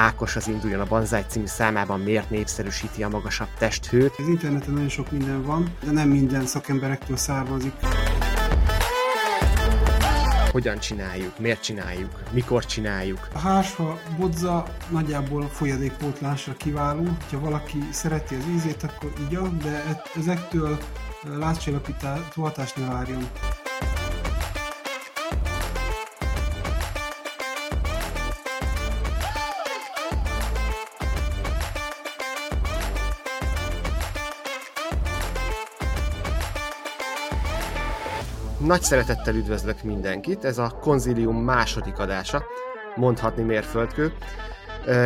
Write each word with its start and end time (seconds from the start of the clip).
Ákos 0.00 0.36
az 0.36 0.48
induljon 0.48 0.80
a 0.80 0.84
Banzai 0.84 1.24
című 1.28 1.46
számában 1.46 2.00
miért 2.00 2.30
népszerűsíti 2.30 3.02
a 3.02 3.08
magasabb 3.08 3.48
testhőt. 3.58 4.14
Az 4.18 4.28
interneten 4.28 4.72
nagyon 4.72 4.88
sok 4.88 5.10
minden 5.10 5.42
van, 5.42 5.72
de 5.84 5.90
nem 5.90 6.08
minden 6.08 6.46
szakemberektől 6.46 7.16
származik. 7.16 7.72
Hogyan 10.50 10.78
csináljuk, 10.78 11.38
miért 11.38 11.62
csináljuk, 11.62 12.10
mikor 12.30 12.64
csináljuk. 12.64 13.28
A 13.32 13.38
hásfa 13.38 13.98
bodza 14.18 14.64
nagyjából 14.90 15.48
folyadékpótlásra 15.48 16.52
kiváló. 16.52 17.04
Ha 17.30 17.40
valaki 17.40 17.78
szereti 17.90 18.34
az 18.34 18.44
ízét, 18.54 18.82
akkor 18.82 19.12
igya, 19.28 19.48
de 19.48 20.00
ezektől 20.16 20.78
látcsillapító 21.22 22.08
hatást 22.34 22.76
ne 22.76 22.86
várjon. 22.86 23.28
Nagy 38.70 38.82
szeretettel 38.82 39.34
üdvözlök 39.34 39.82
mindenkit, 39.82 40.44
ez 40.44 40.58
a 40.58 40.78
Konzilium 40.80 41.36
második 41.36 41.98
adása, 41.98 42.44
mondhatni 42.96 43.42
mérföldkő. 43.42 44.12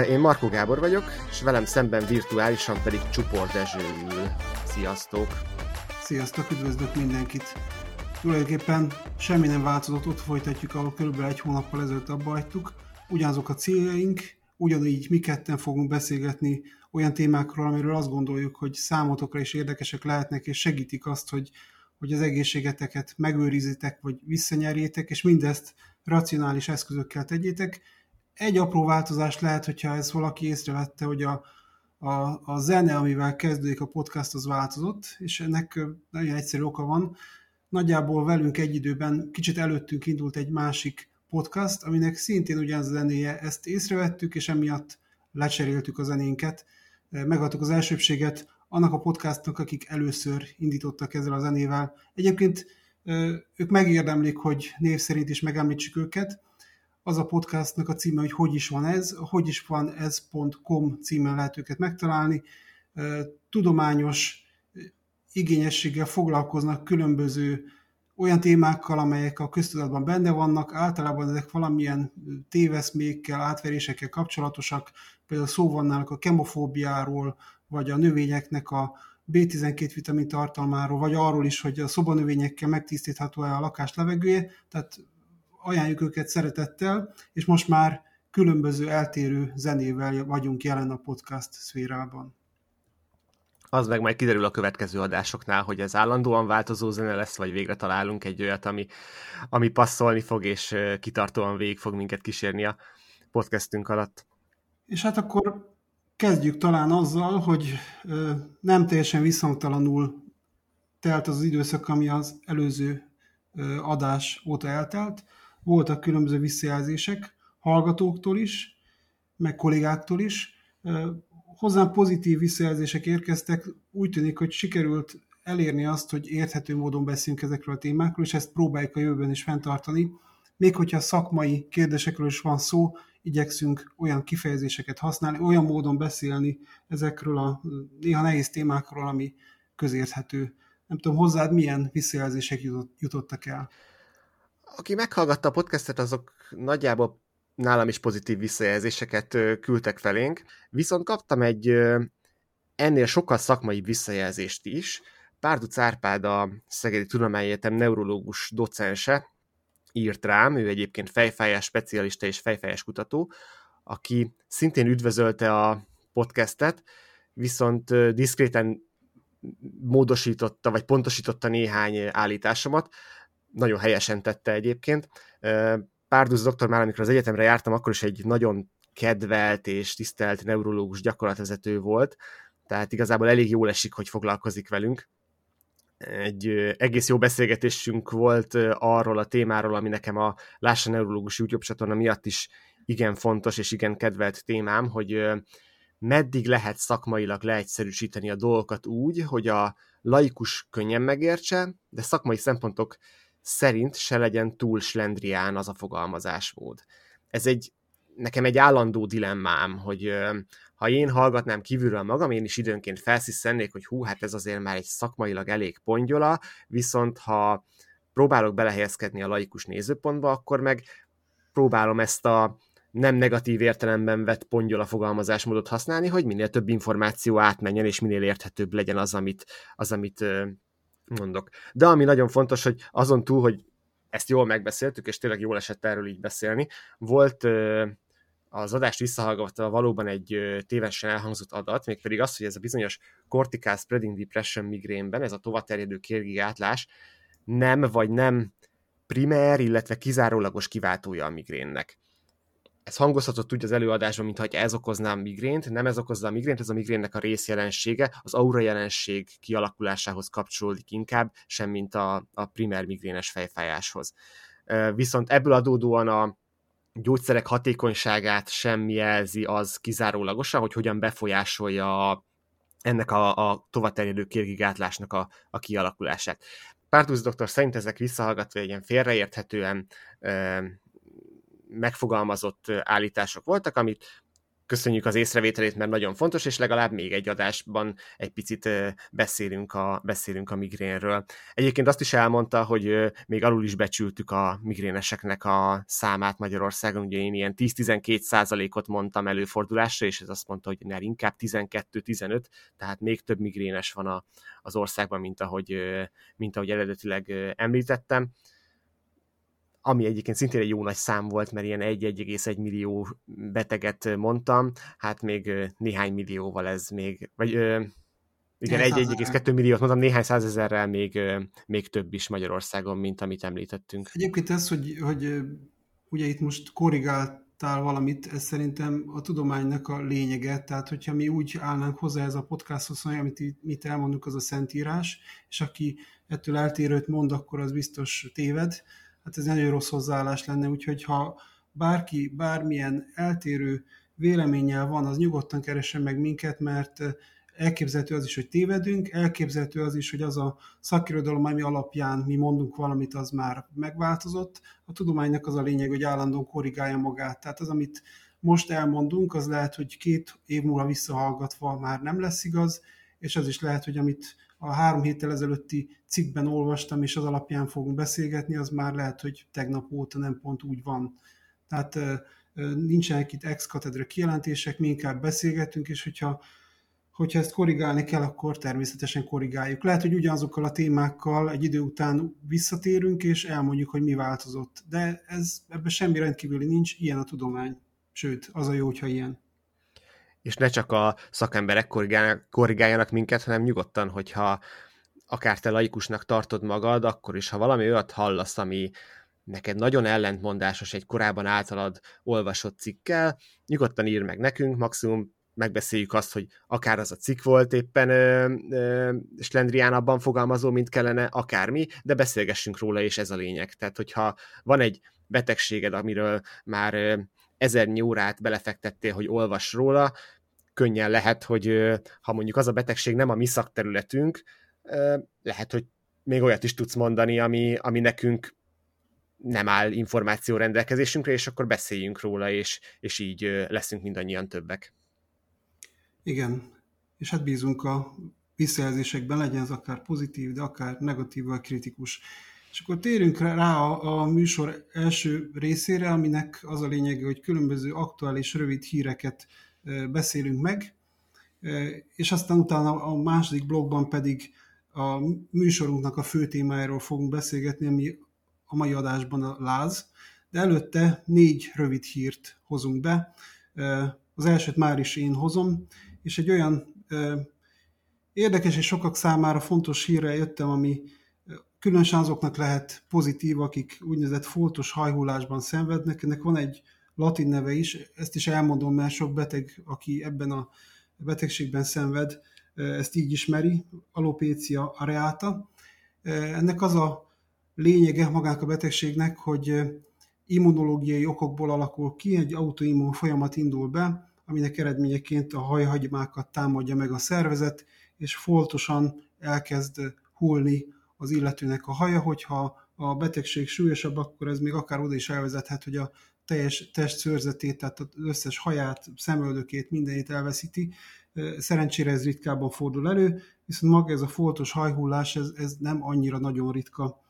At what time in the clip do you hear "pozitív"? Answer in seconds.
121.92-122.38, 147.98-148.38, 440.02-440.52, 473.08-473.60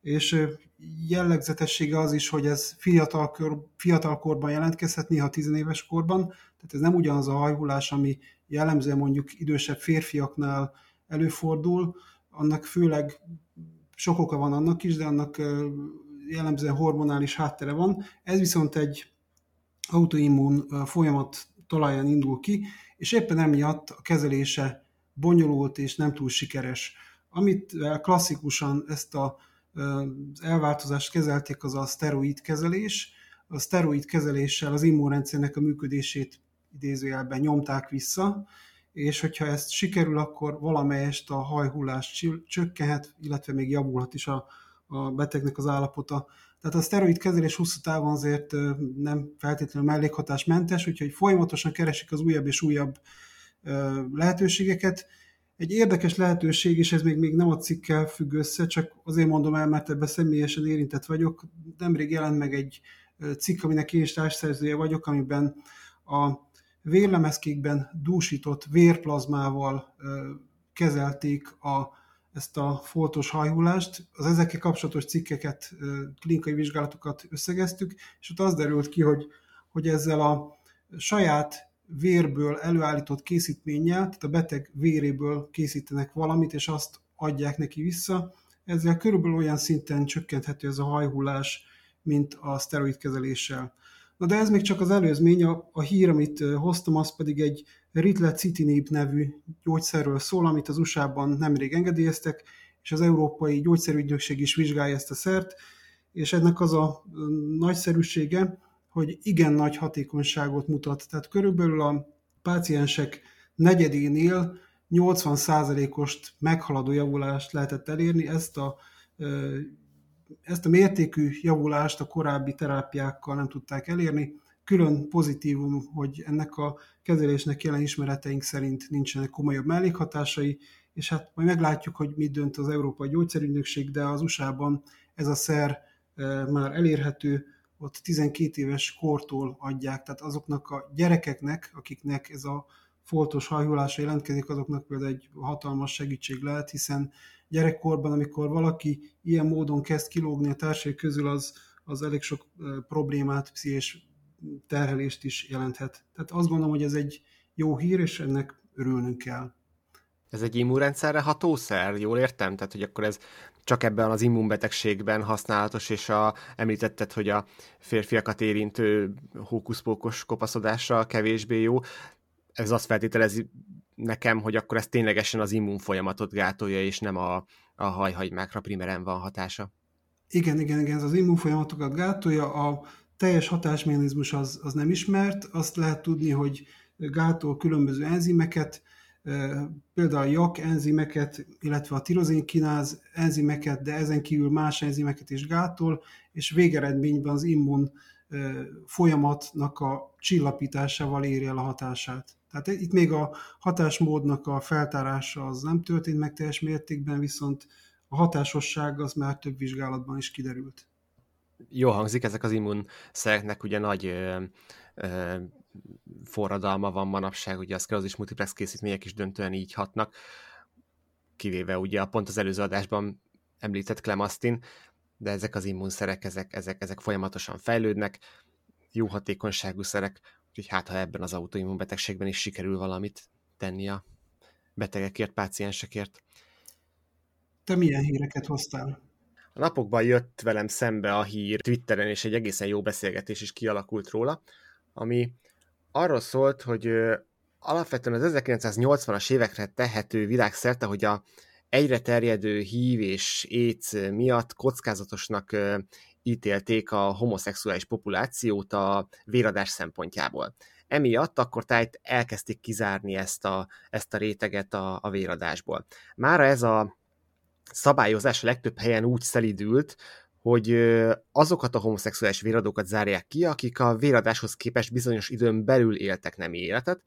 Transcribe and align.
És 0.00 0.46
jellegzetessége 1.08 1.98
az 1.98 2.12
is, 2.12 2.28
hogy 2.28 2.46
ez 2.46 2.74
fiatalkor, 2.78 3.66
fiatalkorban 3.76 4.50
jelentkezhet, 4.50 5.08
néha 5.08 5.30
tizenéves 5.30 5.86
korban, 5.86 6.26
tehát 6.26 6.74
ez 6.74 6.80
nem 6.80 6.94
ugyanaz 6.94 7.28
a 7.28 7.36
hajhullás, 7.36 7.92
ami 7.92 8.18
jellemzően 8.46 8.98
mondjuk 8.98 9.40
idősebb 9.40 9.78
férfiaknál 9.78 10.72
előfordul, 11.08 11.94
annak 12.30 12.64
főleg 12.64 13.20
sok 14.02 14.18
oka 14.18 14.36
van 14.36 14.52
annak 14.52 14.82
is, 14.82 14.96
de 14.96 15.04
annak 15.04 15.42
jellemzően 16.28 16.74
hormonális 16.74 17.36
háttere 17.36 17.72
van. 17.72 18.04
Ez 18.22 18.38
viszont 18.38 18.76
egy 18.76 19.12
autoimmun 19.88 20.66
folyamat 20.84 21.46
talaján 21.66 22.06
indul 22.06 22.40
ki, 22.40 22.66
és 22.96 23.12
éppen 23.12 23.38
emiatt 23.38 23.90
a 23.90 24.02
kezelése 24.02 24.86
bonyolult 25.12 25.78
és 25.78 25.96
nem 25.96 26.14
túl 26.14 26.28
sikeres. 26.28 26.94
Amit 27.30 27.72
klasszikusan 28.00 28.84
ezt 28.88 29.14
a, 29.14 29.36
az 29.74 30.42
elváltozást 30.42 31.10
kezelték, 31.10 31.64
az 31.64 31.74
a 31.74 31.86
szteroid 31.86 32.40
kezelés, 32.40 33.12
a 33.46 33.58
szteroid 33.58 34.04
kezeléssel 34.04 34.72
az 34.72 34.82
immunrendszernek 34.82 35.56
a 35.56 35.60
működését 35.60 36.40
idézőjelben 36.74 37.40
nyomták 37.40 37.88
vissza, 37.88 38.46
és 38.92 39.20
hogyha 39.20 39.46
ezt 39.46 39.70
sikerül, 39.70 40.18
akkor 40.18 40.60
valamelyest 40.60 41.30
a 41.30 41.36
hajhullás 41.36 42.24
csökkenhet, 42.46 43.14
illetve 43.20 43.52
még 43.52 43.70
javulhat 43.70 44.14
is 44.14 44.26
a, 44.26 44.46
a 44.86 45.10
betegnek 45.10 45.58
az 45.58 45.66
állapota. 45.66 46.26
Tehát 46.60 46.76
a 46.76 46.82
szteroid 46.82 47.18
kezelés 47.18 47.56
hosszú 47.56 47.80
távon 47.80 48.12
azért 48.12 48.52
nem 48.96 49.32
feltétlenül 49.38 49.90
mellékhatásmentes, 49.90 50.86
úgyhogy 50.86 51.12
folyamatosan 51.12 51.72
keresik 51.72 52.12
az 52.12 52.20
újabb 52.20 52.46
és 52.46 52.62
újabb 52.62 53.00
lehetőségeket. 54.12 55.06
Egy 55.56 55.70
érdekes 55.70 56.16
lehetőség, 56.16 56.78
és 56.78 56.92
ez 56.92 57.02
még, 57.02 57.18
még 57.18 57.34
nem 57.34 57.48
a 57.48 57.56
cikkkel 57.56 58.06
függ 58.06 58.32
össze, 58.32 58.66
csak 58.66 58.92
azért 59.04 59.28
mondom 59.28 59.54
el, 59.54 59.68
mert 59.68 59.90
ebben 59.90 60.08
személyesen 60.08 60.66
érintett 60.66 61.04
vagyok. 61.04 61.44
Nemrég 61.78 62.10
jelent 62.10 62.38
meg 62.38 62.54
egy 62.54 62.80
cikk, 63.38 63.62
aminek 63.62 63.92
én 63.92 64.02
is 64.02 64.12
társszerzője 64.12 64.74
vagyok, 64.74 65.06
amiben 65.06 65.54
a 66.04 66.50
vérlemezkékben 66.82 67.90
dúsított 68.02 68.64
vérplazmával 68.64 69.94
kezelték 70.72 71.56
a, 71.60 71.88
ezt 72.32 72.56
a 72.56 72.80
foltos 72.84 73.30
hajhullást. 73.30 74.08
Az 74.12 74.26
ezekkel 74.26 74.60
kapcsolatos 74.60 75.04
cikkeket, 75.04 75.72
klinikai 76.20 76.52
vizsgálatokat 76.52 77.24
összegeztük, 77.30 77.94
és 78.20 78.30
ott 78.30 78.46
az 78.46 78.54
derült 78.54 78.88
ki, 78.88 79.02
hogy, 79.02 79.26
hogy 79.68 79.88
ezzel 79.88 80.20
a 80.20 80.58
saját 80.96 81.70
vérből 81.86 82.58
előállított 82.58 83.22
készítménnyel, 83.22 83.98
tehát 83.98 84.24
a 84.24 84.28
beteg 84.28 84.70
véréből 84.74 85.48
készítenek 85.50 86.12
valamit, 86.12 86.52
és 86.52 86.68
azt 86.68 87.00
adják 87.16 87.56
neki 87.56 87.82
vissza. 87.82 88.32
Ezzel 88.64 88.96
körülbelül 88.96 89.36
olyan 89.36 89.56
szinten 89.56 90.04
csökkenthető 90.04 90.68
ez 90.68 90.78
a 90.78 90.84
hajhullás, 90.84 91.64
mint 92.02 92.34
a 92.40 92.58
szteroid 92.58 92.96
kezeléssel. 92.96 93.74
Na 94.22 94.28
de 94.28 94.36
ez 94.36 94.50
még 94.50 94.62
csak 94.62 94.80
az 94.80 94.90
előzmény, 94.90 95.44
a, 95.44 95.68
a 95.72 95.80
hír, 95.80 96.08
amit 96.08 96.40
hoztam, 96.40 96.96
az 96.96 97.16
pedig 97.16 97.40
egy 97.40 97.64
Ritlecitinib 97.92 98.88
nevű 98.90 99.34
gyógyszerről 99.62 100.18
szól, 100.18 100.46
amit 100.46 100.68
az 100.68 100.78
USA-ban 100.78 101.28
nemrég 101.28 101.72
engedélyeztek, 101.72 102.42
és 102.82 102.92
az 102.92 103.00
Európai 103.00 103.60
Gyógyszerügynökség 103.60 104.40
is 104.40 104.54
vizsgálja 104.54 104.94
ezt 104.94 105.10
a 105.10 105.14
szert, 105.14 105.54
és 106.12 106.32
ennek 106.32 106.60
az 106.60 106.72
a 106.72 107.04
nagyszerűsége, 107.58 108.58
hogy 108.88 109.18
igen 109.22 109.52
nagy 109.52 109.76
hatékonyságot 109.76 110.68
mutat. 110.68 111.08
Tehát 111.10 111.28
körülbelül 111.28 111.80
a 111.80 112.06
páciensek 112.42 113.20
negyedénél 113.54 114.58
80%-ost 114.90 116.32
meghaladó 116.38 116.92
javulást 116.92 117.52
lehetett 117.52 117.88
elérni, 117.88 118.28
ezt 118.28 118.56
a 118.56 118.76
ezt 120.42 120.66
a 120.66 120.68
mértékű 120.68 121.30
javulást 121.40 122.00
a 122.00 122.04
korábbi 122.04 122.54
terápiákkal 122.54 123.34
nem 123.34 123.48
tudták 123.48 123.88
elérni. 123.88 124.34
Külön 124.64 125.08
pozitívum, 125.08 125.86
hogy 125.94 126.22
ennek 126.26 126.56
a 126.56 126.78
kezelésnek 127.02 127.62
jelen 127.62 127.80
ismereteink 127.80 128.42
szerint 128.42 128.90
nincsenek 128.90 129.30
komolyabb 129.30 129.66
mellékhatásai, 129.66 130.58
és 130.92 131.08
hát 131.08 131.30
majd 131.34 131.48
meglátjuk, 131.48 131.96
hogy 131.96 132.12
mit 132.16 132.32
dönt 132.32 132.56
az 132.56 132.68
Európai 132.68 133.08
Gyógyszerügynökség, 133.08 133.90
de 133.90 134.04
az 134.04 134.22
USA-ban 134.22 134.82
ez 135.14 135.26
a 135.26 135.34
szer 135.34 135.78
e, 136.14 136.50
már 136.50 136.72
elérhető, 136.72 137.46
ott 137.78 137.94
12 137.94 138.62
éves 138.62 138.94
kortól 138.94 139.56
adják, 139.58 140.02
tehát 140.02 140.20
azoknak 140.20 140.70
a 140.70 140.90
gyerekeknek, 140.94 141.70
akiknek 141.74 142.30
ez 142.30 142.44
a 142.44 142.66
foltos 143.02 143.46
hajhulása 143.46 144.02
jelentkezik, 144.02 144.48
azoknak 144.48 144.86
például 144.86 145.10
egy 145.10 145.28
hatalmas 145.34 145.94
segítség 145.94 146.42
lehet, 146.42 146.70
hiszen 146.70 147.12
gyerekkorban, 147.52 148.12
amikor 148.12 148.48
valaki 148.48 149.00
ilyen 149.22 149.46
módon 149.46 149.82
kezd 149.82 150.08
kilógni 150.08 150.48
a 150.48 150.54
társai 150.54 150.94
közül, 150.94 151.28
az, 151.28 151.54
az 151.84 152.02
elég 152.02 152.22
sok 152.22 152.46
problémát, 152.88 153.52
pszichés 153.52 154.08
terhelést 154.66 155.24
is 155.24 155.48
jelenthet. 155.48 156.04
Tehát 156.14 156.30
azt 156.30 156.48
gondolom, 156.48 156.70
hogy 156.70 156.82
ez 156.82 156.94
egy 156.94 157.22
jó 157.54 157.76
hír, 157.76 158.00
és 158.00 158.20
ennek 158.20 158.62
örülnünk 158.74 159.18
kell. 159.18 159.52
Ez 160.30 160.42
egy 160.42 160.56
immunrendszerre 160.56 161.20
hatószer, 161.20 161.96
jól 161.96 162.18
értem? 162.18 162.56
Tehát, 162.56 162.72
hogy 162.72 162.82
akkor 162.82 163.04
ez 163.04 163.18
csak 163.64 163.82
ebben 163.82 164.10
az 164.10 164.22
immunbetegségben 164.22 165.22
használatos, 165.22 165.90
és 165.90 166.08
a, 166.08 166.34
említetted, 166.56 167.12
hogy 167.12 167.28
a 167.28 167.44
férfiakat 167.78 168.40
érintő 168.40 169.14
hókuszpókos 169.34 170.24
kopaszodásra 170.24 171.06
kevésbé 171.06 171.60
jó. 171.60 171.80
Ez 172.52 172.70
azt 172.70 172.86
feltételezi 172.86 173.50
nekem, 174.02 174.40
hogy 174.40 174.56
akkor 174.56 174.76
ez 174.76 174.86
ténylegesen 174.86 175.40
az 175.40 175.52
immun 175.52 175.78
folyamatot 175.78 176.32
gátolja, 176.32 176.82
és 176.82 176.98
nem 176.98 177.16
a, 177.16 177.44
a 177.74 177.84
hajhagymákra 177.84 178.60
primeren 178.60 179.04
van 179.04 179.20
hatása. 179.20 179.72
Igen, 180.28 180.60
igen, 180.60 180.80
igen, 180.80 180.96
ez 180.96 181.02
az 181.02 181.12
immun 181.12 181.36
folyamatokat 181.36 181.94
gátolja, 181.94 182.52
a 182.52 182.82
teljes 183.16 183.48
hatásmechanizmus 183.48 184.32
az, 184.32 184.60
az 184.62 184.72
nem 184.72 184.90
ismert, 184.90 185.44
azt 185.44 185.76
lehet 185.76 186.02
tudni, 186.02 186.30
hogy 186.30 186.66
gátol 186.96 187.56
különböző 187.56 188.04
enzimeket, 188.04 188.82
például 189.94 190.22
a 190.22 190.30
JAK 190.30 190.58
enzimeket, 190.58 191.46
illetve 191.60 191.96
a 191.96 192.00
tirozénkináz 192.00 193.02
enzimeket, 193.12 193.82
de 193.82 193.94
ezen 193.94 194.22
kívül 194.22 194.50
más 194.50 194.82
enzimeket 194.82 195.30
is 195.30 195.46
gátol, 195.46 196.02
és 196.32 196.50
végeredményben 196.50 197.32
az 197.32 197.42
immun 197.42 197.92
folyamatnak 198.86 199.78
a 199.78 200.14
csillapításával 200.18 201.24
éri 201.24 201.44
el 201.44 201.58
a 201.58 201.62
hatását. 201.62 202.36
Tehát 202.52 202.80
itt 202.80 202.92
még 202.92 203.12
a 203.12 203.36
hatásmódnak 203.58 204.46
a 204.46 204.60
feltárása 204.60 205.46
az 205.46 205.62
nem 205.62 205.82
történt 205.82 206.18
meg 206.18 206.32
teljes 206.32 206.60
mértékben, 206.60 207.18
viszont 207.18 207.66
a 208.08 208.16
hatásosság 208.16 209.00
az 209.00 209.12
már 209.12 209.38
több 209.38 209.58
vizsgálatban 209.58 210.16
is 210.16 210.30
kiderült. 210.30 210.86
Jó 211.68 211.90
hangzik, 211.90 212.24
ezek 212.24 212.42
az 212.42 212.52
immunszereknek 212.52 213.62
ugye 213.62 213.78
nagy 213.78 214.06
ö, 214.06 214.42
ö, 214.94 215.36
forradalma 216.24 216.90
van 216.90 217.08
manapság, 217.08 217.58
ugye 217.58 217.74
a 217.74 217.78
szklerózis 217.78 218.16
multiplex 218.16 218.52
készítmények 218.52 219.04
is 219.04 219.14
döntően 219.14 219.52
így 219.52 219.72
hatnak, 219.72 220.14
kivéve 221.36 221.78
ugye 221.78 222.00
a 222.00 222.06
pont 222.06 222.28
az 222.28 222.38
előző 222.38 222.62
adásban 222.62 223.22
említett 223.58 224.00
Clemastin, 224.00 224.62
de 225.16 225.30
ezek 225.30 225.54
az 225.54 225.64
immunszerek, 225.64 226.24
ezek, 226.24 226.54
ezek, 226.54 226.82
ezek 226.82 227.00
folyamatosan 227.00 227.58
fejlődnek, 227.58 228.18
jó 228.92 229.06
hatékonyságú 229.06 229.82
szerek, 229.82 230.20
Úgyhogy 230.52 230.66
hát, 230.66 230.88
ha 230.88 230.98
ebben 230.98 231.22
az 231.22 231.32
autoimmunbetegségben 231.32 232.28
is 232.28 232.40
sikerül 232.40 232.78
valamit 232.78 233.22
tenni 233.56 233.88
a 233.88 234.04
betegekért, 234.74 235.32
páciensekért. 235.32 236.22
Te 237.64 237.76
milyen 237.76 238.02
híreket 238.02 238.46
hoztál? 238.46 239.00
A 239.52 239.58
napokban 239.58 240.02
jött 240.02 240.40
velem 240.40 240.66
szembe 240.66 241.16
a 241.16 241.22
hír 241.22 241.60
Twitteren, 241.60 242.08
és 242.08 242.24
egy 242.24 242.34
egészen 242.34 242.68
jó 242.68 242.82
beszélgetés 242.82 243.40
is 243.40 243.52
kialakult 243.52 244.10
róla, 244.10 244.42
ami 244.92 245.32
arról 245.90 246.20
szólt, 246.20 246.62
hogy 246.62 246.90
alapvetően 247.58 248.22
az 248.22 248.32
1980-as 248.34 249.32
évekre 249.32 249.66
tehető 249.66 250.26
világszerte, 250.26 250.86
hogy 250.86 251.04
a 251.04 251.22
egyre 251.68 251.98
terjedő 251.98 252.60
hív 252.60 253.00
és 253.00 253.44
éc 253.44 253.92
miatt 253.92 254.54
kockázatosnak 254.54 255.56
ítélték 256.22 256.90
a 256.90 257.00
homoszexuális 257.00 257.84
populációt 257.84 258.72
a 258.72 259.08
véradás 259.24 259.68
szempontjából. 259.68 260.54
Emiatt 260.88 261.38
akkor 261.38 261.64
tájt 261.64 262.00
elkezdték 262.02 262.60
kizárni 262.60 263.14
ezt 263.14 263.44
a, 263.44 263.68
ezt 263.90 264.14
a 264.14 264.18
réteget 264.18 264.74
a, 264.74 264.98
a 265.02 265.10
véradásból. 265.10 265.86
Mára 266.16 266.44
ez 266.44 266.62
a 266.62 266.96
szabályozás 267.72 268.42
a 268.42 268.46
legtöbb 268.46 268.78
helyen 268.78 269.04
úgy 269.04 269.20
szelidült, 269.20 269.96
hogy 270.42 270.92
azokat 271.32 271.74
a 271.74 271.78
homoszexuális 271.78 272.40
véradókat 272.40 272.86
zárják 272.86 273.26
ki, 273.26 273.44
akik 273.44 273.80
a 273.80 273.96
véradáshoz 273.96 274.54
képest 274.54 274.92
bizonyos 274.92 275.28
időn 275.28 275.64
belül 275.64 275.96
éltek 275.96 276.36
nem 276.36 276.52
életet. 276.52 277.02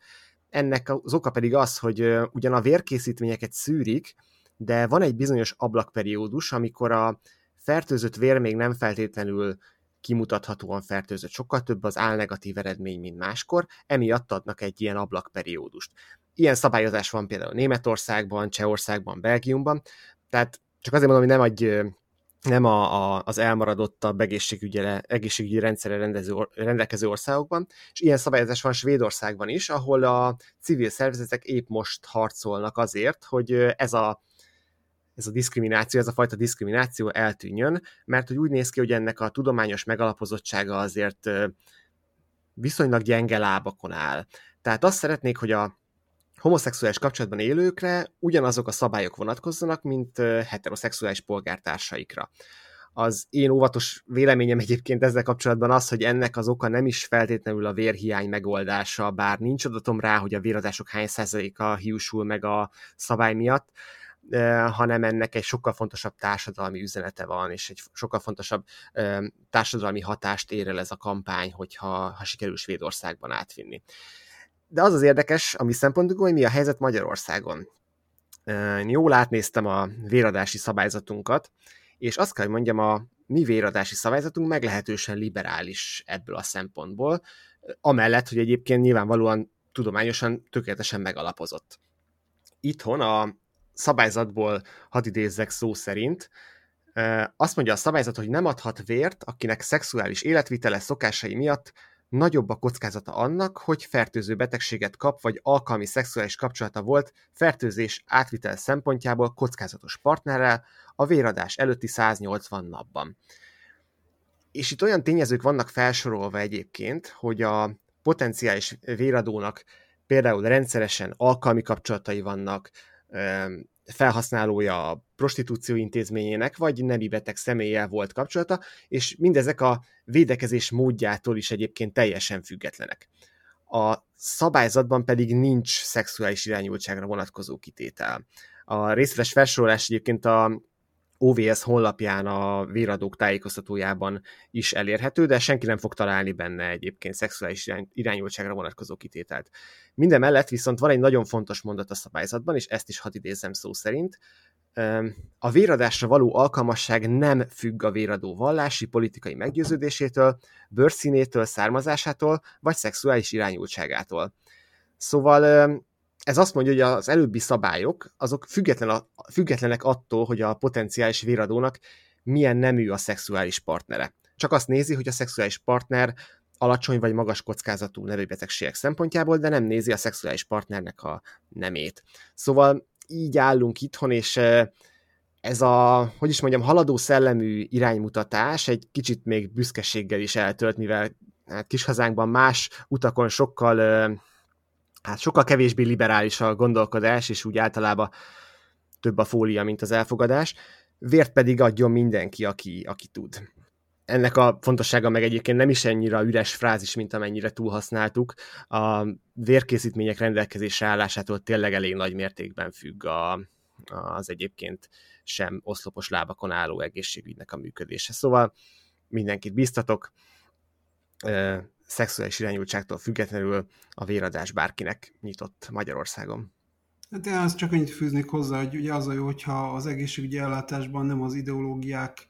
Ennek 0.50 0.90
az 1.04 1.14
oka 1.14 1.30
pedig 1.30 1.56
az, 1.56 1.78
hogy 1.78 2.18
ugyan 2.32 2.54
a 2.54 2.62
vérkészítményeket 2.62 3.52
szűrik, 3.52 4.16
de 4.58 4.88
van 4.88 5.02
egy 5.02 5.16
bizonyos 5.16 5.54
ablakperiódus, 5.58 6.52
amikor 6.52 6.92
a 6.92 7.20
fertőzött 7.66 8.16
vér 8.16 8.38
még 8.38 8.56
nem 8.56 8.74
feltétlenül 8.74 9.58
kimutathatóan 10.02 10.82
fertőzött, 10.82 11.30
sokkal 11.30 11.62
több 11.62 11.84
az 11.84 11.98
álnegatív 11.98 12.58
eredmény, 12.58 13.00
mint 13.00 13.18
máskor, 13.18 13.66
emiatt 13.86 14.32
adnak 14.32 14.62
egy 14.62 14.82
ilyen 14.82 14.98
ablakperiódust. 14.98 15.92
Ilyen 16.34 16.56
szabályozás 16.56 17.10
van 17.10 17.28
például 17.28 17.54
Németországban, 17.54 18.50
Csehországban, 18.50 19.22
Belgiumban, 19.22 19.82
tehát 20.30 20.62
csak 20.80 20.94
azért 20.94 21.12
mondom, 21.12 21.28
hogy 21.28 21.38
nem 21.38 21.46
egy 21.46 21.94
nem 22.42 22.64
a, 22.64 23.16
a, 23.16 23.22
az 23.26 23.38
elmaradottabb 23.38 24.22
egészségügyi, 24.22 25.60
rendszerre 25.60 25.98
rendező, 25.98 26.48
rendelkező 26.54 27.08
országokban, 27.08 27.68
és 27.92 28.02
ilyen 28.02 28.18
szabályozás 28.18 28.62
van 28.62 28.74
Svédországban 28.74 29.50
is, 29.50 29.70
ahol 29.70 30.04
a 30.04 30.36
civil 30.62 30.90
szervezetek 30.90 31.44
épp 31.44 31.68
most 31.68 32.06
harcolnak 32.06 32.78
azért, 32.78 33.24
hogy 33.24 33.52
ez 33.76 33.94
a 33.94 34.24
ez 35.16 35.28
a 35.28 35.32
diszkrimináció, 35.32 36.00
ez 36.00 36.08
a 36.08 36.12
fajta 36.12 36.36
diszkrimináció 36.36 37.10
eltűnjön, 37.10 37.82
mert 38.06 38.28
hogy 38.28 38.38
úgy 38.38 38.50
néz 38.50 38.70
ki, 38.70 38.80
hogy 38.80 38.92
ennek 38.92 39.20
a 39.20 39.30
tudományos 39.30 39.84
megalapozottsága 39.84 40.78
azért 40.78 41.30
viszonylag 42.54 43.02
gyenge 43.02 43.38
lábakon 43.38 43.92
áll. 43.92 44.26
Tehát 44.62 44.84
azt 44.84 44.98
szeretnék, 44.98 45.38
hogy 45.38 45.52
a 45.52 45.80
homoszexuális 46.38 47.00
kapcsolatban 47.00 47.40
élőkre 47.40 48.14
ugyanazok 48.20 48.68
a 48.68 48.72
szabályok 48.72 49.16
vonatkozzanak, 49.16 49.82
mint 49.82 50.18
heteroszexuális 50.18 51.22
polgártársaikra. 51.22 52.30
Az 52.94 53.26
én 53.30 53.50
óvatos 53.50 54.04
véleményem 54.06 54.60
egyébként 54.60 55.04
ezzel 55.04 55.24
kapcsolatban 55.24 55.72
az, 55.72 55.90
hogy 55.90 56.02
ennek 56.02 56.38
az 56.38 56.48
oka 56.48 56.68
nem 56.68 56.86
is 56.86 57.06
feltétlenül 57.06 57.66
a 57.66 57.74
vérhiány 57.74 58.30
megoldása, 58.30 59.12
bár 59.12 59.40
nincs 59.40 59.66
adatom 59.66 60.00
rá, 60.00 60.18
hogy 60.18 60.34
a 60.34 60.40
véradások 60.40 60.90
hány 60.90 61.08
százaléka 61.08 61.76
hiúsul 61.76 62.24
meg 62.24 62.46
a 62.46 62.72
szabály 62.96 63.34
miatt, 63.34 63.70
hanem 64.72 65.04
ennek 65.04 65.36
egy 65.36 65.44
sokkal 65.44 65.74
fontosabb 65.74 66.16
társadalmi 66.16 66.82
üzenete 66.82 67.26
van, 67.26 67.52
és 67.52 67.70
egy 67.70 67.82
sokkal 67.94 68.20
fontosabb 68.20 68.66
társadalmi 69.50 70.02
hatást 70.02 70.52
ér 70.52 70.68
el 70.68 70.80
ez 70.80 70.92
a 70.92 70.98
kampány, 70.98 71.52
hogyha 71.52 71.88
ha 71.88 72.24
sikerül 72.24 72.58
Svédországban 72.58 73.32
átvinni. 73.32 73.84
De 74.68 74.82
az 74.82 74.94
az 74.94 75.02
érdekes, 75.02 75.54
ami 75.54 75.74
szempontunkból, 75.74 76.28
hogy 76.28 76.36
mi 76.36 76.46
a 76.46 76.50
helyzet 76.50 76.80
Magyarországon. 76.80 77.70
Én 78.80 78.90
jól 78.90 79.14
átnéztem 79.14 79.66
a 79.66 79.88
véradási 80.04 80.58
szabályzatunkat, 80.58 81.52
és 81.98 82.18
azt 82.18 82.34
kell, 82.34 82.46
hogy 82.46 82.54
mondjam, 82.54 82.80
a 82.80 83.04
mi 83.26 83.44
véradási 83.44 83.96
szabályzatunk 83.96 84.48
meglehetősen 84.48 85.18
liberális 85.18 86.04
ebből 86.06 86.36
a 86.36 86.44
szempontból, 86.44 87.22
amellett, 87.82 88.30
hogy 88.30 88.38
egyébként 88.38 88.82
nyilvánvalóan 88.82 89.52
tudományosan 89.72 90.44
tökéletesen 90.50 91.02
megalapozott. 91.02 91.80
Itthon 92.60 93.02
a 93.02 93.36
szabályzatból, 93.76 94.62
hadd 94.90 95.08
idézzek 95.08 95.50
szó 95.50 95.74
szerint, 95.74 96.30
azt 97.36 97.56
mondja 97.56 97.74
a 97.74 97.78
szabályzat, 97.78 98.16
hogy 98.16 98.30
nem 98.30 98.46
adhat 98.46 98.86
vért, 98.86 99.24
akinek 99.24 99.62
szexuális 99.62 100.22
életvitele 100.22 100.80
szokásai 100.80 101.36
miatt 101.36 101.74
nagyobb 102.10 102.50
a 102.50 102.56
kockázata 102.56 103.16
annak, 103.16 103.58
hogy 103.58 103.84
fertőző 103.84 104.36
betegséget 104.36 104.98
kap, 104.98 105.22
vagy 105.22 105.40
alkalmi 105.44 105.86
szexuális 105.86 106.36
kapcsolata 106.36 106.82
volt 106.82 107.14
fertőzés 107.32 108.04
átvitel 108.06 108.56
szempontjából 108.56 109.34
kockázatos 109.34 109.98
partnerrel 109.98 110.66
a 110.96 111.06
véradás 111.06 111.56
előtti 111.56 111.88
180 111.88 112.66
napban. 112.66 113.18
És 114.52 114.72
itt 114.72 114.82
olyan 114.82 115.04
tényezők 115.04 115.42
vannak 115.42 115.70
felsorolva 115.70 116.40
egyébként, 116.40 117.08
hogy 117.08 117.42
a 117.42 117.80
potenciális 118.04 118.78
véradónak 118.82 119.64
például 120.08 120.42
rendszeresen 120.42 121.14
alkalmi 121.18 121.62
kapcsolatai 121.62 122.22
vannak, 122.22 122.72
felhasználója 123.86 124.90
a 124.90 125.06
prostitúció 125.16 125.76
intézményének, 125.76 126.58
vagy 126.58 126.86
nemi 126.86 127.08
beteg 127.08 127.36
személlyel 127.36 127.88
volt 127.88 128.14
kapcsolata, 128.14 128.60
és 128.88 129.16
mindezek 129.20 129.62
a 129.62 129.84
védekezés 130.04 130.72
módjától 130.72 131.38
is 131.38 131.52
egyébként 131.52 131.94
teljesen 131.94 132.42
függetlenek. 132.42 133.10
A 133.66 133.98
szabályzatban 134.16 135.06
pedig 135.06 135.36
nincs 135.36 135.82
szexuális 135.84 136.46
irányultságra 136.46 137.06
vonatkozó 137.06 137.58
kitétel. 137.58 138.26
A 138.66 138.94
részletes 138.94 139.32
felsorolás 139.32 139.90
egyébként 139.90 140.26
a 140.26 140.62
OVS 141.18 141.64
honlapján 141.64 142.26
a 142.26 142.66
véradók 142.66 143.16
tájékoztatójában 143.16 144.22
is 144.52 144.74
elérhető, 144.74 145.26
de 145.26 145.40
senki 145.40 145.66
nem 145.66 145.78
fog 145.78 145.94
találni 145.94 146.32
benne 146.32 146.70
egyébként 146.70 147.14
szexuális 147.14 147.72
irányultságra 147.94 148.54
vonatkozó 148.54 148.96
kitételt. 148.96 149.50
Minden 149.94 150.20
mellett 150.20 150.50
viszont 150.50 150.80
van 150.80 150.90
egy 150.90 151.00
nagyon 151.00 151.26
fontos 151.26 151.62
mondat 151.62 151.92
a 151.92 151.96
szabályzatban, 151.96 152.56
és 152.56 152.66
ezt 152.66 152.90
is 152.90 153.00
hadd 153.00 153.16
idézem 153.16 153.54
szó 153.54 153.74
szerint. 153.74 154.20
A 155.40 155.52
véradásra 155.52 156.08
való 156.08 156.36
alkalmasság 156.36 157.10
nem 157.10 157.48
függ 157.48 157.84
a 157.84 157.92
véradó 157.92 158.36
vallási, 158.36 158.86
politikai 158.86 159.34
meggyőződésétől, 159.34 160.38
bőrszínétől, 160.70 161.46
származásától, 161.46 162.42
vagy 162.60 162.76
szexuális 162.76 163.32
irányultságától. 163.32 164.34
Szóval 164.98 165.86
ez 166.26 166.38
azt 166.38 166.54
mondja, 166.54 166.74
hogy 166.74 166.82
az 166.82 167.10
előbbi 167.10 167.40
szabályok, 167.40 168.14
azok 168.18 168.46
független 168.46 168.90
a, 168.90 169.08
függetlenek 169.32 169.84
attól, 169.84 170.26
hogy 170.26 170.42
a 170.42 170.54
potenciális 170.54 171.22
véradónak 171.22 171.80
milyen 172.24 172.58
nemű 172.58 172.90
a 172.90 172.98
szexuális 172.98 173.60
partnere. 173.60 174.14
Csak 174.36 174.52
azt 174.52 174.68
nézi, 174.68 174.94
hogy 174.94 175.08
a 175.08 175.12
szexuális 175.12 175.58
partner 175.58 176.14
alacsony 176.58 177.00
vagy 177.00 177.14
magas 177.14 177.42
kockázatú 177.42 178.06
nevőbetegségek 178.06 178.76
szempontjából, 178.76 179.38
de 179.38 179.50
nem 179.50 179.64
nézi 179.64 179.92
a 179.92 179.98
szexuális 179.98 180.44
partnernek 180.44 181.04
a 181.04 181.22
nemét. 181.50 182.04
Szóval 182.34 182.88
így 183.08 183.38
állunk 183.38 183.82
itthon, 183.82 184.12
és 184.12 184.40
ez 185.42 185.62
a, 185.62 186.14
hogy 186.18 186.30
is 186.30 186.42
mondjam, 186.42 186.62
haladó 186.62 186.98
szellemű 186.98 187.66
iránymutatás 187.70 188.68
egy 188.68 188.88
kicsit 188.92 189.26
még 189.26 189.54
büszkeséggel 189.54 190.20
is 190.20 190.36
eltölt, 190.36 190.78
mivel 190.78 191.10
hát 191.46 191.68
kis 191.68 191.84
hazánkban 191.84 192.30
más 192.30 192.70
utakon 192.88 193.30
sokkal 193.30 194.20
hát 195.06 195.20
sokkal 195.20 195.44
kevésbé 195.44 195.84
liberális 195.84 196.42
a 196.42 196.56
gondolkodás, 196.56 197.30
és 197.30 197.46
úgy 197.46 197.58
általában 197.58 198.10
több 199.00 199.18
a 199.18 199.24
fólia, 199.24 199.64
mint 199.64 199.82
az 199.82 199.92
elfogadás, 199.92 200.54
vért 200.98 201.32
pedig 201.32 201.62
adjon 201.62 201.92
mindenki, 201.92 202.46
aki, 202.46 202.84
aki 202.88 203.08
tud. 203.08 203.54
Ennek 204.06 204.38
a 204.38 204.58
fontossága 204.62 205.10
meg 205.10 205.24
egyébként 205.24 205.58
nem 205.58 205.70
is 205.70 205.86
ennyire 205.86 206.22
üres 206.22 206.56
frázis, 206.56 206.96
mint 206.96 207.14
amennyire 207.14 207.50
túlhasználtuk. 207.50 208.34
A 208.68 209.06
vérkészítmények 209.34 210.18
rendelkezésre 210.18 210.88
állásától 210.88 211.40
tényleg 211.40 211.74
elég 211.74 211.96
nagy 211.96 212.14
mértékben 212.14 212.72
függ 212.72 213.06
a, 213.06 213.40
az 213.86 214.30
egyébként 214.30 214.90
sem 215.24 215.62
oszlopos 215.64 216.10
lábakon 216.10 216.52
álló 216.52 216.82
egészségügynek 216.82 217.52
a 217.52 217.58
működése. 217.58 218.14
Szóval 218.14 218.54
mindenkit 219.08 219.54
biztatok, 219.54 220.12
szexuális 221.86 222.40
irányultságtól 222.40 222.98
függetlenül 222.98 223.68
a 223.90 224.06
véradás 224.06 224.52
bárkinek 224.52 225.14
nyitott 225.22 225.70
Magyarországon. 225.72 226.54
Hát 227.12 227.26
én 227.26 227.34
azt 227.34 227.58
csak 227.58 227.72
annyit 227.72 227.90
fűznék 227.90 228.30
hozzá, 228.30 228.64
hogy 228.64 228.76
ugye 228.76 228.94
az 228.94 229.08
a 229.08 229.14
jó, 229.14 229.26
hogyha 229.26 229.74
az 229.74 229.86
egészségügyi 229.86 230.38
ellátásban 230.38 231.06
nem 231.06 231.22
az 231.22 231.34
ideológiák 231.34 232.28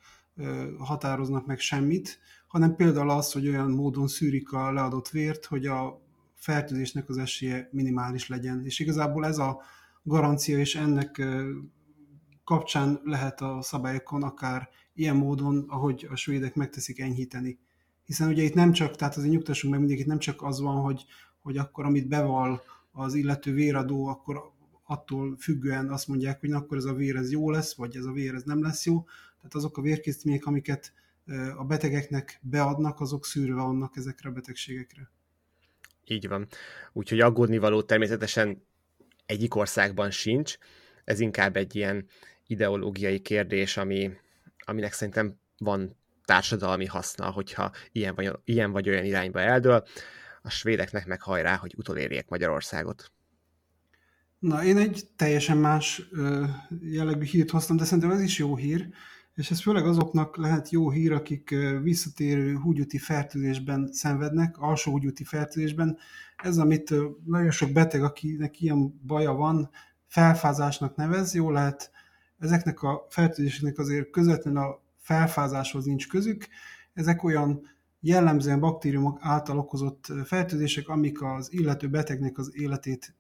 határoznak 0.78 1.46
meg 1.46 1.60
semmit, 1.60 2.20
hanem 2.48 2.76
például 2.76 3.10
az, 3.10 3.32
hogy 3.32 3.48
olyan 3.48 3.72
módon 3.72 4.08
szűrik 4.08 4.52
a 4.52 4.72
leadott 4.72 5.10
vért, 5.10 5.46
hogy 5.46 5.66
a 5.66 6.02
fertőzésnek 6.36 7.10
az 7.10 7.18
esélye 7.18 7.70
minimális 7.72 8.28
legyen. 8.28 8.66
És 8.66 8.80
igazából 8.80 9.26
ez 9.26 9.38
a 9.38 9.62
garancia, 10.04 10.58
és 10.58 10.76
ennek 10.76 11.22
kapcsán 12.44 13.02
lehet 13.04 13.42
a 13.42 13.62
szabályokon 13.62 14.24
akár 14.24 14.70
ilyen 14.94 15.16
módon, 15.16 15.66
ahogy 15.68 16.08
a 16.12 16.16
svédek 16.16 16.56
megteszik, 16.56 17.00
enyhíteni 17.00 17.60
hiszen 18.06 18.30
ugye 18.30 18.44
itt 18.44 18.54
nem 18.54 18.72
csak, 18.72 18.96
tehát 18.96 19.18
azért 19.18 19.32
nyugtassunk 19.32 19.74
meg 19.74 19.82
mindig, 19.82 20.00
itt 20.00 20.06
nem 20.06 20.20
csak 20.20 20.42
az 20.42 20.60
van, 20.60 20.82
hogy, 20.82 21.06
hogy 21.42 21.58
akkor 21.58 21.86
amit 21.86 22.08
beval 22.08 22.64
az 22.92 23.14
illető 23.14 23.54
véradó, 23.54 24.08
akkor 24.08 24.54
attól 24.84 25.38
függően 25.40 25.90
azt 25.90 26.08
mondják, 26.08 26.40
hogy 26.40 26.52
akkor 26.52 26.78
ez 26.78 26.84
a 26.84 26.94
vér 26.94 27.16
ez 27.16 27.32
jó 27.32 27.50
lesz, 27.52 27.76
vagy 27.76 27.96
ez 27.96 28.06
a 28.06 28.12
vér 28.12 28.34
ez 28.34 28.44
nem 28.44 28.64
lesz 28.64 28.86
jó. 28.86 29.04
Tehát 29.38 29.56
azok 29.56 29.78
a 29.78 29.82
vérkészítmények, 29.82 30.46
amiket 30.46 30.94
a 31.58 31.64
betegeknek 31.64 32.40
beadnak, 32.42 33.00
azok 33.00 33.26
szűrve 33.26 33.62
vannak 33.62 33.98
ezekre 33.98 34.30
a 34.30 34.32
betegségekre. 34.32 35.10
Így 36.06 36.28
van. 36.28 36.48
Úgyhogy 36.94 37.20
aggódni 37.20 37.58
való 37.58 37.82
természetesen 37.82 38.66
egyik 39.26 39.56
országban 39.56 40.12
sincs. 40.12 40.58
Ez 41.04 41.20
inkább 41.20 41.56
egy 41.56 41.76
ilyen 41.76 42.06
ideológiai 42.48 43.20
kérdés, 43.20 43.78
ami, 43.78 44.12
aminek 44.58 44.94
szerintem 44.94 45.40
van 45.58 45.96
társadalmi 46.26 46.86
haszna, 46.86 47.30
hogyha 47.30 47.72
ilyen 47.92 48.16
vagy, 48.16 48.32
ilyen 48.44 48.72
vagy 48.72 48.90
olyan 48.90 49.06
irányba 49.06 49.40
eldől. 49.40 49.84
A 50.42 50.50
svédeknek 50.50 51.06
meg 51.06 51.22
hajrá, 51.22 51.56
hogy 51.56 51.74
utolérjék 51.78 52.28
Magyarországot. 52.28 53.12
Na, 54.40 54.64
én 54.64 54.78
egy 54.78 55.08
teljesen 55.16 55.58
más 55.58 56.10
jellegű 56.82 57.24
hírt 57.24 57.50
hoztam, 57.50 57.78
de 57.78 57.84
szerintem 57.84 58.12
ez 58.12 58.22
is 58.22 58.38
jó 58.38 58.56
hír, 58.56 58.88
és 59.36 59.52
ez 59.52 59.62
főleg 59.62 59.86
azoknak 59.86 60.38
lehet 60.38 60.70
jó 60.70 60.90
hír, 60.90 61.12
akik 61.12 61.56
visszatérő 61.82 62.56
húgyúti 62.56 62.98
fertőzésben 62.98 63.90
szenvednek, 63.92 64.58
alsó 64.58 64.92
húgyúti 64.92 65.24
fertőzésben. 65.24 65.98
Ez, 66.44 66.58
amit 66.58 66.94
nagyon 67.26 67.52
sok 67.52 67.72
beteg, 67.72 68.04
akinek 68.04 68.62
ilyen 68.62 69.02
baja 69.06 69.34
van, 69.34 69.70
felfázásnak 70.08 70.96
nevez, 70.96 71.34
jó 71.34 71.52
lehet 71.52 71.92
ezeknek 72.40 72.82
a 72.82 73.06
fertőzéseknek 73.10 73.78
azért 73.78 74.10
közvetlenül 74.10 74.60
a 74.60 74.85
felfázáshoz 75.06 75.86
nincs 75.86 76.08
közük. 76.08 76.48
Ezek 76.94 77.24
olyan 77.24 77.70
jellemzően 78.00 78.60
baktériumok 78.60 79.18
által 79.22 79.58
okozott 79.58 80.12
fertőzések, 80.24 80.88
amik 80.88 81.22
az 81.22 81.54
illető 81.54 81.90
betegnek 81.90 82.38
az 82.38 82.52
életét 82.54 83.16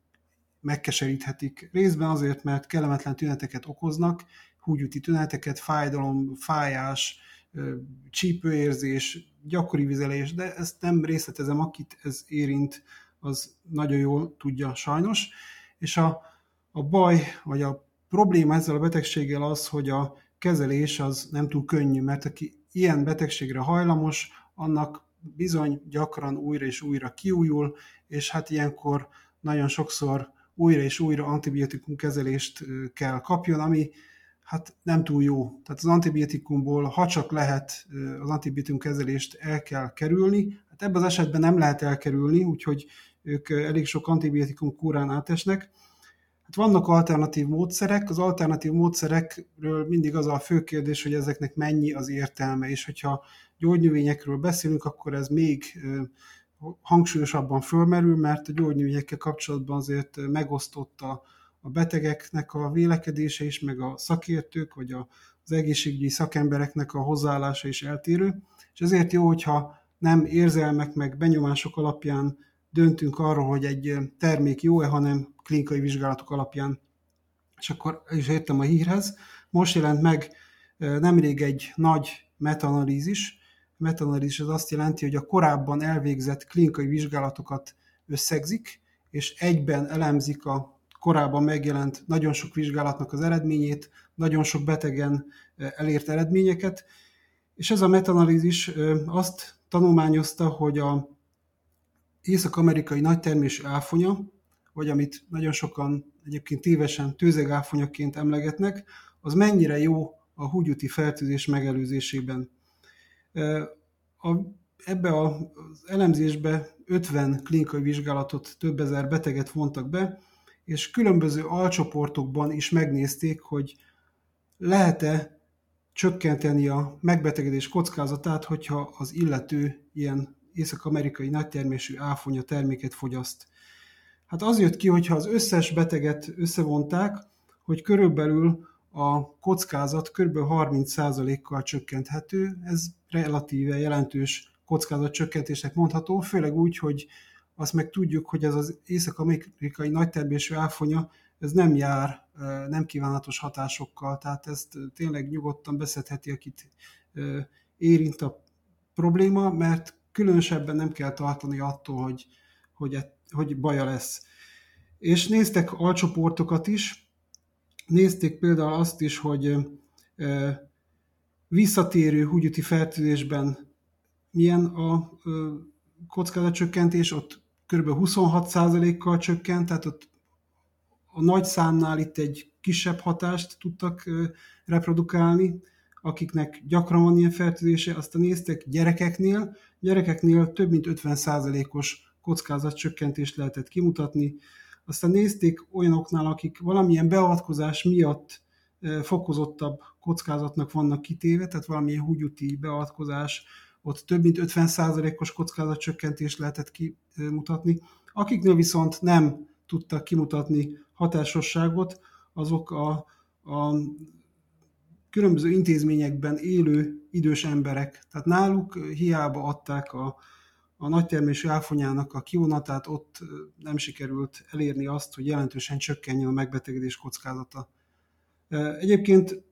megkeseríthetik. 0.62 1.69
Részben 1.71 2.10
azért, 2.10 2.43
mert 2.43 2.65
kellemetlen 2.65 3.15
tüneteket 3.15 3.65
okoznak, 3.65 4.24
húgyúti 4.60 5.00
tüneteket, 5.00 5.60
fájdalom, 5.60 6.36
fájás, 6.36 7.19
csípőérzés, 8.10 9.36
gyakori 9.43 9.86
vizelés, 9.86 10.34
de 10.34 10.56
ezt 10.56 10.82
nem 10.82 11.06
részletezem, 11.06 11.60
akit 11.60 11.98
ez 12.04 12.24
érint, 12.28 12.84
az 13.19 13.56
nagyon 13.69 13.98
jól 13.98 14.36
tudja 14.38 14.76
sajnos. 14.76 15.30
És 15.78 15.98
a, 15.98 16.21
a 16.71 16.84
baj, 16.84 17.24
vagy 17.43 17.62
a 17.62 17.88
probléma 18.10 18.56
ezzel 18.56 18.76
a 18.76 18.80
betegséggel 18.80 19.43
az, 19.43 19.67
hogy 19.67 19.89
a 19.89 20.24
kezelés 20.45 20.99
az 20.99 21.27
nem 21.31 21.49
túl 21.49 21.65
könnyű, 21.65 22.01
mert 22.01 22.25
aki 22.25 22.53
ilyen 22.71 23.03
betegségre 23.03 23.60
hajlamos, 23.60 24.29
annak 24.55 25.08
bizony 25.19 25.81
gyakran 25.89 26.38
újra 26.38 26.65
és 26.65 26.81
újra 26.81 27.13
kiújul, 27.13 27.75
és 28.08 28.31
hát 28.31 28.49
ilyenkor 28.49 29.08
nagyon 29.39 29.67
sokszor 29.67 30.29
újra 30.55 30.81
és 30.81 30.99
újra 30.99 31.25
antibiotikum 31.25 31.95
kezelést 31.95 32.65
kell 32.93 33.19
kapjon, 33.19 33.60
ami 33.60 33.89
hát 34.43 34.75
nem 34.84 35.03
túl 35.03 35.23
jó. 35.23 35.62
Tehát 35.63 35.81
az 35.84 35.86
antibiotikumból, 35.86 36.84
ha 36.84 37.08
csak 37.08 37.31
lehet, 37.31 37.86
az 38.21 38.29
antibiotikum 38.29 38.79
kezelést 38.79 39.38
el 39.39 39.62
kell 39.62 39.93
kerülni. 39.93 40.60
Hát 40.69 40.81
ebben 40.81 41.01
az 41.01 41.08
esetben 41.08 41.41
nem 41.41 41.58
lehet 41.58 41.81
elkerülni, 41.81 42.43
úgyhogy 42.43 42.86
ők 43.21 43.49
elég 43.49 43.86
sok 43.86 44.08
antibiotikum 44.08 44.75
kúrán 44.75 45.10
átesnek. 45.10 45.69
Hát 46.45 46.55
vannak 46.55 46.88
alternatív 46.88 47.47
módszerek, 47.47 48.10
az 48.10 48.19
alternatív 48.19 48.71
módszerekről 48.71 49.88
mindig 49.88 50.15
az 50.15 50.27
a 50.27 50.39
fő 50.39 50.63
kérdés, 50.63 51.03
hogy 51.03 51.13
ezeknek 51.13 51.55
mennyi 51.55 51.93
az 51.93 52.10
értelme, 52.10 52.69
és 52.69 52.86
hogyha 52.86 53.23
gyógynövényekről 53.58 54.38
beszélünk, 54.38 54.84
akkor 54.84 55.13
ez 55.13 55.27
még 55.27 55.63
hangsúlyosabban 56.81 57.62
fölmerül, 57.62 58.15
mert 58.15 58.47
a 58.47 58.51
gyógynövényekkel 58.51 59.17
kapcsolatban 59.17 59.77
azért 59.77 60.17
megosztott 60.31 61.01
a, 61.01 61.21
a 61.62 61.69
betegeknek 61.69 62.53
a 62.53 62.71
vélekedése 62.71 63.45
is, 63.45 63.60
meg 63.60 63.79
a 63.79 63.97
szakértők, 63.97 64.73
vagy 64.73 64.91
a, 64.91 65.08
az 65.43 65.51
egészségügyi 65.51 66.10
szakembereknek 66.10 66.93
a 66.93 67.01
hozzáállása 67.01 67.67
is 67.67 67.84
eltérő, 67.84 68.41
és 68.73 68.79
ezért 68.79 69.13
jó, 69.13 69.27
hogyha 69.27 69.75
nem 69.97 70.25
érzelmek 70.25 70.93
meg 70.93 71.17
benyomások 71.17 71.77
alapján 71.77 72.38
döntünk 72.75 73.19
arról, 73.19 73.45
hogy 73.45 73.65
egy 73.65 73.97
termék 74.19 74.61
jó-e, 74.61 74.88
hanem 74.88 75.33
klinikai 75.43 75.79
vizsgálatok 75.79 76.31
alapján. 76.31 76.79
És 77.57 77.69
akkor 77.69 78.03
is 78.09 78.27
értem 78.27 78.59
a 78.59 78.63
hírhez. 78.63 79.15
Most 79.49 79.75
jelent 79.75 80.01
meg 80.01 80.29
nemrég 80.77 81.41
egy 81.41 81.71
nagy 81.75 82.09
metaanalízis. 82.38 83.38
A 83.69 83.83
metaanalízis 83.83 84.39
az 84.39 84.49
azt 84.49 84.69
jelenti, 84.69 85.05
hogy 85.05 85.15
a 85.15 85.25
korábban 85.25 85.83
elvégzett 85.83 86.47
klinikai 86.47 86.88
vizsgálatokat 86.88 87.75
összegzik, 88.07 88.81
és 89.09 89.35
egyben 89.38 89.89
elemzik 89.89 90.45
a 90.45 90.79
korábban 90.99 91.43
megjelent 91.43 92.03
nagyon 92.07 92.33
sok 92.33 92.53
vizsgálatnak 92.53 93.13
az 93.13 93.21
eredményét, 93.21 93.89
nagyon 94.15 94.43
sok 94.43 94.63
betegen 94.63 95.25
elért 95.55 96.09
eredményeket, 96.09 96.85
és 97.55 97.71
ez 97.71 97.81
a 97.81 97.88
metaanalízis 97.88 98.71
azt 99.05 99.55
tanulmányozta, 99.69 100.47
hogy 100.47 100.77
a 100.77 101.14
észak-amerikai 102.27 102.99
nagytermésű 102.99 103.65
áfonya, 103.65 104.19
vagy 104.73 104.89
amit 104.89 105.25
nagyon 105.29 105.51
sokan 105.51 106.13
egyébként 106.25 106.61
tévesen 106.61 107.17
tőzegáfonyaként 107.17 108.15
emlegetnek, 108.15 108.83
az 109.21 109.33
mennyire 109.33 109.79
jó 109.79 110.09
a 110.33 110.49
húgyúti 110.49 110.88
fertőzés 110.88 111.45
megelőzésében. 111.45 112.49
A, 114.17 114.35
ebbe 114.85 115.19
az 115.19 115.33
elemzésbe 115.85 116.75
50 116.85 117.43
klinikai 117.43 117.81
vizsgálatot, 117.81 118.55
több 118.59 118.79
ezer 118.79 119.07
beteget 119.07 119.49
vontak 119.49 119.89
be, 119.89 120.19
és 120.63 120.91
különböző 120.91 121.43
alcsoportokban 121.43 122.51
is 122.51 122.69
megnézték, 122.69 123.41
hogy 123.41 123.75
lehet-e 124.57 125.39
csökkenteni 125.93 126.67
a 126.67 126.97
megbetegedés 127.01 127.67
kockázatát, 127.67 128.43
hogyha 128.43 128.93
az 128.97 129.13
illető 129.13 129.89
ilyen 129.93 130.35
észak-amerikai 130.56 131.30
nagytermésű 131.30 131.98
áfonya 131.98 132.41
terméket 132.41 132.94
fogyaszt. 132.94 133.48
Hát 134.26 134.41
az 134.41 134.60
jött 134.60 134.76
ki, 134.76 134.88
hogyha 134.88 135.15
az 135.15 135.26
összes 135.26 135.74
beteget 135.74 136.32
összevonták, 136.38 137.18
hogy 137.63 137.82
körülbelül 137.82 138.68
a 138.91 139.38
kockázat 139.39 140.12
kb. 140.12 140.38
30%-kal 140.38 141.63
csökkenthető. 141.63 142.58
Ez 142.63 142.86
relatíve 143.10 143.78
jelentős 143.78 144.52
kockázatcsökkentésnek 144.65 145.74
mondható, 145.74 146.20
főleg 146.20 146.56
úgy, 146.56 146.78
hogy 146.78 147.08
azt 147.56 147.74
meg 147.74 147.89
tudjuk, 147.89 148.30
hogy 148.30 148.44
ez 148.44 148.56
az 148.56 148.80
észak-amerikai 148.86 149.89
nagytermésű 149.89 150.56
áfonya, 150.56 151.10
ez 151.39 151.52
nem 151.52 151.76
jár 151.76 152.24
nem 152.70 152.86
kívánatos 152.86 153.39
hatásokkal, 153.39 154.18
tehát 154.18 154.48
ezt 154.48 154.78
tényleg 154.94 155.30
nyugodtan 155.30 155.78
beszedheti, 155.78 156.32
akit 156.32 156.72
érint 157.78 158.22
a 158.22 158.44
probléma, 158.94 159.50
mert 159.50 159.98
különösebben 160.15 160.75
nem 160.75 160.91
kell 160.91 161.13
tartani 161.13 161.60
attól, 161.60 162.04
hogy, 162.04 162.25
hogy, 162.73 162.97
hogy 163.30 163.60
baja 163.60 163.86
lesz. 163.86 164.23
És 164.97 165.28
néztek 165.28 165.73
alcsoportokat 165.73 166.67
is, 166.67 167.10
nézték 167.86 168.39
például 168.39 168.73
azt 168.73 169.01
is, 169.01 169.17
hogy 169.17 169.56
visszatérő 171.47 172.25
húgyüti 172.25 172.62
fertőzésben 172.62 173.73
milyen 174.32 174.65
a 174.65 175.19
kockázatcsökkentés, 176.08 177.12
ott 177.12 177.41
kb. 177.65 177.88
26%-kal 177.89 179.17
csökkent, 179.17 179.67
tehát 179.67 179.86
ott 179.86 180.10
a 181.06 181.21
nagy 181.21 181.43
számnál 181.43 181.99
itt 181.99 182.17
egy 182.17 182.51
kisebb 182.62 182.99
hatást 182.99 183.60
tudtak 183.60 184.10
reprodukálni, 184.65 185.62
akiknek 186.06 186.62
gyakran 186.68 187.04
van 187.04 187.18
ilyen 187.18 187.32
fertőzése, 187.32 187.94
aztán 187.94 188.22
néztek 188.22 188.63
gyerekeknél, 188.70 189.56
gyerekeknél 189.80 190.54
több 190.54 190.70
mint 190.70 190.88
50%-os 190.89 192.15
kockázatcsökkentést 192.22 193.36
lehetett 193.36 193.68
kimutatni, 193.68 194.36
aztán 194.86 195.12
nézték 195.12 195.65
olyanoknál, 195.72 196.26
akik 196.26 196.60
valamilyen 196.60 197.10
beavatkozás 197.10 197.84
miatt 197.84 198.41
fokozottabb 199.02 199.80
kockázatnak 200.00 200.72
vannak 200.72 201.02
kitéve, 201.02 201.48
tehát 201.48 201.65
valamilyen 201.65 202.02
húgyúti 202.02 202.56
beavatkozás, 202.56 203.46
ott 203.82 204.00
több 204.00 204.22
mint 204.24 204.38
50%-os 204.41 205.34
kockázatcsökkentést 205.34 206.38
lehetett 206.38 206.72
kimutatni. 206.72 207.80
Akiknél 208.13 208.56
viszont 208.56 209.02
nem 209.02 209.48
tudtak 209.65 210.04
kimutatni 210.04 210.78
hatásosságot, 210.94 212.00
azok 212.34 212.72
a, 212.72 212.89
a 213.44 213.74
különböző 215.15 215.49
intézményekben 215.49 216.38
élő 216.38 217.08
idős 217.12 217.45
emberek. 217.45 218.04
Tehát 218.12 218.28
náluk 218.28 218.78
hiába 218.78 219.43
adták 219.43 219.93
a, 219.93 220.15
a 220.78 220.88
nagytermésű 220.88 221.47
áfonyának 221.47 222.13
a 222.13 222.21
kivonatát, 222.21 222.88
ott 222.88 223.19
nem 223.58 223.78
sikerült 223.78 224.45
elérni 224.51 224.86
azt, 224.86 225.15
hogy 225.15 225.25
jelentősen 225.28 225.78
csökkenjen 225.78 226.28
a 226.28 226.32
megbetegedés 226.32 226.95
kockázata. 226.95 227.69
Egyébként 228.80 229.43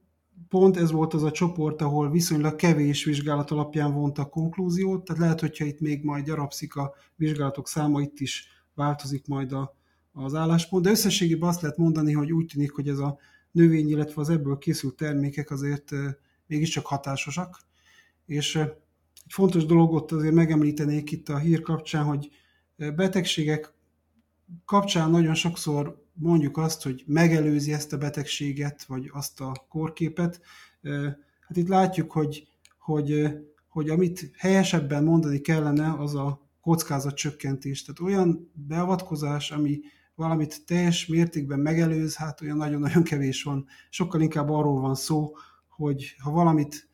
pont 0.50 0.78
ez 0.78 0.92
volt 0.92 1.14
az 1.14 1.24
a 1.24 1.32
csoport, 1.32 1.82
ahol 1.82 2.12
viszonylag 2.12 2.56
kevés 2.56 3.04
vizsgálat 3.04 3.52
alapján 3.52 3.94
vontak 3.94 4.30
konklúziót, 4.30 5.04
tehát 5.06 5.22
lehet, 5.22 5.40
hogyha 5.40 5.66
itt 5.66 5.80
még 5.80 6.04
majd 6.04 6.26
gyarapszik 6.26 6.76
a 6.76 6.94
vizsgálatok 7.16 7.68
száma, 7.68 8.02
itt 8.02 8.20
is 8.20 8.48
változik 8.76 9.28
majd 9.28 9.52
a, 9.52 9.78
az 10.12 10.34
álláspont, 10.34 10.84
de 10.84 10.90
összességében 10.90 11.50
azt 11.50 11.62
lehet 11.62 11.78
mondani, 11.78 12.14
hogy 12.14 12.32
úgy 12.32 12.46
tűnik, 12.46 12.72
hogy 12.72 12.88
ez 12.88 12.98
a 12.98 13.18
növény, 13.54 13.90
illetve 13.90 14.22
az 14.22 14.30
ebből 14.30 14.58
készült 14.58 14.96
termékek 14.96 15.52
azért 15.52 15.92
mégiscsak 16.48 16.86
hatásosak, 16.86 17.60
és 18.26 18.56
egy 18.56 19.32
fontos 19.32 19.66
dolog 19.66 19.94
ott 19.94 20.12
azért 20.12 20.34
megemlítenék 20.34 21.12
itt 21.12 21.30
a 21.30 21.38
hír 21.38 21.62
kapcsán, 21.62 22.04
hogy 22.04 22.30
betegségek 22.76 23.74
kapcsán 24.66 25.10
nagyon 25.10 25.34
sokszor 25.34 26.06
mondjuk 26.14 26.58
azt, 26.58 26.84
hogy 26.84 27.04
megelőzi 27.08 27.74
ezt 27.74 27.94
a 27.94 27.98
betegséget, 27.98 28.84
vagy 28.84 29.10
azt 29.14 29.42
a 29.42 29.66
korképet. 29.70 30.42
Hát 31.40 31.58
itt 31.58 31.68
látjuk, 31.68 32.12
hogy, 32.12 32.48
hogy, 32.80 33.28
hogy 33.68 33.90
amit 33.90 34.32
helyesebben 34.38 35.04
mondani 35.04 35.40
kellene, 35.40 35.94
az 35.94 36.16
a 36.16 36.42
kockázatcsökkentés. 36.62 37.84
Tehát 37.84 38.14
olyan 38.14 38.52
beavatkozás, 38.54 39.52
ami 39.52 39.80
valamit 40.16 40.66
teljes 40.66 41.08
mértékben 41.08 41.60
megelőz, 41.60 42.16
hát 42.16 42.42
olyan 42.42 42.58
nagyon-nagyon 42.58 43.04
kevés 43.04 43.44
van. 43.44 43.66
Sokkal 43.90 44.22
inkább 44.22 44.50
arról 44.50 44.82
van 44.82 44.96
szó, 44.96 45.36
hogy 45.68 46.16
ha 46.20 46.32
valamit 46.32 46.88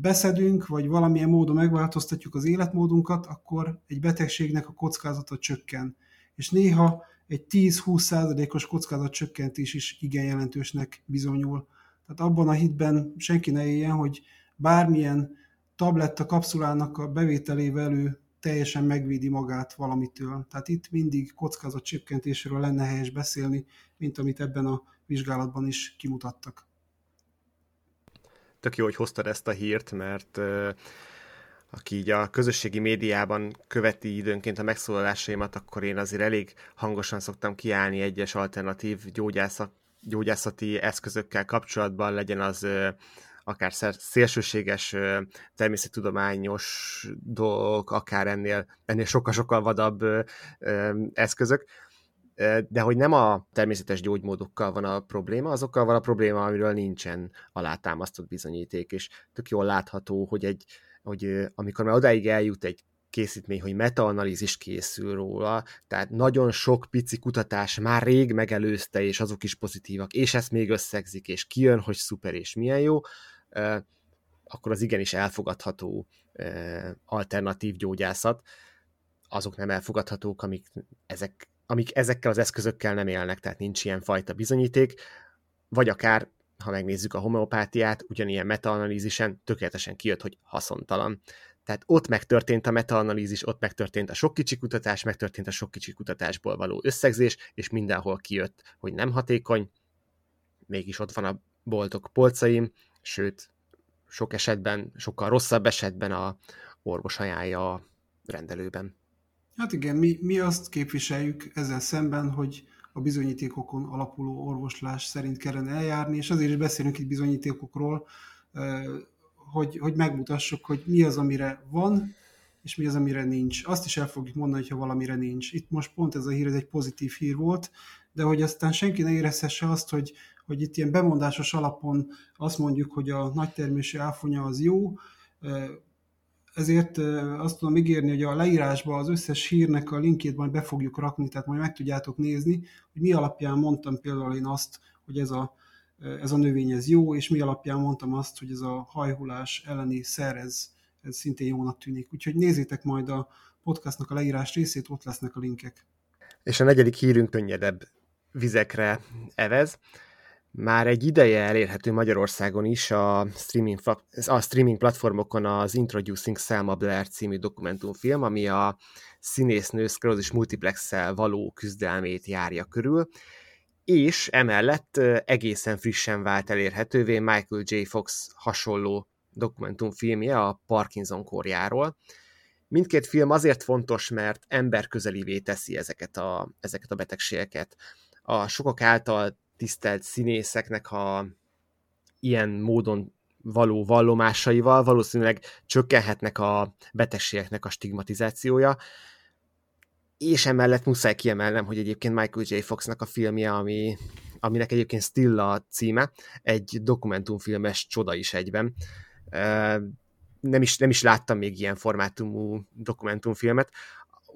beszedünk, 0.00 0.66
vagy 0.66 0.86
valamilyen 0.86 1.28
módon 1.28 1.56
megváltoztatjuk 1.56 2.34
az 2.34 2.44
életmódunkat, 2.44 3.26
akkor 3.26 3.80
egy 3.86 4.00
betegségnek 4.00 4.68
a 4.68 4.72
kockázata 4.72 5.38
csökken. 5.38 5.96
És 6.34 6.50
néha 6.50 7.02
egy 7.26 7.44
10-20 7.50 7.98
százalékos 7.98 8.66
kockázatcsökkentés 8.66 9.74
is 9.74 9.98
igen 10.00 10.24
jelentősnek 10.24 11.02
bizonyul. 11.06 11.66
Tehát 12.06 12.30
abban 12.30 12.48
a 12.48 12.52
hitben 12.52 13.14
senki 13.16 13.50
ne 13.50 13.66
éljen, 13.66 13.90
hogy 13.90 14.20
bármilyen 14.56 15.30
tabletta 15.76 16.26
kapszulának 16.26 16.98
a 16.98 17.08
bevételével 17.08 17.92
ő 17.92 18.20
teljesen 18.46 18.84
megvédi 18.84 19.28
magát 19.28 19.74
valamitől. 19.74 20.46
Tehát 20.50 20.68
itt 20.68 20.90
mindig 20.90 21.34
kockázatcsökkentésről 21.34 22.60
lenne 22.60 22.84
helyes 22.84 23.10
beszélni, 23.10 23.66
mint 23.96 24.18
amit 24.18 24.40
ebben 24.40 24.66
a 24.66 24.82
vizsgálatban 25.06 25.66
is 25.66 25.94
kimutattak. 25.98 26.66
Tök 28.60 28.76
jó, 28.76 28.84
hogy 28.84 28.94
hoztad 28.94 29.26
ezt 29.26 29.48
a 29.48 29.50
hírt, 29.50 29.92
mert 29.92 30.40
aki 31.70 31.96
így 31.96 32.10
a 32.10 32.30
közösségi 32.30 32.78
médiában 32.78 33.56
követi 33.66 34.16
időnként 34.16 34.58
a 34.58 34.62
megszólalásaimat, 34.62 35.56
akkor 35.56 35.84
én 35.84 35.96
azért 35.96 36.22
elég 36.22 36.52
hangosan 36.74 37.20
szoktam 37.20 37.54
kiállni 37.54 38.00
egyes 38.00 38.34
alternatív 38.34 39.04
gyógyászak, 39.12 39.72
gyógyászati 40.00 40.78
eszközökkel 40.78 41.44
kapcsolatban, 41.44 42.12
legyen 42.12 42.40
az 42.40 42.66
akár 43.48 43.72
szélsőséges 43.92 44.96
természettudományos 45.54 47.06
dolgok, 47.20 47.90
akár 47.90 48.26
ennél, 48.26 48.66
ennél 48.84 49.04
sokkal-sokkal 49.04 49.62
vadabb 49.62 50.04
eszközök. 51.12 51.64
de 52.68 52.80
hogy 52.80 52.96
nem 52.96 53.12
a 53.12 53.46
természetes 53.52 54.00
gyógymódokkal 54.00 54.72
van 54.72 54.84
a 54.84 55.00
probléma, 55.00 55.50
azokkal 55.50 55.84
van 55.84 55.94
a 55.94 56.00
probléma, 56.00 56.44
amiről 56.44 56.72
nincsen 56.72 57.30
alátámasztott 57.52 58.28
bizonyíték, 58.28 58.92
és 58.92 59.08
tök 59.32 59.48
jól 59.48 59.64
látható, 59.64 60.24
hogy, 60.24 60.44
egy, 60.44 60.64
hogy 61.02 61.48
amikor 61.54 61.84
már 61.84 61.94
odáig 61.94 62.28
eljut 62.28 62.64
egy 62.64 62.84
készítmény, 63.10 63.60
hogy 63.60 63.74
metaanalízis 63.74 64.56
készül 64.56 65.14
róla, 65.14 65.64
tehát 65.86 66.10
nagyon 66.10 66.50
sok 66.50 66.86
pici 66.90 67.18
kutatás 67.18 67.78
már 67.78 68.02
rég 68.02 68.32
megelőzte, 68.32 69.02
és 69.02 69.20
azok 69.20 69.44
is 69.44 69.54
pozitívak, 69.54 70.12
és 70.12 70.34
ezt 70.34 70.50
még 70.50 70.70
összegzik, 70.70 71.28
és 71.28 71.44
kijön, 71.44 71.80
hogy 71.80 71.94
szuper 71.94 72.34
és 72.34 72.54
milyen 72.54 72.80
jó, 72.80 73.00
akkor 74.44 74.72
az 74.72 74.80
igenis 74.80 75.12
elfogadható 75.12 76.06
alternatív 77.04 77.76
gyógyászat. 77.76 78.46
Azok 79.28 79.56
nem 79.56 79.70
elfogadhatók, 79.70 80.42
amik, 80.42 80.66
ezek, 81.06 81.48
amik 81.66 81.96
ezekkel 81.96 82.30
az 82.30 82.38
eszközökkel 82.38 82.94
nem 82.94 83.08
élnek, 83.08 83.40
tehát 83.40 83.58
nincs 83.58 83.84
ilyen 83.84 84.00
fajta 84.00 84.32
bizonyíték, 84.32 84.94
vagy 85.68 85.88
akár 85.88 86.28
ha 86.64 86.70
megnézzük 86.70 87.14
a 87.14 87.18
homeopátiát, 87.18 88.04
ugyanilyen 88.08 88.46
metaanalízisen 88.46 89.40
tökéletesen 89.44 89.96
kijött, 89.96 90.22
hogy 90.22 90.38
haszontalan. 90.42 91.20
Tehát 91.64 91.82
ott 91.86 92.08
megtörtént 92.08 92.66
a 92.66 92.70
metaanalízis, 92.70 93.46
ott 93.46 93.60
megtörtént 93.60 94.10
a 94.10 94.14
sok 94.14 94.34
kicsi 94.34 94.58
kutatás, 94.58 95.02
megtörtént 95.02 95.46
a 95.46 95.50
sok 95.50 95.70
kicsi 95.70 95.92
kutatásból 95.92 96.56
való 96.56 96.80
összegzés, 96.84 97.36
és 97.54 97.68
mindenhol 97.68 98.16
kijött, 98.16 98.62
hogy 98.78 98.94
nem 98.94 99.10
hatékony, 99.10 99.70
mégis 100.66 100.98
ott 100.98 101.12
van 101.12 101.24
a 101.24 101.40
boltok 101.62 102.08
polcaim, 102.12 102.72
sőt, 103.06 103.50
sok 104.08 104.32
esetben, 104.32 104.92
sokkal 104.96 105.28
rosszabb 105.28 105.66
esetben 105.66 106.12
a 106.12 106.38
orvos 106.82 107.18
ajánlja 107.18 107.72
a 107.72 107.86
rendelőben. 108.24 108.96
Hát 109.56 109.72
igen, 109.72 109.96
mi, 109.96 110.18
mi 110.20 110.38
azt 110.38 110.68
képviseljük 110.68 111.50
ezzel 111.54 111.80
szemben, 111.80 112.30
hogy 112.30 112.68
a 112.92 113.00
bizonyítékokon 113.00 113.84
alapuló 113.84 114.46
orvoslás 114.46 115.04
szerint 115.04 115.36
kellene 115.36 115.70
eljárni, 115.70 116.16
és 116.16 116.30
azért 116.30 116.50
is 116.50 116.56
beszélünk 116.56 116.98
itt 116.98 117.06
bizonyítékokról, 117.06 118.06
hogy, 119.34 119.78
hogy 119.78 119.94
megmutassuk, 119.94 120.64
hogy 120.64 120.82
mi 120.86 121.02
az, 121.02 121.16
amire 121.16 121.62
van, 121.70 122.14
és 122.62 122.76
mi 122.76 122.86
az, 122.86 122.94
amire 122.94 123.24
nincs. 123.24 123.66
Azt 123.66 123.86
is 123.86 123.96
el 123.96 124.08
fogjuk 124.08 124.36
mondani, 124.36 124.62
hogyha 124.62 124.76
valamire 124.76 125.14
nincs. 125.14 125.52
Itt 125.52 125.70
most 125.70 125.94
pont 125.94 126.14
ez 126.14 126.26
a 126.26 126.30
hír, 126.30 126.46
ez 126.46 126.54
egy 126.54 126.66
pozitív 126.66 127.12
hír 127.18 127.36
volt, 127.36 127.70
de 128.12 128.22
hogy 128.22 128.42
aztán 128.42 128.72
senki 128.72 129.02
ne 129.02 129.10
érezhesse 129.10 129.70
azt, 129.70 129.90
hogy, 129.90 130.12
hogy 130.46 130.62
itt 130.62 130.76
ilyen 130.76 130.90
bemondásos 130.90 131.54
alapon 131.54 132.06
azt 132.36 132.58
mondjuk, 132.58 132.92
hogy 132.92 133.10
a 133.10 133.30
nagytermésű 133.34 133.98
áfonya 133.98 134.42
az 134.42 134.60
jó, 134.60 134.92
ezért 136.54 136.98
azt 137.38 137.58
tudom 137.58 137.76
ígérni, 137.76 138.08
hogy 138.08 138.22
a 138.22 138.34
leírásba 138.34 138.96
az 138.96 139.08
összes 139.08 139.48
hírnek 139.48 139.92
a 139.92 139.98
linkjét 139.98 140.36
majd 140.36 140.50
be 140.50 140.62
fogjuk 140.62 140.98
rakni, 140.98 141.28
tehát 141.28 141.46
majd 141.46 141.60
meg 141.60 141.72
tudjátok 141.72 142.16
nézni, 142.16 142.64
hogy 142.92 143.02
mi 143.02 143.12
alapján 143.12 143.58
mondtam 143.58 144.00
például 144.00 144.34
én 144.34 144.46
azt, 144.46 144.80
hogy 145.04 145.18
ez 145.18 145.30
a 145.30 145.54
ez 146.20 146.32
a 146.32 146.36
növény 146.36 146.70
ez 146.70 146.88
jó, 146.88 147.14
és 147.14 147.28
mi 147.28 147.40
alapján 147.40 147.78
mondtam 147.78 148.14
azt, 148.14 148.38
hogy 148.38 148.50
ez 148.50 148.60
a 148.60 148.86
hajhulás 148.88 149.62
elleni 149.66 150.02
szer, 150.02 150.36
ez, 150.36 150.70
ez 151.02 151.16
szintén 151.16 151.46
jónak 151.46 151.78
tűnik. 151.78 152.12
Úgyhogy 152.12 152.34
nézzétek 152.34 152.82
majd 152.82 153.08
a 153.08 153.28
podcastnak 153.62 154.10
a 154.10 154.14
leírás 154.14 154.54
részét, 154.54 154.88
ott 154.88 155.04
lesznek 155.04 155.36
a 155.36 155.40
linkek. 155.40 155.86
És 156.42 156.60
a 156.60 156.64
negyedik 156.64 156.94
hírünk 156.94 157.30
könnyedebb 157.30 157.88
vizekre 158.32 159.00
evez. 159.34 159.78
Már 160.58 160.86
egy 160.86 161.04
ideje 161.04 161.42
elérhető 161.42 161.92
Magyarországon 161.92 162.64
is 162.64 162.90
a 162.90 163.26
streaming, 163.34 163.78
a 164.26 164.40
streaming 164.40 164.78
platformokon 164.78 165.44
az 165.44 165.74
Introducing 165.74 166.38
Selma 166.38 166.74
Blair 166.74 167.08
című 167.08 167.36
dokumentumfilm, 167.36 168.22
ami 168.22 168.48
a 168.48 168.76
színésznő 169.20 169.86
szklerózis 169.86 170.30
multiplex 170.30 170.90
való 171.14 171.52
küzdelmét 171.54 172.26
járja 172.26 172.64
körül, 172.64 173.08
és 173.84 174.28
emellett 174.28 174.96
egészen 175.24 175.76
frissen 175.76 176.22
vált 176.22 176.50
elérhetővé 176.50 177.18
Michael 177.18 177.62
J. 177.64 177.84
Fox 177.84 178.28
hasonló 178.34 179.08
dokumentumfilmje 179.30 180.38
a 180.38 180.60
Parkinson 180.66 181.24
korjáról. 181.24 181.96
Mindkét 182.68 183.06
film 183.06 183.30
azért 183.30 183.62
fontos, 183.62 184.08
mert 184.08 184.42
emberközelivé 184.48 185.38
teszi 185.38 185.76
ezeket 185.76 186.16
a, 186.16 186.50
ezeket 186.60 186.90
a 186.90 186.94
betegségeket. 186.94 187.76
A 188.22 188.48
sokak 188.48 188.80
által 188.80 189.38
tisztelt 189.56 190.02
színészeknek 190.02 190.90
a 190.90 191.26
ilyen 192.20 192.48
módon 192.48 193.12
való 193.42 193.84
vallomásaival 193.84 194.82
valószínűleg 194.82 195.40
csökkenhetnek 195.66 196.38
a 196.38 196.76
betegségeknek 196.92 197.64
a 197.64 197.70
stigmatizációja, 197.70 198.76
és 200.18 200.46
emellett 200.46 200.84
muszáj 200.84 201.14
kiemelnem, 201.14 201.64
hogy 201.64 201.78
egyébként 201.78 202.14
Michael 202.14 202.46
J. 202.48 202.60
Foxnak 202.60 203.02
a 203.02 203.06
filmje, 203.06 203.52
ami, 203.52 203.96
aminek 204.38 204.72
egyébként 204.72 205.02
Stilla 205.02 205.66
címe, 205.70 206.12
egy 206.42 206.78
dokumentumfilmes 206.82 207.86
csoda 207.86 208.14
is 208.14 208.34
egyben. 208.34 208.74
Nem 210.40 210.62
is, 210.62 210.78
nem 210.78 210.90
is 210.90 211.02
láttam 211.02 211.38
még 211.38 211.60
ilyen 211.60 211.76
formátumú 211.76 212.60
dokumentumfilmet, 212.72 213.70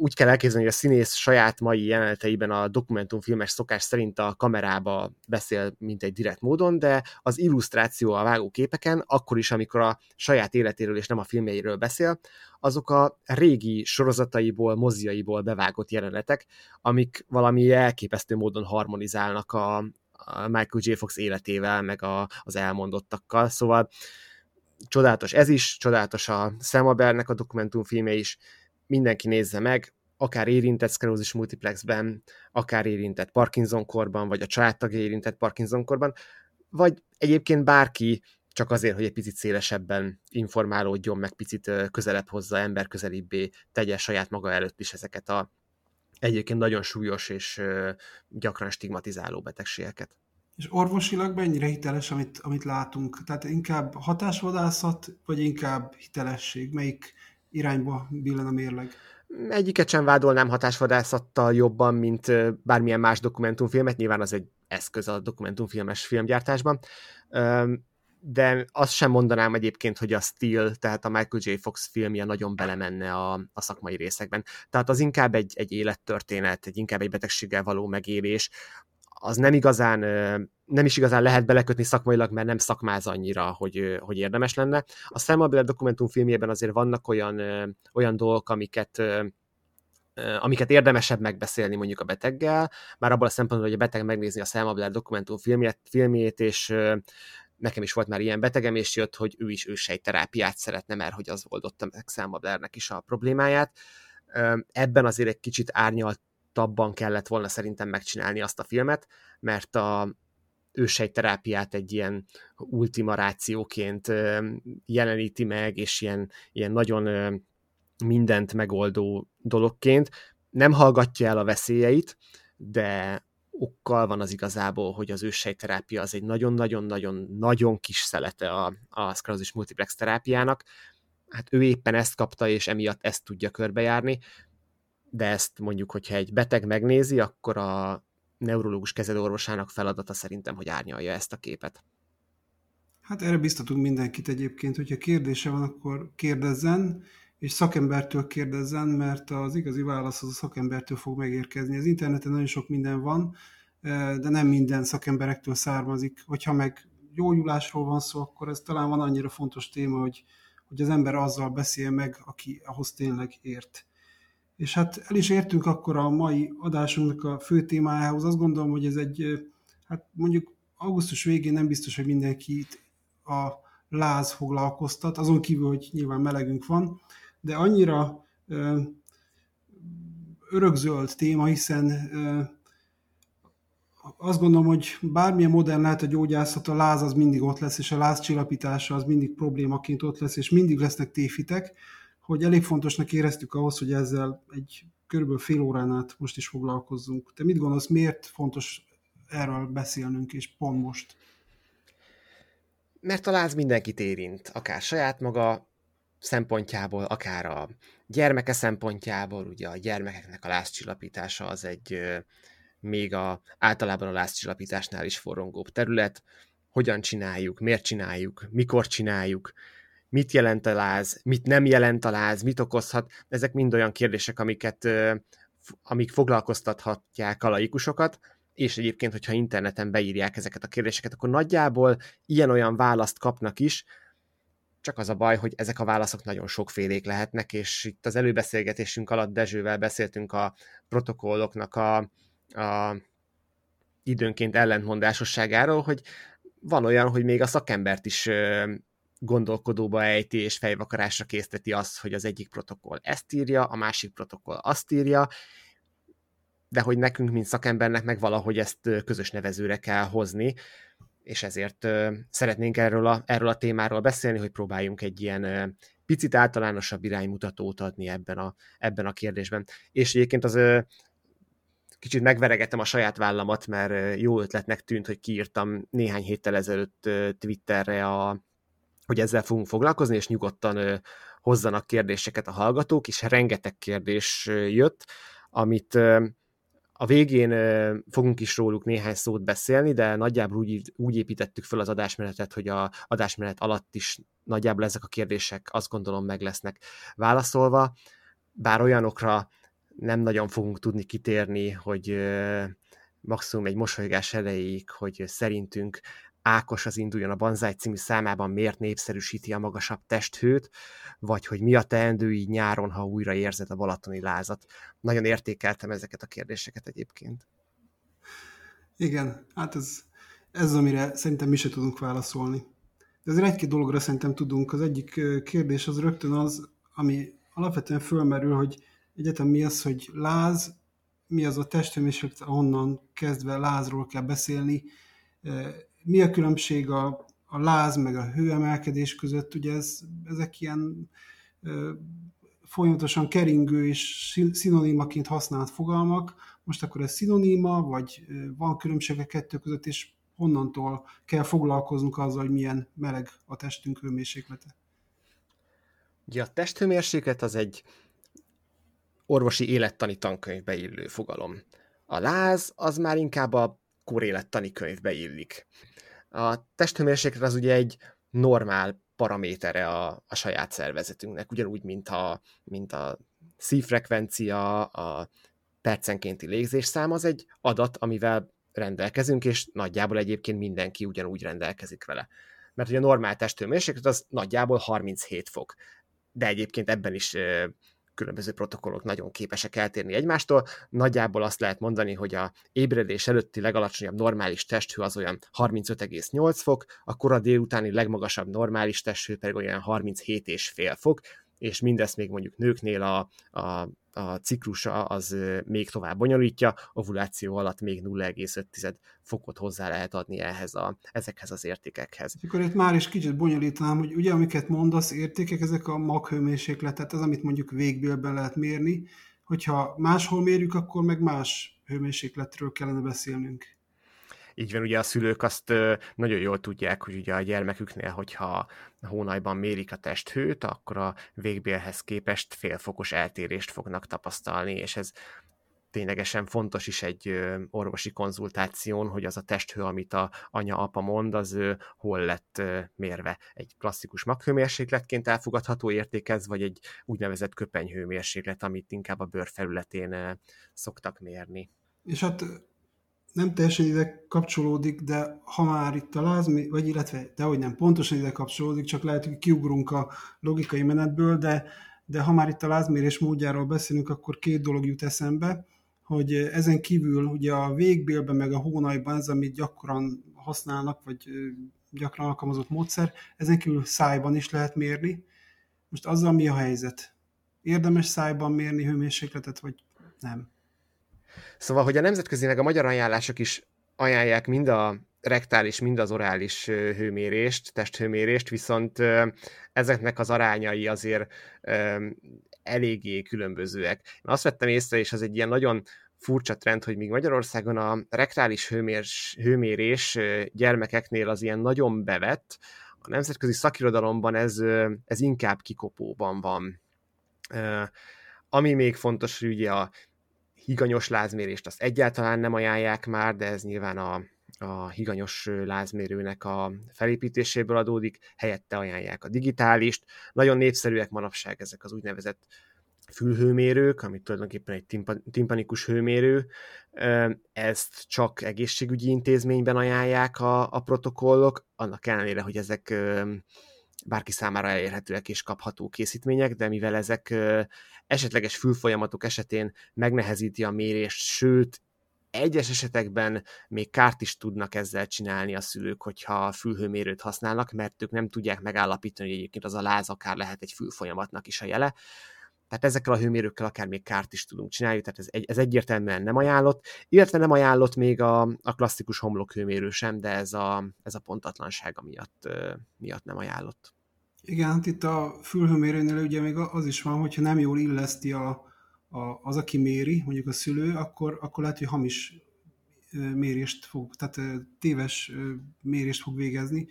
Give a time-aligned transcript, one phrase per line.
[0.01, 5.13] úgy kell elképzelni, hogy a színész saját mai jeleneteiben a dokumentumfilmes szokás szerint a kamerába
[5.29, 10.55] beszél, mint egy direkt módon, de az illusztráció a vágóképeken, akkor is, amikor a saját
[10.55, 12.21] életéről és nem a filmjeiről beszél,
[12.61, 16.47] azok a régi sorozataiból, moziaiból bevágott jelenetek,
[16.81, 19.77] amik valami elképesztő módon harmonizálnak a,
[20.13, 20.93] a Michael J.
[20.93, 23.89] Fox életével, meg a, az elmondottakkal, szóval
[24.89, 28.39] csodálatos ez is, csodálatos a Sam Abernek a dokumentumfilme is,
[28.91, 32.23] mindenki nézze meg, akár érintett szkerózis multiplexben,
[32.53, 36.13] akár érintett Parkinson-korban, vagy a családtagja érintett Parkinson-korban,
[36.71, 38.23] vagy egyébként bárki
[38.53, 44.31] csak azért, hogy egy picit szélesebben informálódjon, meg picit közelebb hozza, ember közelibbé tegye saját
[44.31, 45.53] maga előtt is ezeket a
[46.19, 47.63] egyébként nagyon súlyos és
[48.29, 50.17] gyakran stigmatizáló betegségeket.
[50.57, 53.25] És orvosilag mennyire hiteles, amit, amit látunk?
[53.25, 56.73] Tehát inkább hatásvadászat, vagy inkább hitelesség?
[56.73, 57.13] Melyik
[57.51, 58.91] irányba billen a mérleg?
[59.49, 62.33] Egyiket sem vádolnám hatásvadászattal jobban, mint
[62.63, 66.79] bármilyen más dokumentumfilmet, nyilván az egy eszköz a dokumentumfilmes filmgyártásban,
[68.21, 71.55] de azt sem mondanám egyébként, hogy a Steel, tehát a Michael J.
[71.55, 74.45] Fox filmje nagyon belemenne a, a szakmai részekben.
[74.71, 78.51] Tehát az inkább egy, egy élettörténet, egy inkább egy betegséggel való megélés,
[79.23, 80.01] az nem igazán,
[80.71, 84.85] nem is igazán lehet belekötni szakmailag, mert nem szakmáz annyira, hogy, hogy érdemes lenne.
[85.09, 87.41] A Selma Blair dokumentumfilmjében azért vannak olyan,
[87.93, 89.03] olyan dolgok, amiket
[90.41, 94.45] amiket érdemesebb megbeszélni mondjuk a beteggel, már abban a szempontból, hogy a beteg megnézi a
[94.45, 96.75] Selma Blair dokumentumfilmjét, filmjét, és
[97.57, 101.31] nekem is volt már ilyen betegem, és jött, hogy ő is ősejterápiát szeretne, mert hogy
[101.31, 103.79] az oldotta meg Selma Blairnek is a problémáját.
[104.73, 106.21] Ebben azért egy kicsit árnyalt
[106.53, 109.07] tabban kellett volna szerintem megcsinálni azt a filmet,
[109.41, 110.15] mert a
[110.73, 114.13] ősejterápiát egy ilyen ultima rációként
[114.87, 117.35] jeleníti meg, és ilyen, ilyen nagyon
[118.05, 120.11] mindent megoldó dologként.
[120.51, 122.17] Nem hallgatja el a veszélyeit,
[122.57, 129.15] de okkal van az igazából, hogy az ősejterápia az egy nagyon-nagyon-nagyon-nagyon kis szelete a, a
[129.15, 130.65] szklerózis multiplex terápiának.
[131.29, 134.19] Hát ő éppen ezt kapta, és emiatt ezt tudja körbejárni
[135.11, 138.05] de ezt mondjuk, hogyha egy beteg megnézi, akkor a
[138.41, 141.85] neurológus kezelőorvosának feladata szerintem, hogy árnyalja ezt a képet.
[143.01, 147.03] Hát erre biztatunk mindenkit egyébként, hogyha kérdése van, akkor kérdezzen,
[147.39, 151.77] és szakembertől kérdezzen, mert az igazi válasz az a szakembertől fog megérkezni.
[151.77, 153.35] Az interneten nagyon sok minden van,
[153.81, 156.23] eh, de nem minden szakemberektől származik.
[156.27, 160.25] Hogyha meg gyógyulásról van szó, akkor ez talán van annyira fontos téma, hogy,
[160.69, 163.87] hogy az ember azzal beszél meg, aki ahhoz tényleg ért.
[164.61, 168.25] És hát el is értünk akkor a mai adásunknak a fő témájához.
[168.25, 169.25] Azt gondolom, hogy ez egy,
[169.85, 172.85] hát mondjuk augusztus végén nem biztos, hogy mindenkit
[173.25, 173.49] a
[173.89, 177.01] láz foglalkoztat, azon kívül, hogy nyilván melegünk van,
[177.41, 178.81] de annyira ö,
[180.51, 182.41] örökzöld téma, hiszen ö,
[184.17, 187.93] azt gondolom, hogy bármilyen modern lehet a gyógyászat, a láz az mindig ott lesz, és
[187.93, 191.73] a láz csillapítása az mindig problémaként ott lesz, és mindig lesznek téfitek,
[192.31, 197.33] hogy elég fontosnak éreztük ahhoz, hogy ezzel egy körülbelül fél órán át most is foglalkozzunk.
[197.35, 198.85] Te mit gondolsz, miért fontos
[199.29, 201.17] erről beszélnünk, és pont most?
[203.01, 205.67] Mert a láz mindenkit érint, akár saját maga
[206.19, 207.69] szempontjából, akár a
[208.07, 212.01] gyermeke szempontjából, ugye a gyermekeknek a lázcsillapítása az egy
[212.81, 216.23] még a, általában a lázcsillapításnál is forrongóbb terület.
[216.71, 219.53] Hogyan csináljuk, miért csináljuk, mikor csináljuk,
[220.11, 223.11] mit jelent a láz, mit nem jelent a láz, mit okozhat.
[223.29, 224.89] Ezek mind olyan kérdések, amiket,
[225.83, 228.19] amik foglalkoztathatják a laikusokat,
[228.55, 231.97] és egyébként, hogyha interneten beírják ezeket a kérdéseket, akkor nagyjából
[232.27, 233.85] ilyen-olyan választ kapnak is,
[234.81, 239.11] csak az a baj, hogy ezek a válaszok nagyon sokfélék lehetnek, és itt az előbeszélgetésünk
[239.11, 240.55] alatt Dezsővel beszéltünk a
[240.89, 241.97] protokolloknak a,
[242.49, 242.97] a
[244.03, 246.03] időnként ellentmondásosságáról, hogy
[246.61, 248.29] van olyan, hogy még a szakembert is
[249.23, 254.57] gondolkodóba ejti és fejvakarásra készteti azt, hogy az egyik protokoll ezt írja, a másik protokoll
[254.57, 255.29] azt írja,
[256.69, 260.55] de hogy nekünk, mint szakembernek meg valahogy ezt közös nevezőre kell hozni,
[261.23, 261.87] és ezért
[262.31, 268.09] szeretnénk erről a, erről a témáról beszélni, hogy próbáljunk egy ilyen picit általánosabb iránymutatót adni
[268.09, 269.67] ebben a, ebben a kérdésben.
[269.93, 270.59] És egyébként az
[271.99, 278.07] kicsit megveregettem a saját vállamat, mert jó ötletnek tűnt, hogy kiírtam néhány héttel ezelőtt Twitterre,
[278.07, 278.45] a,
[279.11, 281.03] hogy ezzel fogunk foglalkozni, és nyugodtan
[281.41, 285.05] hozzanak kérdéseket a hallgatók, és rengeteg kérdés jött,
[285.51, 285.95] amit
[286.93, 287.51] a végén
[288.11, 292.69] fogunk is róluk néhány szót beszélni, de nagyjából úgy, úgy építettük fel az adásmenetet, hogy
[292.69, 296.83] a adásmenet alatt is nagyjából ezek a kérdések azt gondolom meg lesznek
[297.15, 297.93] válaszolva,
[298.53, 299.49] bár olyanokra
[299.97, 302.17] nem nagyon fogunk tudni kitérni, hogy
[303.21, 306.01] maximum egy mosolygás elejéig, hogy szerintünk
[306.43, 310.71] Ákos az induljon a Banzai című számában miért népszerűsíti a magasabb testhőt,
[311.19, 314.65] vagy hogy mi a teendő így nyáron, ha újra érzed a balatoni lázat.
[315.01, 317.49] Nagyon értékeltem ezeket a kérdéseket egyébként.
[318.97, 320.03] Igen, hát ez,
[320.51, 322.67] ez amire szerintem mi se tudunk válaszolni.
[323.23, 324.73] De azért egy-két dologra szerintem tudunk.
[324.73, 328.85] Az egyik kérdés az rögtön az, ami alapvetően fölmerül, hogy
[329.17, 330.75] egyetem mi az, hogy láz,
[331.27, 334.83] mi az a testhőmérséklet, ahonnan kezdve lázról kell beszélni,
[336.03, 339.55] mi a különbség a, a láz meg a hőemelkedés között?
[339.55, 341.11] Ugye ez, ezek ilyen
[341.63, 341.93] ö,
[342.63, 346.35] folyamatosan keringő és szinonimaként használt fogalmak.
[346.65, 348.25] Most akkor ez szinoníma, vagy
[348.57, 353.99] van különbség a kettő között, és honnantól kell foglalkoznunk azzal, hogy milyen meleg a testünk
[353.99, 354.77] hőmérséklete?
[356.25, 357.83] Ugye a testhőmérséklet az egy
[359.27, 361.63] orvosi élettani tankönyvbe illő fogalom.
[362.07, 365.67] A láz az már inkább a korélettani könyvbe illik.
[366.31, 367.97] A testhőmérséklet az ugye egy
[368.31, 373.19] normál paramétere a, a saját szervezetünknek, ugyanúgy, mint a, mint a
[373.57, 375.29] szívfrekvencia, a
[375.81, 382.29] percenkénti légzésszám, az egy adat, amivel rendelkezünk, és nagyjából egyébként mindenki ugyanúgy rendelkezik vele.
[382.75, 385.75] Mert ugye a normál testhőmérséklet az nagyjából 37 fok.
[386.33, 387.37] De egyébként ebben is
[388.21, 390.67] különböző protokollok nagyon képesek eltérni egymástól.
[390.89, 396.85] Nagyjából azt lehet mondani, hogy a ébredés előtti legalacsonyabb normális testhő az olyan 35,8 fok,
[397.05, 401.21] a kora délutáni legmagasabb normális testhő pedig olyan 37,5 fok,
[401.59, 403.29] és mindezt még mondjuk nőknél a,
[403.61, 410.39] a, a ciklusa az még tovább bonyolítja, ovuláció alatt még 0,5 fokot hozzá lehet adni
[410.39, 412.35] ehhez a, ezekhez az értékekhez.
[412.43, 417.21] Akkor itt már is kicsit bonyolítanám, hogy ugye amiket mondasz, értékek, ezek a maghőmérsékletet, az,
[417.21, 419.03] amit mondjuk végbélben lehet mérni,
[419.45, 423.65] hogyha máshol mérjük, akkor meg más hőmérsékletről kellene beszélnünk.
[424.55, 425.73] Így van, ugye a szülők azt
[426.15, 428.67] nagyon jól tudják, hogy ugye a gyermeküknél, hogyha
[429.01, 435.13] hónajban mérik a testhőt, akkor a végbélhez képest félfokos eltérést fognak tapasztalni, és ez
[435.91, 437.41] ténylegesen fontos is egy
[437.71, 441.59] orvosi konzultáción, hogy az a testhő, amit a anya-apa mond, az
[441.97, 442.63] hol lett
[442.95, 443.39] mérve.
[443.53, 450.41] Egy klasszikus maghőmérsékletként elfogadható értékez, vagy egy úgynevezett köpenyhőmérséklet, amit inkább a bőr felületén
[450.73, 451.71] szoktak mérni.
[452.03, 452.45] És hát
[453.33, 457.77] nem teljesen ide kapcsolódik, de ha már itt a lázmi, vagy illetve, de hogy nem
[457.77, 460.11] pontosan ide kapcsolódik, csak lehet, hogy kiugrunk a
[460.41, 461.65] logikai menetből, de,
[462.05, 465.69] de ha már itt a lázmérés módjáról beszélünk, akkor két dolog jut eszembe
[466.15, 471.29] hogy ezen kívül ugye a végbélben meg a hónajban ez, amit gyakran használnak, vagy
[471.91, 475.25] gyakran alkalmazott módszer, ezen kívül szájban is lehet mérni.
[475.89, 477.15] Most azzal mi a helyzet?
[477.63, 479.75] Érdemes szájban mérni hőmérsékletet, vagy
[480.21, 480.49] nem?
[481.59, 483.63] Szóval, hogy a nemzetközi meg a magyar ajánlások is
[483.97, 488.99] ajánlják mind a rektális, mind az orális hőmérést, testhőmérést, viszont
[489.73, 491.33] ezeknek az arányai azért
[492.63, 494.01] eléggé különbözőek.
[494.05, 495.83] Én azt vettem észre, és az egy ilyen nagyon
[496.17, 500.19] furcsa trend, hogy míg Magyarországon a rektális hőmérés, hőmérés
[500.53, 502.59] gyermekeknél az ilyen nagyon bevett,
[503.03, 504.59] a nemzetközi szakirodalomban ez,
[505.05, 506.83] ez inkább kikopóban van.
[508.49, 509.91] Ami még fontos, hogy ugye a
[510.71, 514.23] higanyos lázmérést azt egyáltalán nem ajánlják már, de ez nyilván a,
[514.59, 520.05] a higanyos lázmérőnek a felépítéséből adódik, helyette ajánlják a digitálist.
[520.33, 522.47] Nagyon népszerűek manapság ezek az úgynevezett
[523.13, 526.47] fülhőmérők, amit tulajdonképpen egy timpanikus hőmérő,
[527.53, 532.95] ezt csak egészségügyi intézményben ajánlják a, a protokollok, annak ellenére, hogy ezek
[534.07, 537.35] bárki számára elérhetőek és kapható készítmények, de mivel ezek
[538.07, 541.81] esetleges fülfolyamatok esetén megnehezíti a mérést, sőt,
[542.31, 548.11] egyes esetekben még kárt is tudnak ezzel csinálni a szülők, hogyha fülhőmérőt használnak, mert ők
[548.11, 551.95] nem tudják megállapítani, hogy egyébként az a láz akár lehet egy fülfolyamatnak is a jele.
[552.71, 556.23] Tehát ezekkel a hőmérőkkel akár még kárt is tudunk csinálni, tehát ez, egy, ez egyértelműen
[556.23, 561.15] nem ajánlott, illetve nem ajánlott még a, a klasszikus homlokhőmérő sem, de ez a, ez
[561.15, 562.49] a pontatlansága miatt,
[562.97, 563.95] miatt nem ajánlott.
[564.43, 568.49] Igen, hát itt a fülhőmérőnél ugye még az is van, hogyha nem jól illeszti a,
[569.09, 572.35] a, az, aki méri, mondjuk a szülő, akkor, akkor lehet, hogy hamis
[573.35, 574.37] mérést fog, tehát
[574.79, 575.33] téves
[575.81, 576.87] mérést fog végezni.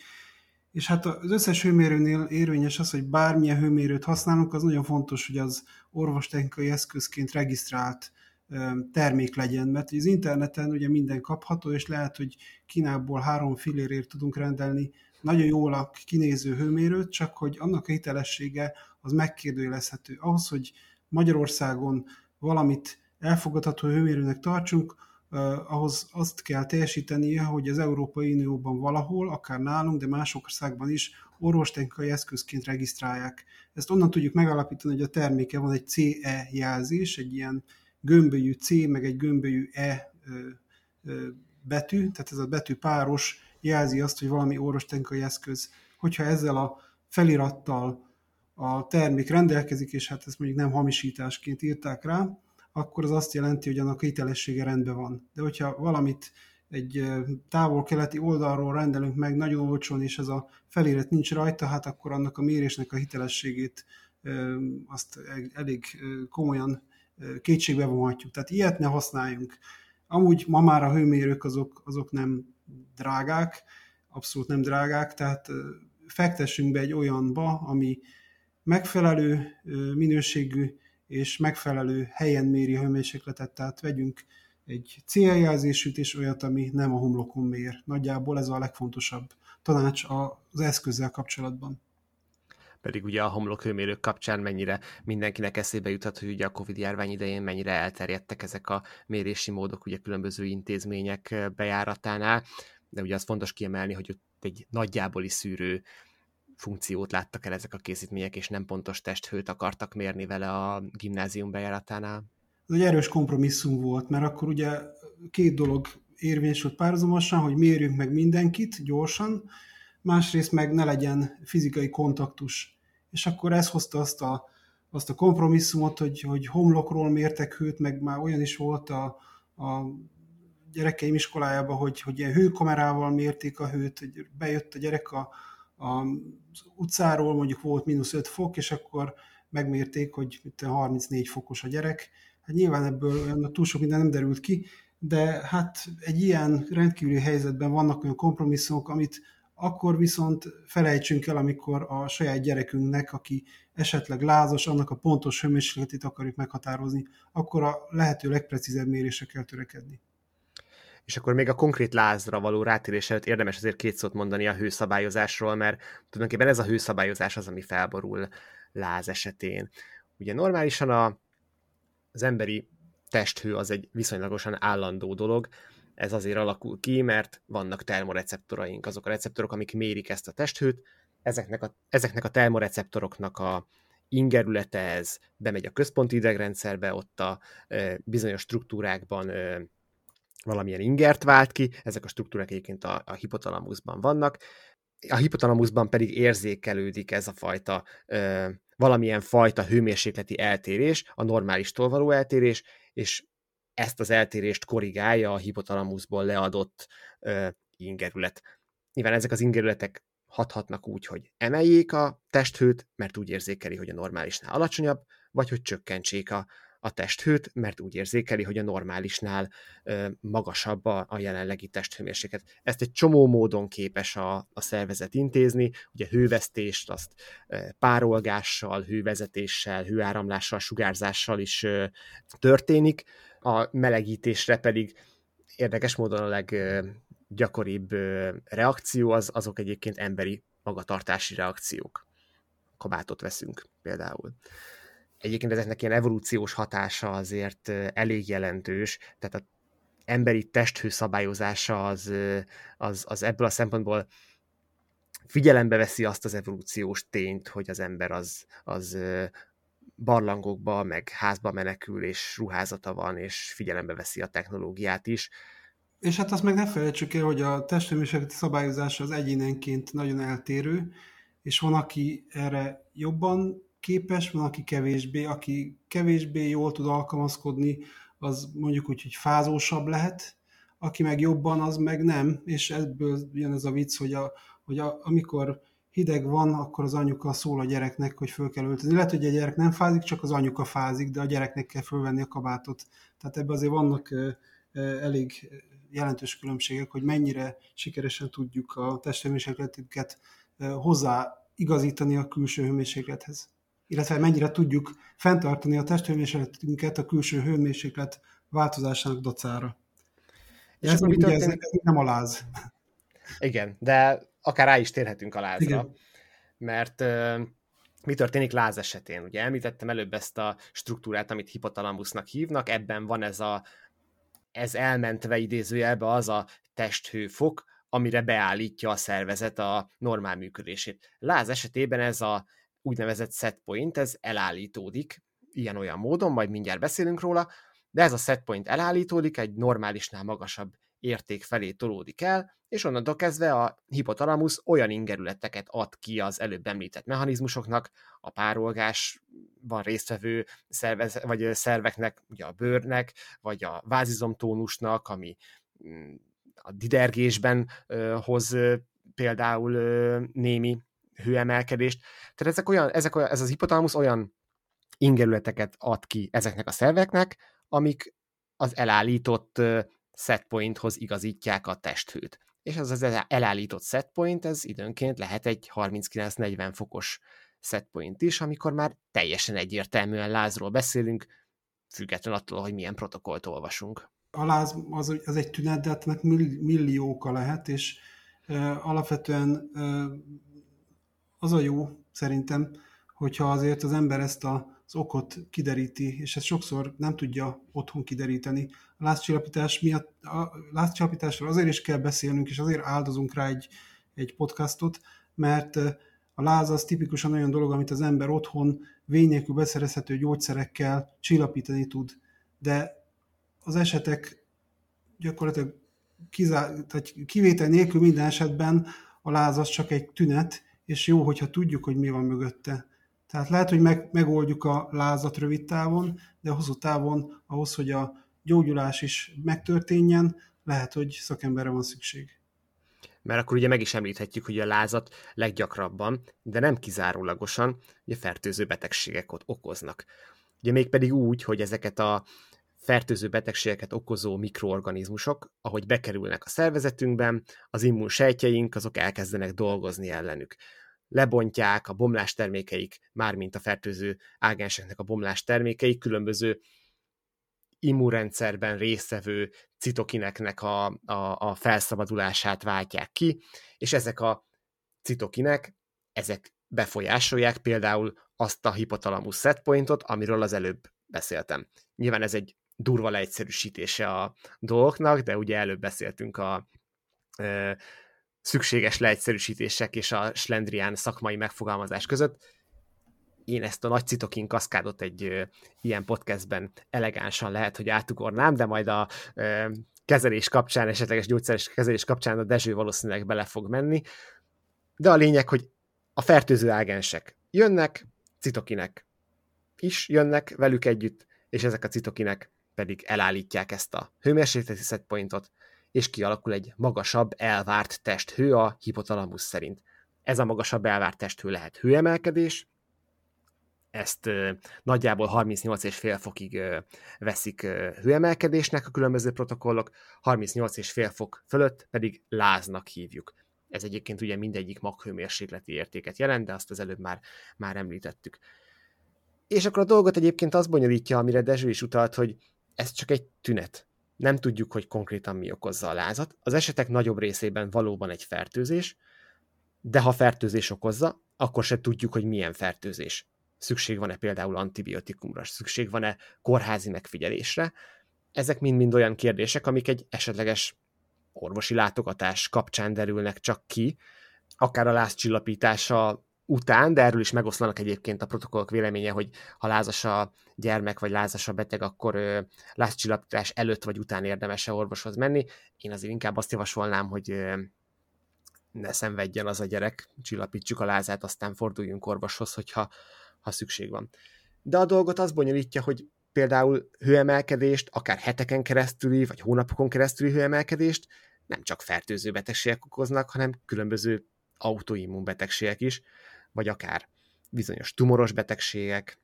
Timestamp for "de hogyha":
55.33-55.75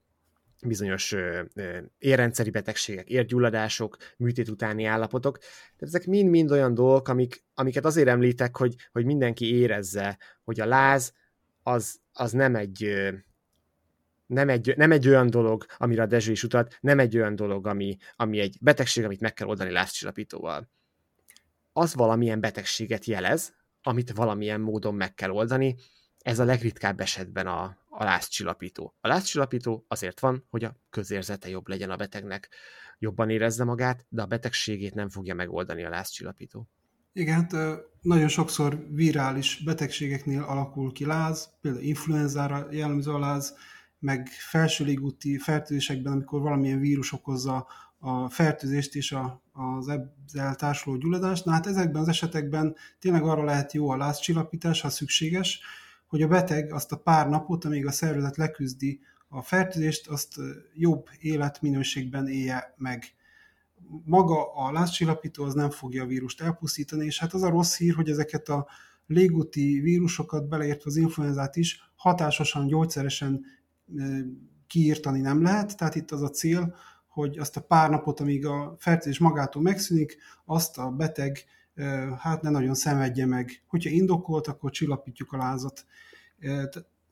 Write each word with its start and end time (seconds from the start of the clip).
bizonyos 0.61 1.11
ö, 1.11 1.41
ö, 1.53 1.77
érrendszeri 1.97 2.49
betegségek, 2.49 3.09
érgyulladások, 3.09 3.97
műtét 4.17 4.49
utáni 4.49 4.85
állapotok. 4.85 5.37
Tehát 5.37 5.79
ezek 5.79 6.05
mind-mind 6.05 6.51
olyan 6.51 6.73
dolgok, 6.73 7.07
amik, 7.07 7.43
amiket 7.53 7.85
azért 7.85 8.07
említek, 8.07 8.57
hogy, 8.57 8.75
hogy 8.91 9.05
mindenki 9.05 9.55
érezze, 9.55 10.17
hogy 10.43 10.59
a 10.59 10.65
láz 10.65 11.13
az, 11.63 11.99
az 12.13 12.31
nem 12.31 12.55
egy 12.55 12.95
nem 14.25 14.49
egy, 14.49 14.73
nem 14.77 14.91
egy 14.91 15.07
olyan 15.07 15.29
dolog, 15.29 15.65
amire 15.77 16.01
a 16.01 16.05
Dezső 16.05 16.31
is 16.31 16.43
utalt, 16.43 16.77
nem 16.81 16.99
egy 16.99 17.17
olyan 17.17 17.35
dolog, 17.35 17.67
ami, 17.67 17.97
ami 18.15 18.39
egy 18.39 18.57
betegség, 18.61 19.03
amit 19.03 19.19
meg 19.19 19.33
kell 19.33 19.47
oldani 19.47 19.71
lázcsillapítóval. 19.71 20.69
Az 21.73 21.95
valamilyen 21.95 22.39
betegséget 22.39 23.05
jelez, 23.05 23.53
amit 23.83 24.11
valamilyen 24.11 24.61
módon 24.61 24.95
meg 24.95 25.13
kell 25.13 25.29
oldani, 25.29 25.75
ez 26.25 26.39
a 26.39 26.43
legritkább 26.43 26.99
esetben 26.99 27.47
a, 27.47 27.77
a 27.89 28.03
lázcsillapító. 28.03 28.95
A 29.01 29.07
lázcsillapító 29.07 29.85
azért 29.87 30.19
van, 30.19 30.45
hogy 30.49 30.63
a 30.63 30.75
közérzete 30.89 31.49
jobb 31.49 31.67
legyen 31.67 31.89
a 31.89 31.95
betegnek, 31.95 32.49
jobban 32.99 33.29
érezze 33.29 33.63
magát, 33.63 34.05
de 34.09 34.21
a 34.21 34.25
betegségét 34.25 34.93
nem 34.93 35.09
fogja 35.09 35.35
megoldani 35.35 35.83
a 35.83 35.89
lázcsillapító. 35.89 36.67
Igen, 37.13 37.35
hát 37.35 37.79
nagyon 38.01 38.27
sokszor 38.27 38.85
virális 38.91 39.61
betegségeknél 39.65 40.41
alakul 40.41 40.91
ki 40.91 41.05
láz, 41.05 41.49
például 41.61 41.83
influenzára 41.83 42.67
jellemző 42.71 43.11
a 43.11 43.19
láz, 43.19 43.55
meg 43.99 44.27
felső 44.27 44.85
légúti 44.85 45.37
fertőzésekben, 45.37 46.13
amikor 46.13 46.41
valamilyen 46.41 46.79
vírus 46.79 47.11
okozza 47.11 47.67
a 47.97 48.29
fertőzést 48.29 48.95
és 48.95 49.11
a, 49.11 49.41
az 49.51 49.87
ezzel 49.87 50.55
társuló 50.55 50.97
gyulladást. 50.97 51.45
Na 51.45 51.51
hát 51.51 51.67
ezekben 51.67 52.01
az 52.01 52.07
esetekben 52.07 52.75
tényleg 52.99 53.23
arra 53.23 53.43
lehet 53.43 53.73
jó 53.73 53.89
a 53.89 53.97
lázcsillapítás, 53.97 54.81
ha 54.81 54.89
szükséges, 54.89 55.61
hogy 56.07 56.21
a 56.21 56.27
beteg 56.27 56.73
azt 56.73 56.91
a 56.91 56.97
pár 56.97 57.29
napot, 57.29 57.65
amíg 57.65 57.85
a 57.85 57.91
szervezet 57.91 58.37
leküzdi 58.37 58.99
a 59.27 59.41
fertőzést, 59.41 60.07
azt 60.07 60.35
jobb 60.73 61.07
életminőségben 61.19 62.27
élje 62.27 62.73
meg. 62.77 63.03
Maga 64.03 64.53
a 64.53 64.71
lázcsillapító 64.71 65.43
az 65.43 65.53
nem 65.53 65.69
fogja 65.69 66.03
a 66.03 66.07
vírust 66.07 66.41
elpusztítani, 66.41 67.05
és 67.05 67.19
hát 67.19 67.33
az 67.33 67.43
a 67.43 67.49
rossz 67.49 67.77
hír, 67.77 67.95
hogy 67.95 68.09
ezeket 68.09 68.49
a 68.49 68.67
légúti 69.07 69.79
vírusokat, 69.79 70.47
beleértve 70.47 70.89
az 70.89 70.95
influenzát 70.95 71.55
is, 71.55 71.91
hatásosan, 71.95 72.67
gyógyszeresen 72.67 73.45
kiírtani 74.67 75.19
nem 75.19 75.41
lehet, 75.41 75.77
tehát 75.77 75.95
itt 75.95 76.11
az 76.11 76.21
a 76.21 76.29
cél, 76.29 76.75
hogy 77.07 77.37
azt 77.37 77.57
a 77.57 77.61
pár 77.61 77.89
napot, 77.89 78.19
amíg 78.19 78.45
a 78.45 78.75
fertőzés 78.79 79.19
magától 79.19 79.61
megszűnik, 79.61 80.17
azt 80.45 80.77
a 80.77 80.89
beteg 80.89 81.45
hát 82.17 82.41
ne 82.41 82.49
nagyon 82.49 82.73
szenvedje 82.73 83.25
meg. 83.25 83.63
Hogyha 83.67 83.89
indokolt, 83.89 84.47
akkor 84.47 84.71
csillapítjuk 84.71 85.31
a 85.31 85.37
lázat. 85.37 85.85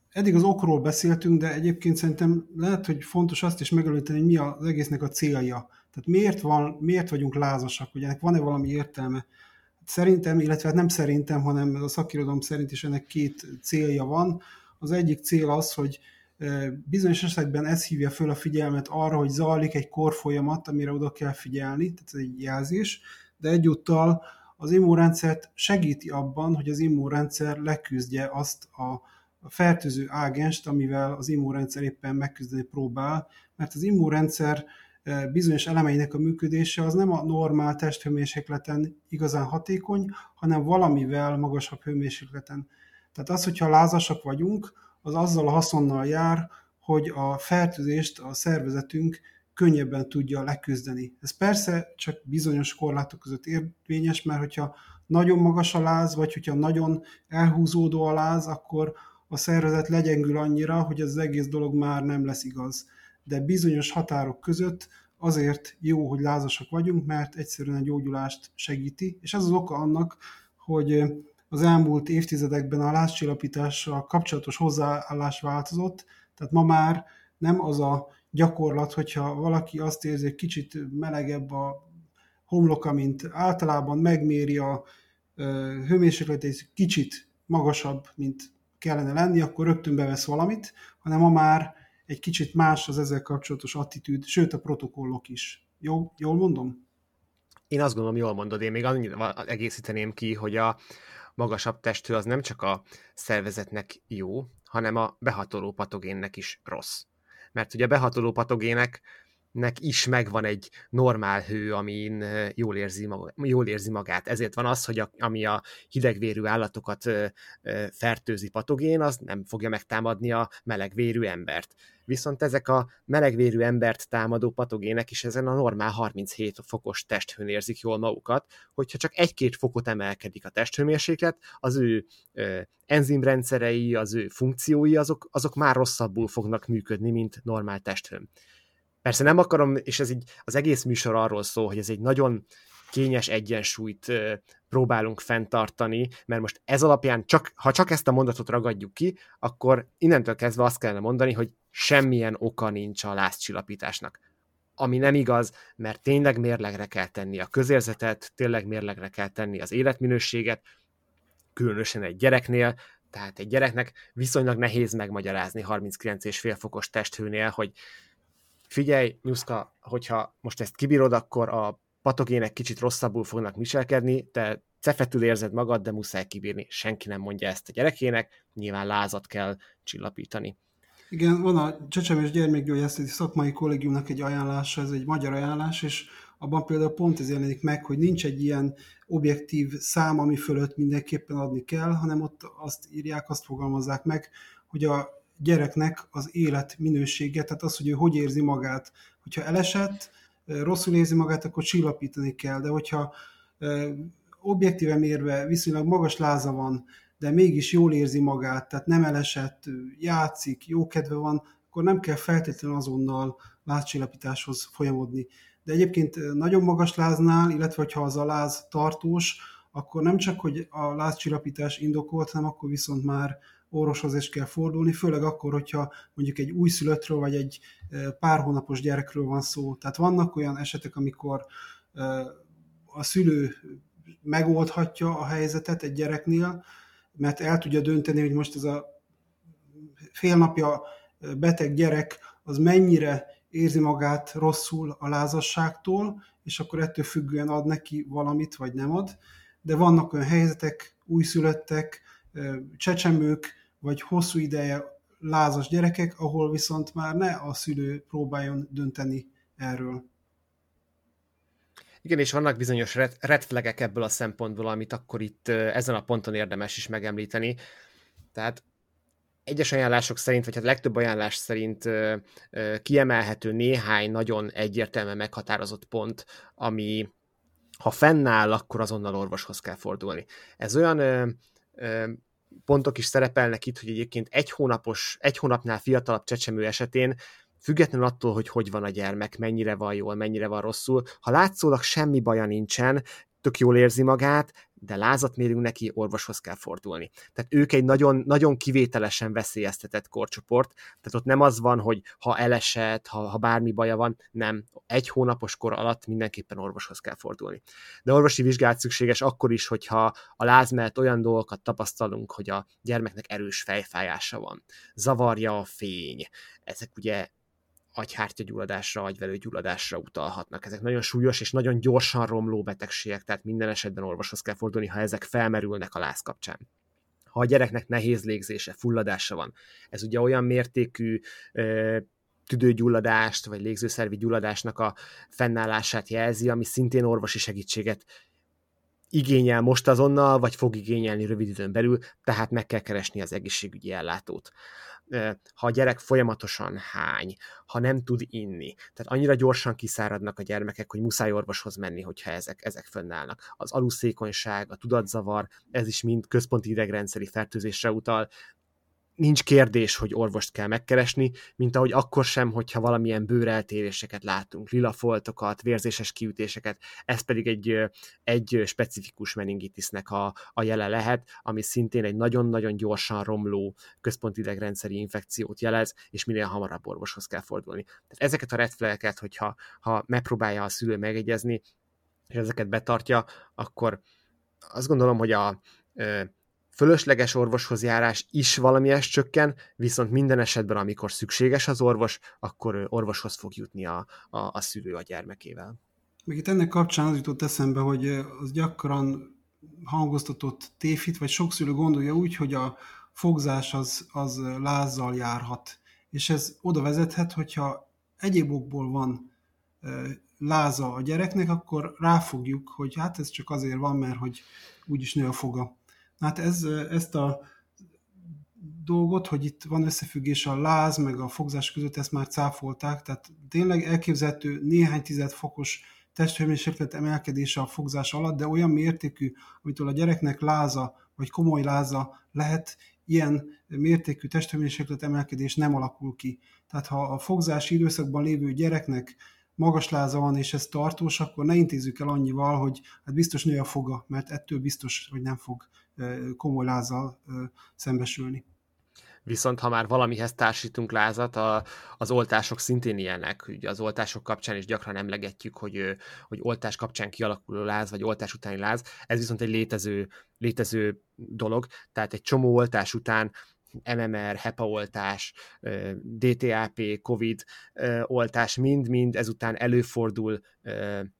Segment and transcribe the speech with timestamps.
[0.09, 4.37] Eddig az okról beszéltünk, de egyébként szerintem lehet, hogy fontos azt is megelőteni, hogy mi
[4.37, 5.67] az egésznek a célja.
[5.91, 9.25] Tehát miért, van, miért vagyunk lázasak, hogy ennek van-e valami értelme?
[9.85, 14.41] Szerintem, illetve hát nem szerintem, hanem a szakirodalom szerint is ennek két célja van.
[14.79, 15.99] Az egyik cél az, hogy
[16.85, 21.31] Bizonyos esetekben ez hívja föl a figyelmet arra, hogy zajlik egy korfolyamat, amire oda kell
[21.31, 23.01] figyelni, tehát ez egy jelzés,
[23.37, 24.23] de egyúttal
[24.63, 29.01] az immunrendszert segíti abban, hogy az immunrendszer leküzdje azt a
[29.49, 34.65] fertőző ágenst, amivel az immunrendszer éppen megküzdeni próbál, mert az immunrendszer
[35.31, 42.67] bizonyos elemeinek a működése az nem a normál testhőmérsékleten igazán hatékony, hanem valamivel magasabb hőmérsékleten.
[43.13, 46.49] Tehát az, hogyha lázasak vagyunk, az azzal a haszonnal jár,
[46.79, 49.19] hogy a fertőzést a szervezetünk
[49.53, 51.17] könnyebben tudja leküzdeni.
[51.21, 54.75] Ez persze csak bizonyos korlátok között érvényes, mert hogyha
[55.05, 58.93] nagyon magas a láz, vagy hogyha nagyon elhúzódó a láz, akkor
[59.27, 62.85] a szervezet legyengül annyira, hogy az egész dolog már nem lesz igaz.
[63.23, 64.87] De bizonyos határok között
[65.17, 70.17] azért jó, hogy lázasak vagyunk, mert egyszerűen a gyógyulást segíti, és ez az oka annak,
[70.57, 71.03] hogy
[71.49, 77.05] az elmúlt évtizedekben a lázcsillapítással kapcsolatos hozzáállás változott, tehát ma már
[77.37, 81.91] nem az a gyakorlat, hogyha valaki azt érzi, hogy kicsit melegebb a
[82.45, 84.83] homloka, mint általában megméri a
[85.87, 88.43] hőmérsékletét kicsit magasabb, mint
[88.77, 91.73] kellene lenni, akkor rögtön bevesz valamit, hanem ma már
[92.05, 95.67] egy kicsit más az ezzel kapcsolatos attitűd, sőt a protokollok is.
[95.79, 96.87] Jó, jól mondom?
[97.67, 99.15] Én azt gondolom, jól mondod, én még annyit
[99.45, 100.77] egészíteném ki, hogy a
[101.35, 107.03] magasabb testű az nem csak a szervezetnek jó, hanem a behatoló patogénnek is rossz.
[107.53, 109.01] Mert ugye behatoló patogének
[109.53, 112.25] nek is megvan egy normál hő, amin
[112.55, 114.27] jól érzi, maga, jól érzi magát.
[114.27, 117.09] Ezért van az, hogy a, ami a hidegvérű állatokat
[117.91, 121.75] fertőzi patogén, az nem fogja megtámadni a melegvérű embert.
[122.05, 127.79] Viszont ezek a melegvérű embert támadó patogének is ezen a normál 37 fokos testhőn érzik
[127.79, 134.27] jól magukat, hogyha csak egy-két fokot emelkedik a testhőmérséklet, az ő ö, enzimrendszerei, az ő
[134.27, 138.29] funkciói, azok, azok már rosszabbul fognak működni, mint normál testhőn.
[139.03, 142.45] Persze nem akarom, és ez így az egész műsor arról szól, hogy ez egy nagyon
[142.91, 144.11] kényes egyensúlyt
[144.69, 149.87] próbálunk fenntartani, mert most ez alapján, csak, ha csak ezt a mondatot ragadjuk ki, akkor
[149.97, 154.19] innentől kezdve azt kellene mondani, hogy semmilyen oka nincs a lázcsillapításnak.
[154.75, 159.71] Ami nem igaz, mert tényleg mérlegre kell tenni a közérzetet, tényleg mérlegre kell tenni az
[159.71, 160.61] életminőséget,
[161.53, 162.75] különösen egy gyereknél,
[163.09, 167.71] tehát egy gyereknek viszonylag nehéz megmagyarázni 39,5 fokos testhőnél, hogy
[168.73, 175.23] figyelj, Nyuszka, hogyha most ezt kibírod, akkor a patogének kicsit rosszabbul fognak viselkedni, te cefetül
[175.23, 176.65] érzed magad, de muszáj kibírni.
[176.69, 180.57] Senki nem mondja ezt a gyerekének, nyilván lázat kell csillapítani.
[181.09, 186.05] Igen, van a Csecsemés Gyermekgyógyászati Szakmai Kollégiumnak egy ajánlása, ez egy magyar ajánlás, és
[186.37, 188.73] abban például pont ez jelenik meg, hogy nincs egy ilyen
[189.07, 194.29] objektív szám, ami fölött mindenképpen adni kell, hanem ott azt írják, azt fogalmazzák meg,
[194.67, 198.91] hogy a gyereknek az élet minősége, tehát az, hogy ő hogy érzi magát.
[199.23, 200.11] Hogyha elesett,
[200.45, 203.13] rosszul érzi magát, akkor csillapítani kell, de hogyha
[204.41, 206.85] objektíven mérve viszonylag magas láza van,
[207.17, 209.63] de mégis jól érzi magát, tehát nem elesett,
[209.99, 215.27] játszik, jó kedve van, akkor nem kell feltétlenül azonnal lázcsillapításhoz folyamodni.
[215.63, 219.37] De egyébként nagyon magas láznál, illetve ha az a láz tartós,
[219.71, 223.37] akkor nem csak, hogy a lázcsillapítás indokolt, hanem akkor viszont már
[223.73, 227.59] orvoshoz is kell fordulni, főleg akkor, hogyha mondjuk egy újszülöttről vagy egy
[228.19, 229.75] pár hónapos gyerekről van szó.
[229.75, 231.45] Tehát vannak olyan esetek, amikor
[232.85, 233.55] a szülő
[234.21, 236.63] megoldhatja a helyzetet egy gyereknél,
[237.13, 238.85] mert el tudja dönteni, hogy most ez a
[240.11, 240.81] fél napja
[241.37, 248.05] beteg gyerek az mennyire érzi magát rosszul a lázasságtól, és akkor ettől függően ad neki
[248.09, 249.17] valamit, vagy nem ad.
[249.61, 252.01] De vannak olyan helyzetek, újszülöttek,
[252.77, 253.53] csecsemők,
[253.83, 254.83] vagy hosszú ideje
[255.19, 259.25] lázas gyerekek, ahol viszont már ne a szülő próbáljon dönteni
[259.55, 260.03] erről.
[262.01, 262.97] Igen, és vannak bizonyos
[263.39, 267.55] flagek ebből a szempontból, amit akkor itt ezen a ponton érdemes is megemlíteni.
[268.31, 268.63] Tehát
[269.43, 271.89] egyes ajánlások szerint, vagy hát legtöbb ajánlás szerint
[272.81, 276.25] kiemelhető néhány nagyon egyértelműen meghatározott pont,
[276.55, 277.09] ami
[277.79, 280.25] ha fennáll, akkor azonnal orvoshoz kell fordulni.
[280.57, 280.99] Ez olyan
[282.65, 287.15] pontok is szerepelnek itt, hogy egyébként egy hónapos, egy hónapnál fiatalabb csecsemő esetén
[287.59, 291.81] függetlenül attól, hogy hogy van a gyermek, mennyire van jól, mennyire van rosszul, ha látszólag
[291.81, 293.03] semmi baja nincsen,
[293.41, 294.53] tök jól érzi magát,
[294.85, 297.11] de lázat mérünk neki, orvoshoz kell fordulni.
[297.33, 302.37] Tehát ők egy nagyon, nagyon kivételesen veszélyeztetett korcsoport, tehát ott nem az van, hogy ha
[302.37, 304.63] elesett, ha, ha bármi baja van, nem.
[304.85, 307.61] Egy hónapos kor alatt mindenképpen orvoshoz kell fordulni.
[308.03, 312.65] De orvosi vizsgálat szükséges akkor is, hogyha a láz mellett olyan dolgokat tapasztalunk, hogy a
[312.81, 314.63] gyermeknek erős fejfájása van,
[314.95, 316.27] zavarja a fény,
[316.63, 317.27] ezek ugye
[317.93, 320.65] agyhártyagyulladásra, agyvelőgyulladásra utalhatnak.
[320.65, 324.99] Ezek nagyon súlyos és nagyon gyorsan romló betegségek, tehát minden esetben orvoshoz kell fordulni, ha
[324.99, 326.59] ezek felmerülnek a láz kapcsán.
[327.25, 329.53] Ha a gyereknek nehéz légzése, fulladása van,
[329.89, 331.19] ez ugye olyan mértékű
[331.53, 331.97] ö,
[332.47, 334.95] tüdőgyulladást vagy légzőszervi gyulladásnak a
[335.29, 338.05] fennállását jelzi, ami szintén orvosi segítséget
[339.09, 343.91] igényel most azonnal, vagy fog igényelni rövid időn belül, tehát meg kell keresni az egészségügyi
[343.91, 344.51] ellátót
[345.53, 347.35] ha a gyerek folyamatosan hány,
[347.65, 348.73] ha nem tud inni.
[348.93, 353.53] Tehát annyira gyorsan kiszáradnak a gyermekek, hogy muszáj orvoshoz menni, hogyha ezek, ezek fönnállnak.
[353.55, 358.29] Az aluszékonyság, a tudatzavar, ez is mind központi idegrendszeri fertőzésre utal.
[359.15, 364.91] Nincs kérdés, hogy orvost kell megkeresni, mint ahogy akkor sem, hogyha valamilyen bőreltéréseket látunk, lila
[364.91, 367.75] foltokat, vérzéses kiütéseket, ez pedig egy,
[368.23, 374.97] egy specifikus meningitisnek a, a jele lehet, ami szintén egy nagyon-nagyon gyorsan romló központi idegrendszeri
[374.97, 377.83] infekciót jelez, és minél hamarabb orvoshoz kell fordulni.
[377.83, 381.61] Tehát ezeket a redflageket, hogyha ha megpróbálja a szülő megegyezni,
[382.27, 384.01] és ezeket betartja, akkor
[384.59, 385.61] azt gondolom, hogy a
[386.75, 393.35] fölösleges orvoshoz járás is valamilyes csökken, viszont minden esetben, amikor szükséges az orvos, akkor orvoshoz
[393.35, 395.75] fog jutni a, a, a szülő a gyermekével.
[396.25, 398.07] Még itt ennek kapcsán az jutott eszembe, hogy
[398.39, 399.35] az gyakran
[399.83, 402.77] hangoztatott tévhit, vagy sok szülő gondolja úgy, hogy a
[403.11, 405.79] fogzás az, az lázzal járhat.
[406.09, 409.31] És ez oda vezethet, hogyha egyéb okból van
[410.37, 414.41] láza a gyereknek, akkor ráfogjuk, hogy hát ez csak azért van, mert hogy
[414.85, 415.75] úgyis nő a foga.
[416.19, 417.41] Hát ez, ezt a
[418.83, 423.31] dolgot, hogy itt van összefüggés a láz meg a fogzás között, ezt már cáfolták, tehát
[423.49, 425.81] tényleg elképzelhető néhány tized fokos
[426.13, 432.19] testhőmérséklet emelkedése a fogzás alatt, de olyan mértékű, amitől a gyereknek láza, vagy komoly láza
[432.31, 436.39] lehet, ilyen mértékű testhőmérséklet emelkedés nem alakul ki.
[436.67, 439.15] Tehát ha a fogzási időszakban lévő gyereknek
[439.55, 443.59] magas láza van, és ez tartós, akkor ne intézzük el annyival, hogy hát biztos nő
[443.59, 445.67] a foga, mert ettől biztos, hogy nem fog
[446.37, 447.19] komoly lázzal
[447.75, 448.45] szembesülni.
[449.25, 451.63] Viszont ha már valamihez társítunk lázat, a,
[451.97, 453.45] az oltások szintén ilyenek.
[453.47, 455.95] Ugye az oltások kapcsán is gyakran emlegetjük, hogy,
[456.27, 458.83] hogy oltás kapcsán kialakuló láz, vagy oltás utáni láz.
[459.05, 461.65] Ez viszont egy létező, létező dolog.
[461.91, 463.31] Tehát egy csomó oltás után
[463.95, 465.33] MMR, HEPA oltás,
[466.01, 467.43] DTAP, COVID
[468.03, 470.39] oltás, mind-mind ezután előfordul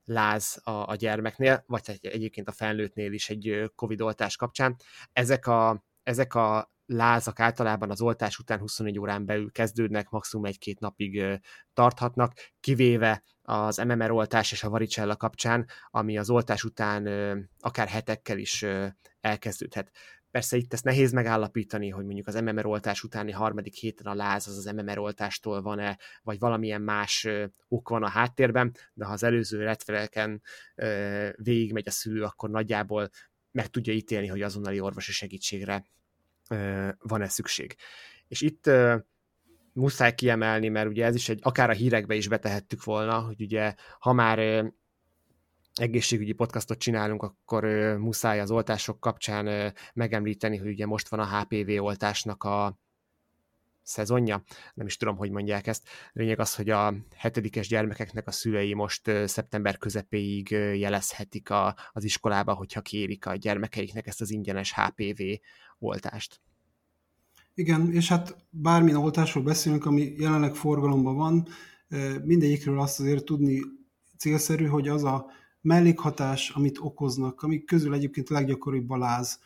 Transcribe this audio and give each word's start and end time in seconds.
láz 0.04 0.60
a, 0.64 0.94
gyermeknél, 0.94 1.64
vagy 1.66 1.98
egyébként 2.00 2.48
a 2.48 2.52
felnőttnél 2.52 3.12
is 3.12 3.30
egy 3.30 3.70
COVID 3.74 4.00
oltás 4.00 4.36
kapcsán. 4.36 4.76
Ezek 5.12 5.46
a, 5.46 5.84
ezek 6.02 6.34
a 6.34 6.72
lázak 6.86 7.40
általában 7.40 7.90
az 7.90 8.00
oltás 8.00 8.38
után 8.38 8.58
24 8.58 8.98
órán 8.98 9.26
belül 9.26 9.52
kezdődnek, 9.52 10.08
maximum 10.10 10.44
egy-két 10.44 10.80
napig 10.80 11.40
tarthatnak, 11.72 12.32
kivéve 12.60 13.22
az 13.42 13.76
MMR 13.76 14.10
oltás 14.10 14.52
és 14.52 14.62
a 14.62 14.68
varicella 14.68 15.16
kapcsán, 15.16 15.66
ami 15.90 16.18
az 16.18 16.30
oltás 16.30 16.64
után 16.64 17.06
akár 17.60 17.88
hetekkel 17.88 18.38
is 18.38 18.64
elkezdődhet. 19.20 19.90
Persze 20.34 20.56
itt 20.56 20.72
ezt 20.72 20.84
nehéz 20.84 21.12
megállapítani, 21.12 21.88
hogy 21.88 22.04
mondjuk 22.04 22.26
az 22.26 22.34
MMR 22.34 22.66
oltás 22.66 23.02
utáni 23.02 23.32
harmadik 23.32 23.74
héten 23.74 24.06
a 24.06 24.14
láz 24.14 24.46
az 24.46 24.56
az 24.56 24.64
MMR 24.64 24.98
oltástól 24.98 25.62
van-e, 25.62 25.98
vagy 26.22 26.38
valamilyen 26.38 26.82
más 26.82 27.28
ok 27.68 27.88
van 27.88 28.02
a 28.02 28.08
háttérben, 28.08 28.76
de 28.94 29.04
ha 29.04 29.12
az 29.12 29.22
előző 29.22 29.62
retfeleken 29.62 30.42
végigmegy 31.36 31.88
a 31.88 31.90
szülő, 31.90 32.22
akkor 32.22 32.50
nagyjából 32.50 33.10
meg 33.50 33.66
tudja 33.66 33.92
ítélni, 33.92 34.26
hogy 34.26 34.42
azonnali 34.42 34.80
orvosi 34.80 35.12
segítségre 35.12 35.84
van-e 36.98 37.28
szükség. 37.28 37.76
És 38.28 38.40
itt 38.40 38.70
muszáj 39.72 40.14
kiemelni, 40.14 40.68
mert 40.68 40.88
ugye 40.88 41.04
ez 41.04 41.14
is 41.14 41.28
egy, 41.28 41.40
akár 41.42 41.70
a 41.70 41.74
hírekbe 41.74 42.14
is 42.14 42.28
betehettük 42.28 42.84
volna, 42.84 43.20
hogy 43.20 43.42
ugye 43.42 43.74
ha 43.98 44.12
már 44.12 44.64
egészségügyi 45.74 46.32
podcastot 46.32 46.78
csinálunk, 46.78 47.22
akkor 47.22 47.64
muszáj 47.98 48.40
az 48.40 48.50
oltások 48.50 49.00
kapcsán 49.00 49.74
megemlíteni, 49.94 50.56
hogy 50.56 50.68
ugye 50.68 50.86
most 50.86 51.08
van 51.08 51.20
a 51.20 51.38
HPV 51.38 51.82
oltásnak 51.82 52.44
a 52.44 52.78
szezonja, 53.82 54.42
nem 54.74 54.86
is 54.86 54.96
tudom, 54.96 55.16
hogy 55.16 55.30
mondják 55.30 55.66
ezt. 55.66 55.88
Lényeg 56.12 56.40
az, 56.40 56.54
hogy 56.54 56.70
a 56.70 56.94
hetedikes 57.16 57.68
gyermekeknek 57.68 58.26
a 58.26 58.30
szülei 58.30 58.74
most 58.74 59.10
szeptember 59.24 59.78
közepéig 59.78 60.50
jelezhetik 60.50 61.50
a, 61.50 61.76
az 61.92 62.04
iskolába, 62.04 62.54
hogyha 62.54 62.80
kérik 62.80 63.26
a 63.26 63.34
gyermekeiknek 63.36 64.06
ezt 64.06 64.20
az 64.20 64.30
ingyenes 64.30 64.74
HPV 64.74 65.22
oltást. 65.78 66.40
Igen, 67.54 67.92
és 67.92 68.08
hát 68.08 68.36
bármilyen 68.50 68.98
oltásról 68.98 69.44
beszélünk, 69.44 69.86
ami 69.86 70.14
jelenleg 70.18 70.54
forgalomban 70.54 71.16
van, 71.16 71.48
mindegyikről 72.24 72.80
azt 72.80 73.00
azért 73.00 73.24
tudni 73.24 73.60
célszerű, 74.18 74.66
hogy 74.66 74.88
az 74.88 75.04
a 75.04 75.26
mellékhatás, 75.64 76.50
amit 76.50 76.78
okoznak, 76.80 77.42
amik 77.42 77.64
közül 77.64 77.94
egyébként 77.94 78.28
leggyakoribb 78.28 78.90
a 78.90 78.96
láz, 78.96 79.38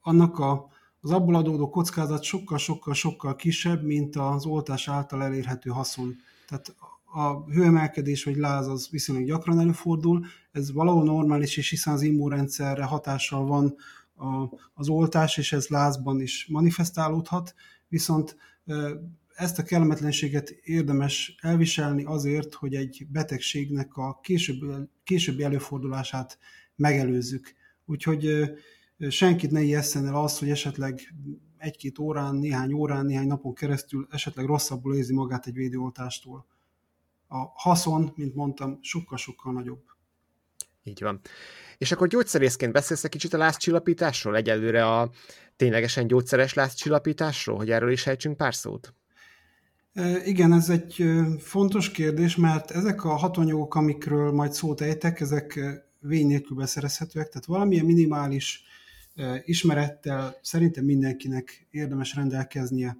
annak 0.00 0.38
a, 0.38 0.68
az 1.00 1.10
abból 1.10 1.34
adódó 1.34 1.68
kockázat 1.68 2.22
sokkal-sokkal-sokkal 2.22 3.36
kisebb, 3.36 3.84
mint 3.84 4.16
az 4.16 4.46
oltás 4.46 4.88
által 4.88 5.22
elérhető 5.22 5.70
haszon. 5.70 6.16
Tehát 6.46 6.74
a 7.04 7.44
hőemelkedés 7.50 8.24
vagy 8.24 8.36
láz 8.36 8.66
az 8.66 8.88
viszonylag 8.90 9.26
gyakran 9.26 9.60
előfordul, 9.60 10.26
ez 10.52 10.72
valahol 10.72 11.04
normális, 11.04 11.56
és 11.56 11.70
hiszen 11.70 11.94
az 11.94 12.02
immunrendszerre 12.02 12.84
hatással 12.84 13.46
van 13.46 13.74
a, 14.16 14.26
az 14.74 14.88
oltás, 14.88 15.36
és 15.36 15.52
ez 15.52 15.68
lázban 15.68 16.20
is 16.20 16.46
manifestálódhat, 16.50 17.54
viszont 17.88 18.36
ezt 19.38 19.58
a 19.58 19.62
kellemetlenséget 19.62 20.50
érdemes 20.50 21.34
elviselni 21.40 22.04
azért, 22.04 22.54
hogy 22.54 22.74
egy 22.74 23.06
betegségnek 23.08 23.96
a 23.96 24.18
későbbi, 24.22 24.66
későbbi 25.04 25.42
előfordulását 25.42 26.38
megelőzzük. 26.76 27.54
Úgyhogy 27.84 28.50
senkit 29.08 29.50
ne 29.50 29.60
ijesszen 29.60 30.06
el 30.06 30.14
az, 30.14 30.38
hogy 30.38 30.50
esetleg 30.50 31.14
egy-két 31.56 31.98
órán, 31.98 32.34
néhány 32.34 32.72
órán, 32.72 33.06
néhány 33.06 33.26
napon 33.26 33.54
keresztül 33.54 34.06
esetleg 34.10 34.46
rosszabbul 34.46 34.94
érzi 34.94 35.14
magát 35.14 35.46
egy 35.46 35.54
védőoltástól. 35.54 36.46
A 37.26 37.38
haszon, 37.54 38.12
mint 38.16 38.34
mondtam, 38.34 38.78
sokkal-sokkal 38.80 39.52
nagyobb. 39.52 39.82
Így 40.82 41.02
van. 41.02 41.20
És 41.76 41.92
akkor 41.92 42.08
gyógyszerészként 42.08 42.72
beszélsz 42.72 43.04
egy 43.04 43.10
kicsit 43.10 43.32
a 43.32 43.38
lázcsillapításról? 43.38 44.36
Egyelőre 44.36 44.86
a 44.86 45.10
ténylegesen 45.56 46.06
gyógyszeres 46.06 46.54
lázcsillapításról, 46.54 47.56
hogy 47.56 47.70
erről 47.70 47.90
is 47.90 48.06
ejtsünk 48.06 48.36
pár 48.36 48.54
szót? 48.54 48.92
Igen, 50.24 50.52
ez 50.52 50.68
egy 50.68 51.04
fontos 51.38 51.90
kérdés, 51.90 52.36
mert 52.36 52.70
ezek 52.70 53.04
a 53.04 53.16
hatóanyagok, 53.16 53.74
amikről 53.74 54.32
majd 54.32 54.52
szót 54.52 54.80
ejtek, 54.80 55.20
ezek 55.20 55.60
vény 56.00 56.26
nélkül 56.26 56.56
beszerezhetőek, 56.56 57.28
tehát 57.28 57.46
valamilyen 57.46 57.84
minimális 57.84 58.62
ismerettel 59.44 60.36
szerintem 60.42 60.84
mindenkinek 60.84 61.66
érdemes 61.70 62.14
rendelkeznie. 62.14 62.98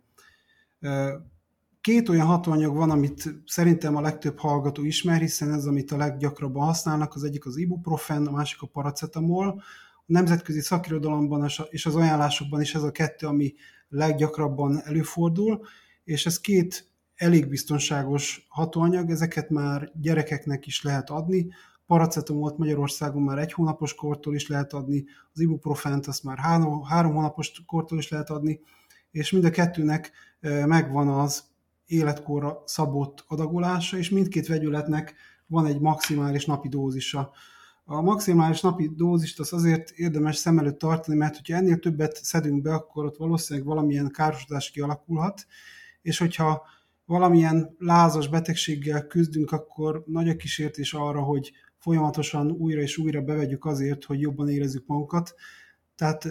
Két 1.80 2.08
olyan 2.08 2.26
hatóanyag 2.26 2.76
van, 2.76 2.90
amit 2.90 3.34
szerintem 3.46 3.96
a 3.96 4.00
legtöbb 4.00 4.38
hallgató 4.38 4.84
ismer, 4.84 5.20
hiszen 5.20 5.52
ez, 5.52 5.64
amit 5.64 5.92
a 5.92 5.96
leggyakrabban 5.96 6.64
használnak, 6.66 7.14
az 7.14 7.24
egyik 7.24 7.46
az 7.46 7.56
ibuprofen, 7.56 8.26
a 8.26 8.30
másik 8.30 8.62
a 8.62 8.66
paracetamol. 8.66 9.48
A 9.96 10.02
nemzetközi 10.06 10.60
szakirodalomban 10.60 11.50
és 11.70 11.86
az 11.86 11.96
ajánlásokban 11.96 12.60
is 12.60 12.74
ez 12.74 12.82
a 12.82 12.92
kettő, 12.92 13.26
ami 13.26 13.54
leggyakrabban 13.88 14.82
előfordul, 14.84 15.66
és 16.04 16.26
ez 16.26 16.40
két 16.40 16.87
elég 17.18 17.48
biztonságos 17.48 18.46
hatóanyag, 18.48 19.10
ezeket 19.10 19.50
már 19.50 19.92
gyerekeknek 20.00 20.66
is 20.66 20.82
lehet 20.82 21.10
adni, 21.10 21.48
paracetamolt 21.86 22.58
Magyarországon 22.58 23.22
már 23.22 23.38
egy 23.38 23.52
hónapos 23.52 23.94
kortól 23.94 24.34
is 24.34 24.48
lehet 24.48 24.72
adni, 24.72 25.04
az 25.32 25.40
ibuprofent 25.40 26.06
azt 26.06 26.24
már 26.24 26.38
három, 26.38 26.82
három 26.82 27.14
hónapos 27.14 27.62
kortól 27.66 27.98
is 27.98 28.08
lehet 28.08 28.30
adni, 28.30 28.60
és 29.10 29.30
mind 29.30 29.44
a 29.44 29.50
kettőnek 29.50 30.12
megvan 30.66 31.08
az 31.08 31.44
életkorra 31.86 32.62
szabott 32.64 33.24
adagolása, 33.28 33.96
és 33.96 34.10
mindkét 34.10 34.46
vegyületnek 34.46 35.14
van 35.46 35.66
egy 35.66 35.80
maximális 35.80 36.44
napi 36.46 36.68
dózisa. 36.68 37.30
A 37.84 38.00
maximális 38.00 38.60
napi 38.60 38.90
dózist 38.96 39.40
az 39.40 39.52
azért 39.52 39.90
érdemes 39.90 40.36
szem 40.36 40.58
előtt 40.58 40.78
tartani, 40.78 41.16
mert 41.16 41.36
hogyha 41.36 41.56
ennél 41.56 41.78
többet 41.78 42.16
szedünk 42.16 42.62
be, 42.62 42.74
akkor 42.74 43.04
ott 43.04 43.16
valószínűleg 43.16 43.68
valamilyen 43.68 44.10
károsodás 44.10 44.70
kialakulhat, 44.70 45.46
és 46.02 46.18
hogyha 46.18 46.62
valamilyen 47.08 47.74
lázas 47.78 48.28
betegséggel 48.28 49.06
küzdünk, 49.06 49.50
akkor 49.50 50.02
nagy 50.06 50.28
a 50.28 50.36
kísértés 50.36 50.92
arra, 50.92 51.22
hogy 51.22 51.52
folyamatosan 51.76 52.50
újra 52.50 52.80
és 52.80 52.98
újra 52.98 53.20
bevegyük 53.20 53.64
azért, 53.64 54.04
hogy 54.04 54.20
jobban 54.20 54.48
érezzük 54.48 54.86
magunkat. 54.86 55.34
Tehát 55.94 56.28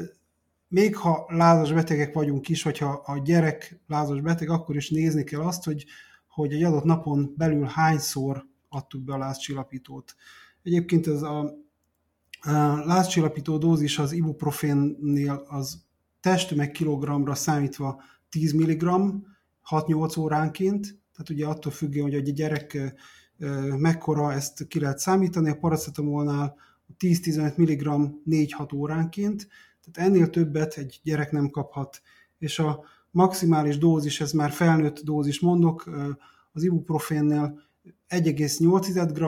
még 0.68 0.96
ha 0.96 1.26
lázas 1.28 1.74
betegek 1.74 2.14
vagyunk 2.14 2.50
is, 2.50 2.64
hogyha 2.64 2.90
a 3.06 3.20
gyerek 3.20 3.82
lázas 3.88 4.22
beteg, 4.22 4.50
akkor 4.50 4.76
is 4.76 4.90
nézni 4.90 5.24
kell 5.24 5.42
azt, 5.42 5.64
hogy, 5.64 5.86
hogy 6.28 6.54
egy 6.54 6.64
adott 6.64 6.84
napon 6.84 7.34
belül 7.38 7.66
hányszor 7.66 8.46
adtuk 8.70 9.04
be 9.04 9.14
a 9.14 9.18
lázcsillapítót. 9.18 10.16
Egyébként 10.64 11.08
ez 11.08 11.22
a, 11.22 11.40
a 12.40 12.52
lázcsillapító 12.86 13.58
dózis 13.58 14.00
az 14.00 14.12
ibuprofénnél 14.12 15.44
az 15.48 15.84
testtömeg 16.20 16.72
kilogramra 16.72 17.36
számítva 17.36 18.02
10 18.30 18.54
mg, 18.54 18.92
6-8 19.70 20.20
óránként, 20.20 20.82
tehát 21.12 21.30
ugye 21.30 21.46
attól 21.46 21.72
függően, 21.72 22.06
hogy 22.06 22.16
a 22.16 22.32
gyerek 22.32 22.96
mekkora, 23.78 24.34
ezt 24.34 24.68
ki 24.68 24.80
lehet 24.80 25.00
számítani, 25.00 25.50
a 25.50 25.58
paracetamolnál 25.58 26.56
10-15 27.00 27.56
mg 27.56 28.12
4-6 28.30 28.76
óránként, 28.76 29.48
tehát 29.82 30.10
ennél 30.10 30.30
többet 30.30 30.74
egy 30.74 31.00
gyerek 31.04 31.32
nem 31.32 31.50
kaphat. 31.50 32.02
És 32.38 32.60
a 32.60 32.84
maximális 33.12 33.78
dózis, 33.78 34.22
ez 34.22 34.32
már 34.32 34.52
felnőtt 34.52 35.00
dózis 35.00 35.40
mondok, 35.40 35.90
az 36.52 36.64
ibuprofénnél 36.64 37.62
1,8 38.10 39.12
g, 39.14 39.22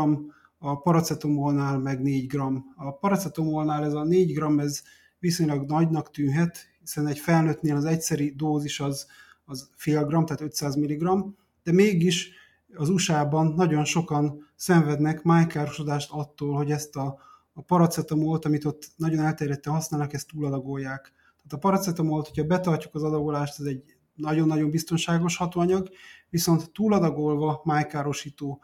a 0.58 0.82
paracetamolnál 0.82 1.78
meg 1.78 2.02
4 2.02 2.28
g. 2.28 2.40
A 2.76 2.98
paracetamolnál 3.00 3.84
ez 3.84 3.94
a 3.94 4.04
4 4.04 4.34
g, 4.34 4.60
ez 4.60 4.82
viszonylag 5.20 5.70
nagynak 5.70 6.12
tűnhet, 6.12 6.58
hiszen 6.80 7.08
egy 7.08 7.20
felnőttnél 7.20 7.76
az 7.76 7.86
egyszeri 7.86 8.34
dózis 8.38 8.80
az, 8.80 9.06
az 9.50 9.70
fél 9.76 10.06
gram, 10.06 10.26
tehát 10.26 10.42
500 10.42 10.76
mg, 10.76 11.26
de 11.64 11.72
mégis 11.72 12.32
az 12.76 12.90
USA-ban 12.90 13.54
nagyon 13.54 13.86
sokan 13.86 14.48
szenvednek 14.56 15.24
májkárosodást 15.24 16.12
attól, 16.12 16.56
hogy 16.56 16.72
ezt 16.72 16.96
a, 16.96 17.20
a 17.54 17.62
paracetamolt, 17.62 18.46
amit 18.46 18.66
ott 18.66 18.88
nagyon 18.96 19.26
elterjedten 19.26 19.74
használnak, 19.74 20.14
ezt 20.14 20.28
túladagolják. 20.28 21.14
Tehát 21.36 21.54
a 21.54 21.58
paracetamolt, 21.58 22.28
hogyha 22.28 22.44
betartjuk 22.44 22.96
az 22.96 23.04
adagolást, 23.04 23.60
ez 23.60 23.66
egy 23.66 23.84
nagyon-nagyon 24.16 24.70
biztonságos 24.70 25.38
hatóanyag, 25.38 25.90
viszont 26.30 26.72
túladagolva 26.72 27.62
májkárosító. 27.64 28.64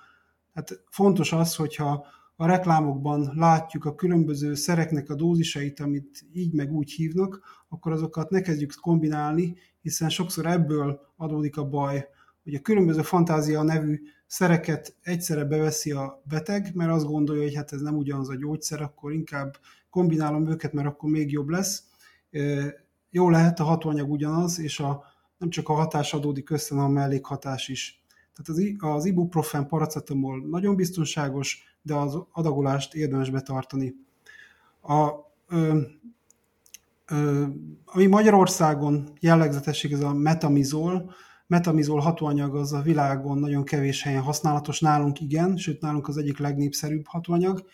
Hát 0.54 0.84
fontos 0.90 1.32
az, 1.32 1.56
hogyha 1.56 2.06
a 2.36 2.46
reklámokban 2.46 3.32
látjuk 3.36 3.86
a 3.86 3.96
különböző 3.96 4.56
szereknek 4.56 5.10
a 5.10 5.16
dózisait, 5.16 5.80
amit 5.80 6.26
így 6.34 6.54
meg 6.54 6.72
úgy 6.72 6.92
hívnak, 6.92 7.42
akkor 7.70 7.92
azokat 7.92 8.30
ne 8.30 8.42
kezdjük 8.42 8.74
kombinálni, 8.82 9.56
hiszen 9.82 10.10
sokszor 10.10 10.46
ebből 10.46 11.00
adódik 11.16 11.58
a 11.58 11.70
baj, 11.70 12.08
hogy 12.44 12.56
a 12.56 12.62
különböző 12.62 13.02
fantázia 13.02 13.64
nevű 13.64 14.02
szereket 14.28 14.96
egyszerre 15.02 15.44
beveszi 15.44 15.92
a 15.92 16.22
beteg, 16.24 16.72
mert 16.74 16.92
azt 16.92 17.06
gondolja, 17.06 17.44
hogy 17.44 17.56
hát 17.56 17.74
ez 17.74 17.82
nem 17.82 17.98
ugyanaz 17.98 18.30
a 18.30 18.36
gyógyszer, 18.36 18.82
akkor 18.82 19.14
inkább 19.14 19.58
kombinálom 19.90 20.50
őket, 20.50 20.74
mert 20.74 20.88
akkor 20.88 21.10
még 21.10 21.32
jobb 21.32 21.50
lesz. 21.50 21.84
Jó 23.10 23.30
lehet, 23.30 23.60
a 23.60 23.64
hatóanyag 23.64 24.12
ugyanaz, 24.12 24.60
és 24.60 24.80
a, 24.80 25.04
nem 25.38 25.50
csak 25.50 25.70
a 25.70 25.74
hatás 25.74 26.14
adódik 26.14 26.50
össze, 26.50 26.76
hanem 26.76 26.90
a 26.90 26.94
mellékhatás 26.94 27.68
is. 27.68 28.04
Tehát 28.36 28.62
az, 28.62 28.94
az 28.96 29.06
ibuprofen, 29.06 29.68
paracetamol 29.68 30.48
nagyon 30.48 30.76
biztonságos, 30.76 31.75
de 31.86 31.94
az 31.94 32.18
adagolást 32.32 32.94
érdemes 32.94 33.30
betartani. 33.30 33.96
A, 34.82 35.10
ö, 35.48 35.82
ö, 37.08 37.46
ami 37.86 38.06
Magyarországon 38.06 39.10
jellegzetesség, 39.20 39.92
ez 39.92 40.02
a 40.02 40.14
metamizol, 40.14 41.14
metamizol 41.48 42.00
hatóanyag 42.00 42.56
az 42.56 42.74
a 42.74 42.82
világon 42.82 43.38
nagyon 43.38 43.64
kevés 43.64 44.04
helyen 44.04 44.22
használatos, 44.22 44.80
nálunk 44.80 45.22
igen, 45.22 45.58
sőt 45.58 45.82
nálunk 45.82 46.08
az 46.08 46.18
egyik 46.18 46.38
legnépszerűbb 46.38 47.06
hatóanyag, 47.08 47.66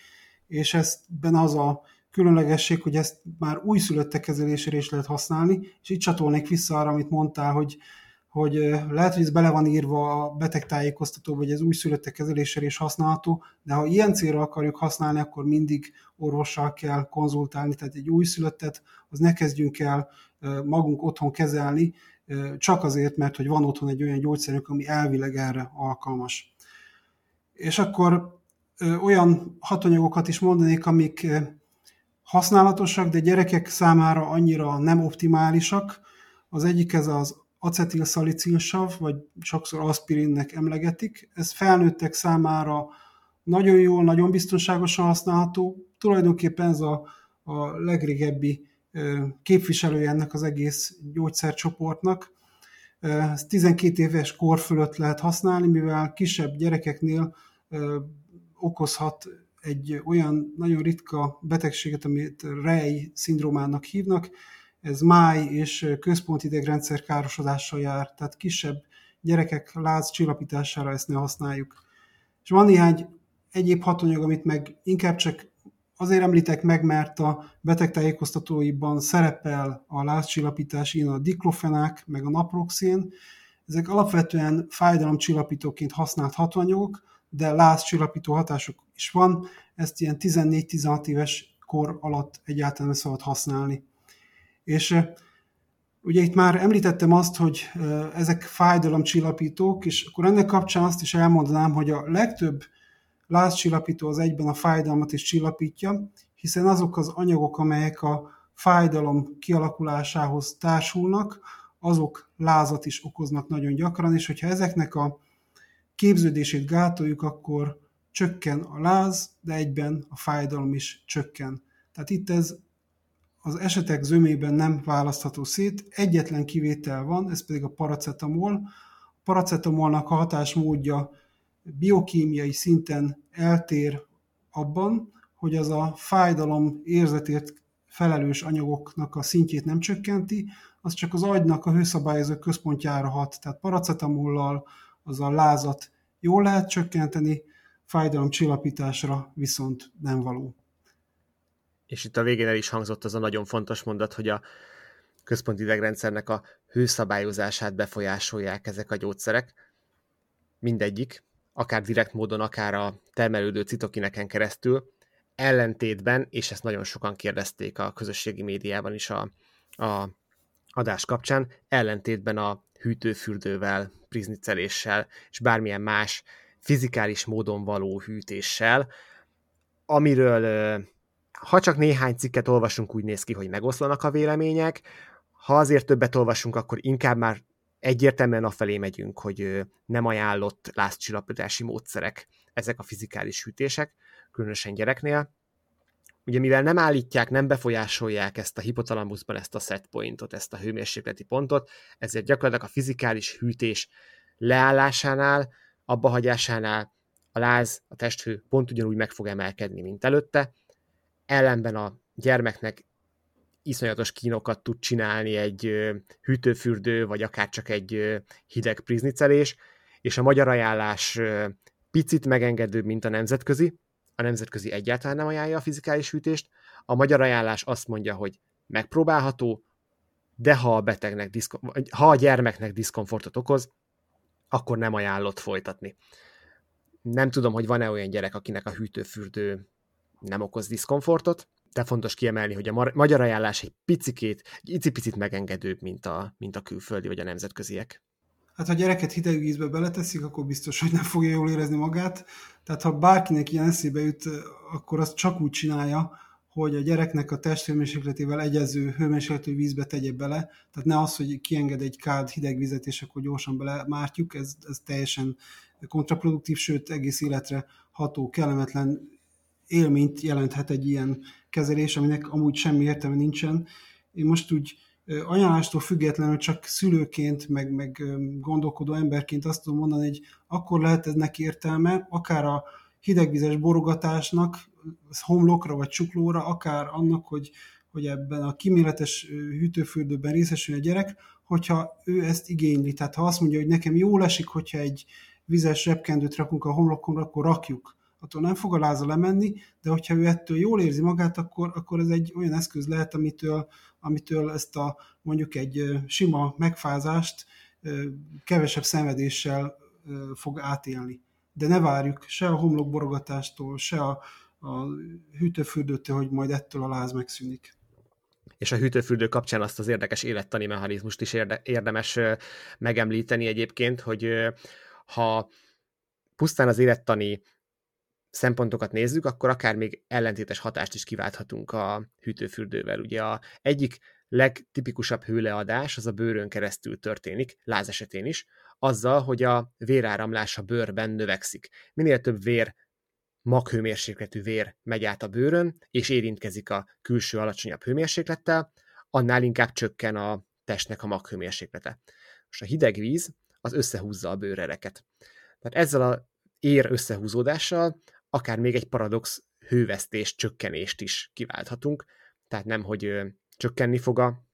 és 0.48 0.74
ezben 0.74 1.36
az 1.36 1.56
a 1.56 1.82
különlegesség, 2.12 2.82
hogy 2.82 2.96
ezt 2.96 3.22
már 3.40 3.62
újszülöttek 3.64 4.22
kezelésére 4.22 4.78
is 4.78 4.90
lehet 4.90 5.06
használni, 5.06 5.60
és 5.82 5.90
itt 5.90 6.00
csatolnék 6.00 6.48
vissza 6.48 6.80
arra, 6.80 6.90
amit 6.90 7.10
mondtál, 7.10 7.54
hogy, 7.54 7.78
hogy 8.32 8.54
lehet, 8.90 9.14
hogy 9.14 9.24
ez 9.24 9.30
bele 9.30 9.50
van 9.50 9.66
írva 9.66 10.24
a 10.24 10.30
betegtájékoztató, 10.30 11.36
vagy 11.36 11.52
ez 11.52 11.62
újszülöttek 11.62 12.14
kezelésére 12.14 12.66
is 12.66 12.78
használható, 12.78 13.44
de 13.64 13.74
ha 13.74 13.86
ilyen 13.86 14.14
célra 14.14 14.42
akarjuk 14.42 14.76
használni, 14.76 15.20
akkor 15.20 15.46
mindig 15.46 15.94
orvossal 16.18 16.74
kell 16.74 17.08
konzultálni, 17.10 17.76
tehát 17.76 17.96
egy 17.96 18.10
újszülöttet, 18.10 18.82
az 19.10 19.20
ne 19.20 19.34
kezdjünk 19.34 19.80
el 19.80 20.10
magunk 20.66 21.04
otthon 21.04 21.32
kezelni, 21.32 21.94
csak 22.58 22.84
azért, 22.84 23.18
mert 23.18 23.36
hogy 23.36 23.48
van 23.48 23.66
otthon 23.66 23.90
egy 23.90 24.04
olyan 24.04 24.20
gyógyszerünk, 24.20 24.68
ami 24.68 24.88
elvileg 24.88 25.36
erre 25.36 25.72
alkalmas. 25.74 26.56
És 27.54 27.80
akkor 27.80 28.40
olyan 29.02 29.58
hatóanyagokat 29.60 30.28
is 30.28 30.40
mondanék, 30.40 30.86
amik 30.86 31.28
használatosak, 32.24 33.10
de 33.10 33.20
gyerekek 33.20 33.68
számára 33.68 34.28
annyira 34.28 34.78
nem 34.78 35.04
optimálisak. 35.06 36.00
Az 36.50 36.64
egyik 36.64 36.94
ez 36.94 37.08
az 37.08 37.41
acetilszalicilsav, 37.64 38.94
vagy 39.00 39.16
sokszor 39.40 39.80
aspirinnek 39.80 40.52
emlegetik. 40.52 41.30
Ez 41.34 41.52
felnőttek 41.52 42.14
számára 42.14 42.88
nagyon 43.44 43.80
jól, 43.80 44.04
nagyon 44.04 44.32
biztonságosan 44.32 45.06
használható. 45.06 45.76
Tulajdonképpen 45.98 46.70
ez 46.70 46.80
a, 46.80 47.08
a 47.44 47.82
legrégebbi 47.84 48.68
képviselője 49.44 50.10
ennek 50.10 50.34
az 50.34 50.44
egész 50.44 50.96
gyógyszercsoportnak. 51.14 52.32
Ezt 53.00 53.48
12 53.48 54.02
éves 54.02 54.36
kor 54.36 54.60
fölött 54.60 54.96
lehet 54.96 55.20
használni, 55.20 55.68
mivel 55.68 56.14
kisebb 56.14 56.56
gyerekeknél 56.56 57.36
okozhat 58.60 59.28
egy 59.60 60.02
olyan 60.06 60.54
nagyon 60.58 60.82
ritka 60.82 61.40
betegséget, 61.42 62.06
amit 62.06 62.44
Rey 62.64 63.12
szindrómának 63.16 63.84
hívnak. 63.84 64.30
Ez 64.82 65.02
máj 65.02 65.46
és 65.46 65.96
központi 66.00 66.48
idegrendszer 66.48 67.04
károsodással 67.04 67.80
jár, 67.80 68.14
tehát 68.14 68.38
kisebb 68.38 68.84
gyerekek 69.22 69.74
láz 69.74 70.12
csillapítására 70.12 70.92
ezt 70.92 71.08
ne 71.08 71.16
használjuk. 71.16 71.84
És 72.44 72.50
van 72.50 72.66
néhány 72.66 73.20
egyéb 73.52 73.84
hatóanyag, 73.84 74.24
amit 74.24 74.44
meg 74.44 74.76
inkább 74.84 75.16
csak 75.16 75.52
Azért 76.02 76.24
említek 76.24 76.64
meg, 76.64 76.84
mert 76.84 77.20
a 77.20 77.44
betegtájékoztatóiban 77.62 79.00
szerepel 79.00 79.86
a 79.88 80.04
lázcsillapítás, 80.04 80.94
ilyen 80.94 81.08
a 81.08 81.20
diklofenák, 81.20 82.04
meg 82.08 82.26
a 82.26 82.30
naproxén. 82.30 83.14
Ezek 83.68 83.90
alapvetően 83.90 84.68
fájdalomcsillapítóként 84.70 85.92
használt 85.92 86.34
hatóanyagok, 86.34 87.04
de 87.30 87.52
lázcsillapító 87.52 88.34
hatásuk 88.34 88.84
is 88.96 89.10
van. 89.12 89.48
Ezt 89.76 90.02
ilyen 90.02 90.16
14-16 90.20 91.08
éves 91.08 91.56
kor 91.66 91.98
alatt 92.00 92.42
egyáltalán 92.44 92.94
szabad 92.94 93.22
használni. 93.22 93.84
És 94.64 95.04
Ugye 96.04 96.22
itt 96.22 96.34
már 96.34 96.56
említettem 96.56 97.12
azt, 97.12 97.36
hogy 97.36 97.70
ezek 98.14 98.42
fájdalomcsillapítók, 98.42 99.86
és 99.86 100.06
akkor 100.06 100.26
ennek 100.26 100.46
kapcsán 100.46 100.84
azt 100.84 101.02
is 101.02 101.14
elmondanám, 101.14 101.72
hogy 101.72 101.90
a 101.90 102.12
legtöbb 102.12 102.64
lázcsillapító 103.28 104.08
az 104.08 104.18
egyben 104.18 104.48
a 104.48 104.54
fájdalmat 104.54 105.12
is 105.12 105.24
csillapítja, 105.24 106.12
hiszen 106.36 106.68
azok 106.68 106.98
az 106.98 107.08
anyagok, 107.08 107.58
amelyek 107.58 108.02
a 108.02 108.30
fájdalom 108.54 109.38
kialakulásához 109.40 110.58
társulnak, 110.60 111.40
azok 111.80 112.32
lázat 112.38 112.86
is 112.86 113.06
okoznak 113.06 113.48
nagyon 113.48 113.76
gyakran, 113.76 114.16
és 114.16 114.26
hogyha 114.26 114.48
ezeknek 114.48 114.96
a 114.96 115.20
képződését 115.96 116.66
gátoljuk, 116.66 117.22
akkor 117.22 117.80
csökken 118.12 118.60
a 118.60 118.80
láz, 118.80 119.30
de 119.42 119.54
egyben 119.54 120.06
a 120.10 120.18
fájdalom 120.18 120.74
is 120.74 121.04
csökken. 121.06 121.64
Tehát 121.94 122.10
itt 122.10 122.30
ez 122.30 122.56
az 123.42 123.56
esetek 123.56 124.04
zömében 124.04 124.54
nem 124.54 124.82
választható 124.86 125.44
szét, 125.44 125.86
egyetlen 125.90 126.46
kivétel 126.46 127.04
van, 127.04 127.30
ez 127.32 127.46
pedig 127.46 127.64
a 127.64 127.70
paracetamol. 127.70 128.62
A 129.06 129.20
paracetamolnak 129.24 130.10
a 130.10 130.16
hatásmódja 130.16 131.12
biokémiai 131.64 132.52
szinten 132.52 133.24
eltér 133.32 134.02
abban, 134.52 135.12
hogy 135.36 135.56
az 135.56 135.70
a 135.70 135.94
fájdalom 135.96 136.82
érzetért 136.84 137.54
felelős 137.86 138.42
anyagoknak 138.42 139.16
a 139.16 139.22
szintjét 139.22 139.66
nem 139.66 139.80
csökkenti, 139.80 140.48
az 140.82 140.94
csak 140.94 141.14
az 141.14 141.24
agynak 141.24 141.66
a 141.66 141.72
hőszabályozó 141.72 142.36
központjára 142.36 143.10
hat. 143.10 143.38
Tehát 143.42 143.60
paracetamollal 143.60 144.68
az 145.04 145.20
a 145.20 145.32
lázat 145.32 145.92
jól 146.20 146.44
lehet 146.44 146.70
csökkenteni, 146.70 147.42
fájdalom 147.86 148.30
csillapításra 148.30 149.32
viszont 149.34 149.92
nem 150.02 150.22
való. 150.22 150.56
És 151.92 152.04
itt 152.04 152.18
a 152.18 152.24
végén 152.24 152.48
el 152.48 152.56
is 152.56 152.70
hangzott 152.70 153.04
az 153.04 153.16
a 153.16 153.20
nagyon 153.20 153.46
fontos 153.46 153.84
mondat, 153.84 154.14
hogy 154.14 154.28
a 154.28 154.42
központi 155.24 155.64
idegrendszernek 155.64 156.30
a 156.30 156.44
hőszabályozását 156.68 157.76
befolyásolják 157.76 158.68
ezek 158.68 158.92
a 158.92 158.96
gyógyszerek. 158.96 159.54
Mindegyik, 160.60 161.24
akár 161.54 161.82
direkt 161.82 162.14
módon, 162.14 162.42
akár 162.42 162.74
a 162.74 162.94
termelődő 163.14 163.62
citokineken 163.62 164.28
keresztül, 164.28 164.92
ellentétben, 165.36 166.28
és 166.30 166.52
ezt 166.52 166.64
nagyon 166.64 166.84
sokan 166.84 167.16
kérdezték 167.16 167.80
a 167.80 167.94
közösségi 167.94 168.42
médiában 168.42 168.94
is 168.94 169.10
a, 169.10 169.32
a 169.70 170.10
adás 170.70 171.06
kapcsán, 171.06 171.52
ellentétben 171.68 172.38
a 172.38 172.64
hűtőfürdővel, 172.80 173.92
prizniceléssel 174.10 175.08
és 175.30 175.40
bármilyen 175.40 175.82
más 175.82 176.24
fizikális 176.60 177.26
módon 177.26 177.64
való 177.64 178.00
hűtéssel, 178.00 178.88
amiről 179.86 180.90
ha 181.48 181.60
csak 181.60 181.78
néhány 181.78 182.16
cikket 182.16 182.48
olvasunk, 182.48 182.96
úgy 182.96 183.04
néz 183.04 183.24
ki, 183.24 183.34
hogy 183.34 183.50
megoszlanak 183.50 184.04
a 184.04 184.12
vélemények, 184.12 184.82
ha 185.32 185.58
azért 185.58 185.86
többet 185.86 186.16
olvasunk, 186.16 186.56
akkor 186.56 186.78
inkább 186.82 187.18
már 187.18 187.44
egyértelműen 187.80 188.44
afelé 188.44 188.78
megyünk, 188.78 189.20
hogy 189.20 189.62
nem 189.86 190.06
ajánlott 190.06 190.72
lázcsillapítási 190.74 191.64
módszerek 191.64 192.28
ezek 192.54 192.80
a 192.80 192.84
fizikális 192.84 193.44
hűtések, 193.44 193.96
különösen 194.32 194.74
gyereknél. 194.74 195.34
Ugye 196.26 196.40
mivel 196.40 196.62
nem 196.62 196.78
állítják, 196.78 197.30
nem 197.30 197.48
befolyásolják 197.48 198.38
ezt 198.38 198.58
a 198.58 198.62
hipotalamuszban 198.62 199.36
ezt 199.36 199.56
a 199.56 199.60
set 199.60 199.88
pointot, 199.88 200.34
ezt 200.34 200.54
a 200.54 200.58
hőmérsékleti 200.58 201.24
pontot, 201.24 201.70
ezért 201.98 202.26
gyakorlatilag 202.26 202.70
a 202.70 202.72
fizikális 202.74 203.38
hűtés 203.38 203.90
leállásánál, 204.38 205.54
abbahagyásánál 205.86 206.94
a 207.32 207.40
láz, 207.40 207.82
a 207.88 207.96
testhő 207.96 208.44
pont 208.50 208.72
ugyanúgy 208.72 208.96
meg 208.96 209.12
fog 209.12 209.28
emelkedni, 209.28 209.82
mint 209.82 210.06
előtte, 210.06 210.54
ellenben 211.32 211.76
a 211.76 211.98
gyermeknek 212.16 212.86
iszonyatos 213.64 214.12
kínokat 214.12 214.64
tud 214.64 214.80
csinálni 214.80 215.36
egy 215.36 215.92
hűtőfürdő, 216.22 217.06
vagy 217.06 217.24
akár 217.24 217.50
csak 217.50 217.70
egy 217.70 218.22
hideg 218.48 218.80
priznicelés, 218.80 219.56
és 220.02 220.18
a 220.18 220.22
magyar 220.22 220.48
ajánlás 220.48 221.20
picit 221.92 222.28
megengedőbb, 222.28 222.86
mint 222.86 223.06
a 223.06 223.10
nemzetközi. 223.10 223.80
A 224.16 224.22
nemzetközi 224.22 224.72
egyáltalán 224.72 225.16
nem 225.16 225.28
ajánlja 225.28 225.58
a 225.58 225.62
fizikális 225.62 226.12
hűtést. 226.12 226.50
A 226.86 226.96
magyar 226.96 227.22
ajánlás 227.22 227.64
azt 227.64 227.88
mondja, 227.88 228.16
hogy 228.16 228.40
megpróbálható, 228.68 229.64
de 230.36 230.56
ha 230.56 230.76
a 230.76 230.82
betegnek, 230.82 231.30
diszkom- 231.30 231.90
ha 231.90 232.10
a 232.10 232.16
gyermeknek 232.16 232.74
diszkomfortot 232.74 233.38
okoz, 233.38 233.70
akkor 234.50 234.78
nem 234.78 234.94
ajánlott 234.94 235.40
folytatni. 235.40 235.96
Nem 237.02 237.32
tudom, 237.32 237.54
hogy 237.54 237.68
van-e 237.68 237.90
olyan 237.90 238.10
gyerek, 238.10 238.36
akinek 238.36 238.66
a 238.66 238.72
hűtőfürdő 238.72 239.70
nem 240.22 240.42
okoz 240.42 240.68
diszkomfortot, 240.68 241.48
de 241.74 241.84
fontos 241.84 242.14
kiemelni, 242.14 242.54
hogy 242.54 242.68
a 242.68 242.92
magyar 242.94 243.22
ajánlás 243.22 243.64
egy 243.64 243.74
picikét, 243.86 244.44
egy 244.62 244.70
icipicit 244.70 245.16
megengedőbb, 245.16 245.82
mint 245.82 246.06
a, 246.06 246.36
mint 246.38 246.56
a 246.56 246.62
külföldi 246.62 247.08
vagy 247.08 247.20
a 247.20 247.24
nemzetköziek. 247.24 248.02
Hát 248.54 248.68
ha 248.68 248.74
gyereket 248.74 249.12
hideg 249.12 249.40
vízbe 249.40 249.68
beleteszik, 249.68 250.24
akkor 250.24 250.46
biztos, 250.46 250.80
hogy 250.80 250.92
nem 250.92 251.04
fogja 251.04 251.30
jól 251.30 251.50
érezni 251.50 251.76
magát. 251.76 252.26
Tehát 252.64 252.82
ha 252.82 252.92
bárkinek 252.92 253.52
ilyen 253.52 253.68
eszébe 253.68 254.02
jut, 254.02 254.24
akkor 254.74 255.00
azt 255.00 255.16
csak 255.16 255.42
úgy 255.42 255.50
csinálja, 255.50 256.12
hogy 256.50 256.76
a 256.76 256.82
gyereknek 256.82 257.32
a 257.32 257.40
testhőmérsékletével 257.40 258.42
egyező 258.42 258.90
hőmérsékletű 258.90 259.56
vízbe 259.56 259.84
tegye 259.84 260.12
bele, 260.12 260.50
tehát 260.72 260.90
ne 260.90 261.00
az, 261.00 261.16
hogy 261.16 261.42
kienged 261.42 261.82
egy 261.82 261.98
kád 261.98 262.30
hideg 262.30 262.58
vizet, 262.58 262.86
és 262.86 263.02
akkor 263.02 263.22
gyorsan 263.22 263.58
belemártjuk, 263.58 264.36
ez, 264.36 264.54
ez 264.68 264.80
teljesen 264.86 265.38
kontraproduktív, 265.88 266.58
sőt 266.58 266.90
egész 266.90 267.22
életre 267.22 267.66
ható, 267.92 268.30
kellemetlen 268.30 269.10
élményt 269.72 270.22
jelenthet 270.22 270.70
egy 270.70 270.88
ilyen 270.88 271.22
kezelés, 271.50 271.98
aminek 271.98 272.30
amúgy 272.30 272.56
semmi 272.56 272.84
értelme 272.84 273.16
nincsen. 273.16 273.68
Én 274.12 274.26
most 274.26 274.52
úgy 274.52 274.76
ajánlástól 275.28 275.82
függetlenül 275.82 276.38
csak 276.38 276.66
szülőként, 276.66 277.48
meg, 277.48 277.72
meg 277.72 278.04
gondolkodó 278.40 278.94
emberként 278.94 279.46
azt 279.46 279.64
tudom 279.64 279.80
mondani, 279.80 280.08
hogy 280.08 280.22
akkor 280.48 280.82
lehet 280.82 281.08
eznek 281.08 281.40
értelme, 281.40 282.08
akár 282.10 282.46
a 282.46 282.64
hidegvizes 283.00 283.58
borogatásnak, 283.58 284.70
homlokra 285.22 285.76
vagy 285.76 285.88
csuklóra, 285.88 286.46
akár 286.46 286.88
annak, 286.92 287.28
hogy, 287.28 287.52
hogy 287.92 288.06
ebben 288.06 288.42
a 288.42 288.56
kiméletes 288.56 289.26
hűtőfürdőben 289.30 290.32
részesül 290.32 290.76
a 290.76 290.80
gyerek, 290.80 291.16
hogyha 291.44 291.92
ő 292.06 292.24
ezt 292.24 292.50
igényli. 292.50 292.94
Tehát 292.94 293.16
ha 293.16 293.26
azt 293.26 293.40
mondja, 293.40 293.60
hogy 293.60 293.68
nekem 293.68 293.96
jól 293.96 294.24
esik, 294.24 294.48
hogyha 294.48 294.78
egy 294.78 295.06
vizes 295.46 295.82
zsebkendőt 295.82 296.36
rakunk 296.36 296.64
a 296.64 296.74
homlokomra, 296.74 297.22
akkor 297.22 297.46
rakjuk 297.46 298.00
attól 298.24 298.42
nem 298.42 298.56
fog 298.56 298.74
a 298.74 298.80
láza 298.80 299.06
lemenni, 299.06 299.54
de 299.82 299.90
hogyha 299.90 300.16
ő 300.16 300.26
ettől 300.26 300.58
jól 300.58 300.82
érzi 300.82 301.02
magát, 301.02 301.38
akkor, 301.38 301.72
akkor 301.76 302.00
ez 302.00 302.08
egy 302.08 302.34
olyan 302.36 302.54
eszköz 302.54 302.88
lehet, 302.88 303.14
amitől, 303.14 303.68
amitől 304.00 304.52
ezt 304.52 304.76
a 304.76 304.98
mondjuk 305.22 305.56
egy 305.56 306.00
sima 306.06 306.56
megfázást 306.58 307.46
kevesebb 308.44 308.84
szenvedéssel 308.84 309.76
fog 310.36 310.60
átélni. 310.60 311.22
De 311.54 311.68
ne 311.68 311.80
várjuk 311.80 312.24
se 312.28 312.48
a 312.48 312.56
homlokborogatástól, 312.56 313.78
se 313.78 314.00
a, 314.02 314.22
a 314.60 314.86
hűtőfürdőtől, 315.38 316.16
hogy 316.16 316.30
majd 316.30 316.52
ettől 316.52 316.84
a 316.84 316.88
láz 316.88 317.12
megszűnik. 317.12 317.74
És 318.58 318.72
a 318.72 318.78
hűtőfürdő 318.78 319.28
kapcsán 319.28 319.62
azt 319.62 319.80
az 319.80 319.88
érdekes 319.88 320.24
élettani 320.24 320.66
mechanizmust 320.66 321.22
is 321.22 321.34
érde, 321.34 321.62
érdemes 321.64 322.20
megemlíteni 322.78 323.46
egyébként, 323.46 324.02
hogy 324.02 324.28
ha 325.06 325.50
pusztán 326.36 326.68
az 326.68 326.78
élettani 326.78 327.42
szempontokat 328.32 328.92
nézzük, 328.92 329.26
akkor 329.26 329.50
akár 329.50 329.76
még 329.76 330.04
ellentétes 330.08 330.60
hatást 330.60 330.94
is 330.94 331.04
kiválthatunk 331.04 331.72
a 331.72 332.10
hűtőfürdővel. 332.20 333.00
Ugye 333.00 333.24
a 333.24 333.42
egyik 333.62 333.98
legtipikusabb 334.28 335.24
hőleadás 335.24 335.98
az 335.98 336.08
a 336.08 336.12
bőrön 336.12 336.50
keresztül 336.50 337.00
történik, 337.00 337.58
láz 337.64 337.90
esetén 337.90 338.26
is, 338.26 338.46
azzal, 338.80 339.22
hogy 339.22 339.44
a 339.44 339.74
véráramlás 339.78 340.58
a 340.58 340.62
bőrben 340.62 341.10
növekszik. 341.10 341.70
Minél 341.94 342.20
több 342.20 342.44
vér, 342.44 342.76
maghőmérsékletű 343.42 344.42
vér 344.42 344.76
megy 344.84 345.06
át 345.06 345.24
a 345.24 345.28
bőrön, 345.28 345.78
és 345.92 346.10
érintkezik 346.10 346.70
a 346.70 346.88
külső 347.02 347.38
alacsonyabb 347.38 347.84
hőmérséklettel, 347.84 348.74
annál 349.10 349.44
inkább 349.44 349.72
csökken 349.72 350.16
a 350.16 350.46
testnek 350.64 351.04
a 351.04 351.08
maghőmérséklete. 351.08 352.00
Most 352.46 352.62
a 352.62 352.66
hideg 352.66 352.96
víz 352.96 353.34
az 353.62 353.74
összehúzza 353.74 354.30
a 354.30 354.36
bőrereket. 354.36 355.06
Tehát 355.60 355.86
ezzel 355.86 356.02
a 356.02 356.28
ér 356.60 356.88
összehúzódással 356.92 358.02
akár 358.34 358.60
még 358.60 358.76
egy 358.76 358.86
paradox 358.86 359.44
hővesztés, 359.68 360.36
csökkenést 360.36 361.02
is 361.02 361.32
kiválthatunk, 361.34 362.06
tehát 362.48 362.66
nem, 362.66 362.84
hogy 362.84 363.22
csökkenni 363.58 363.98
fog 363.98 364.20
a 364.20 364.46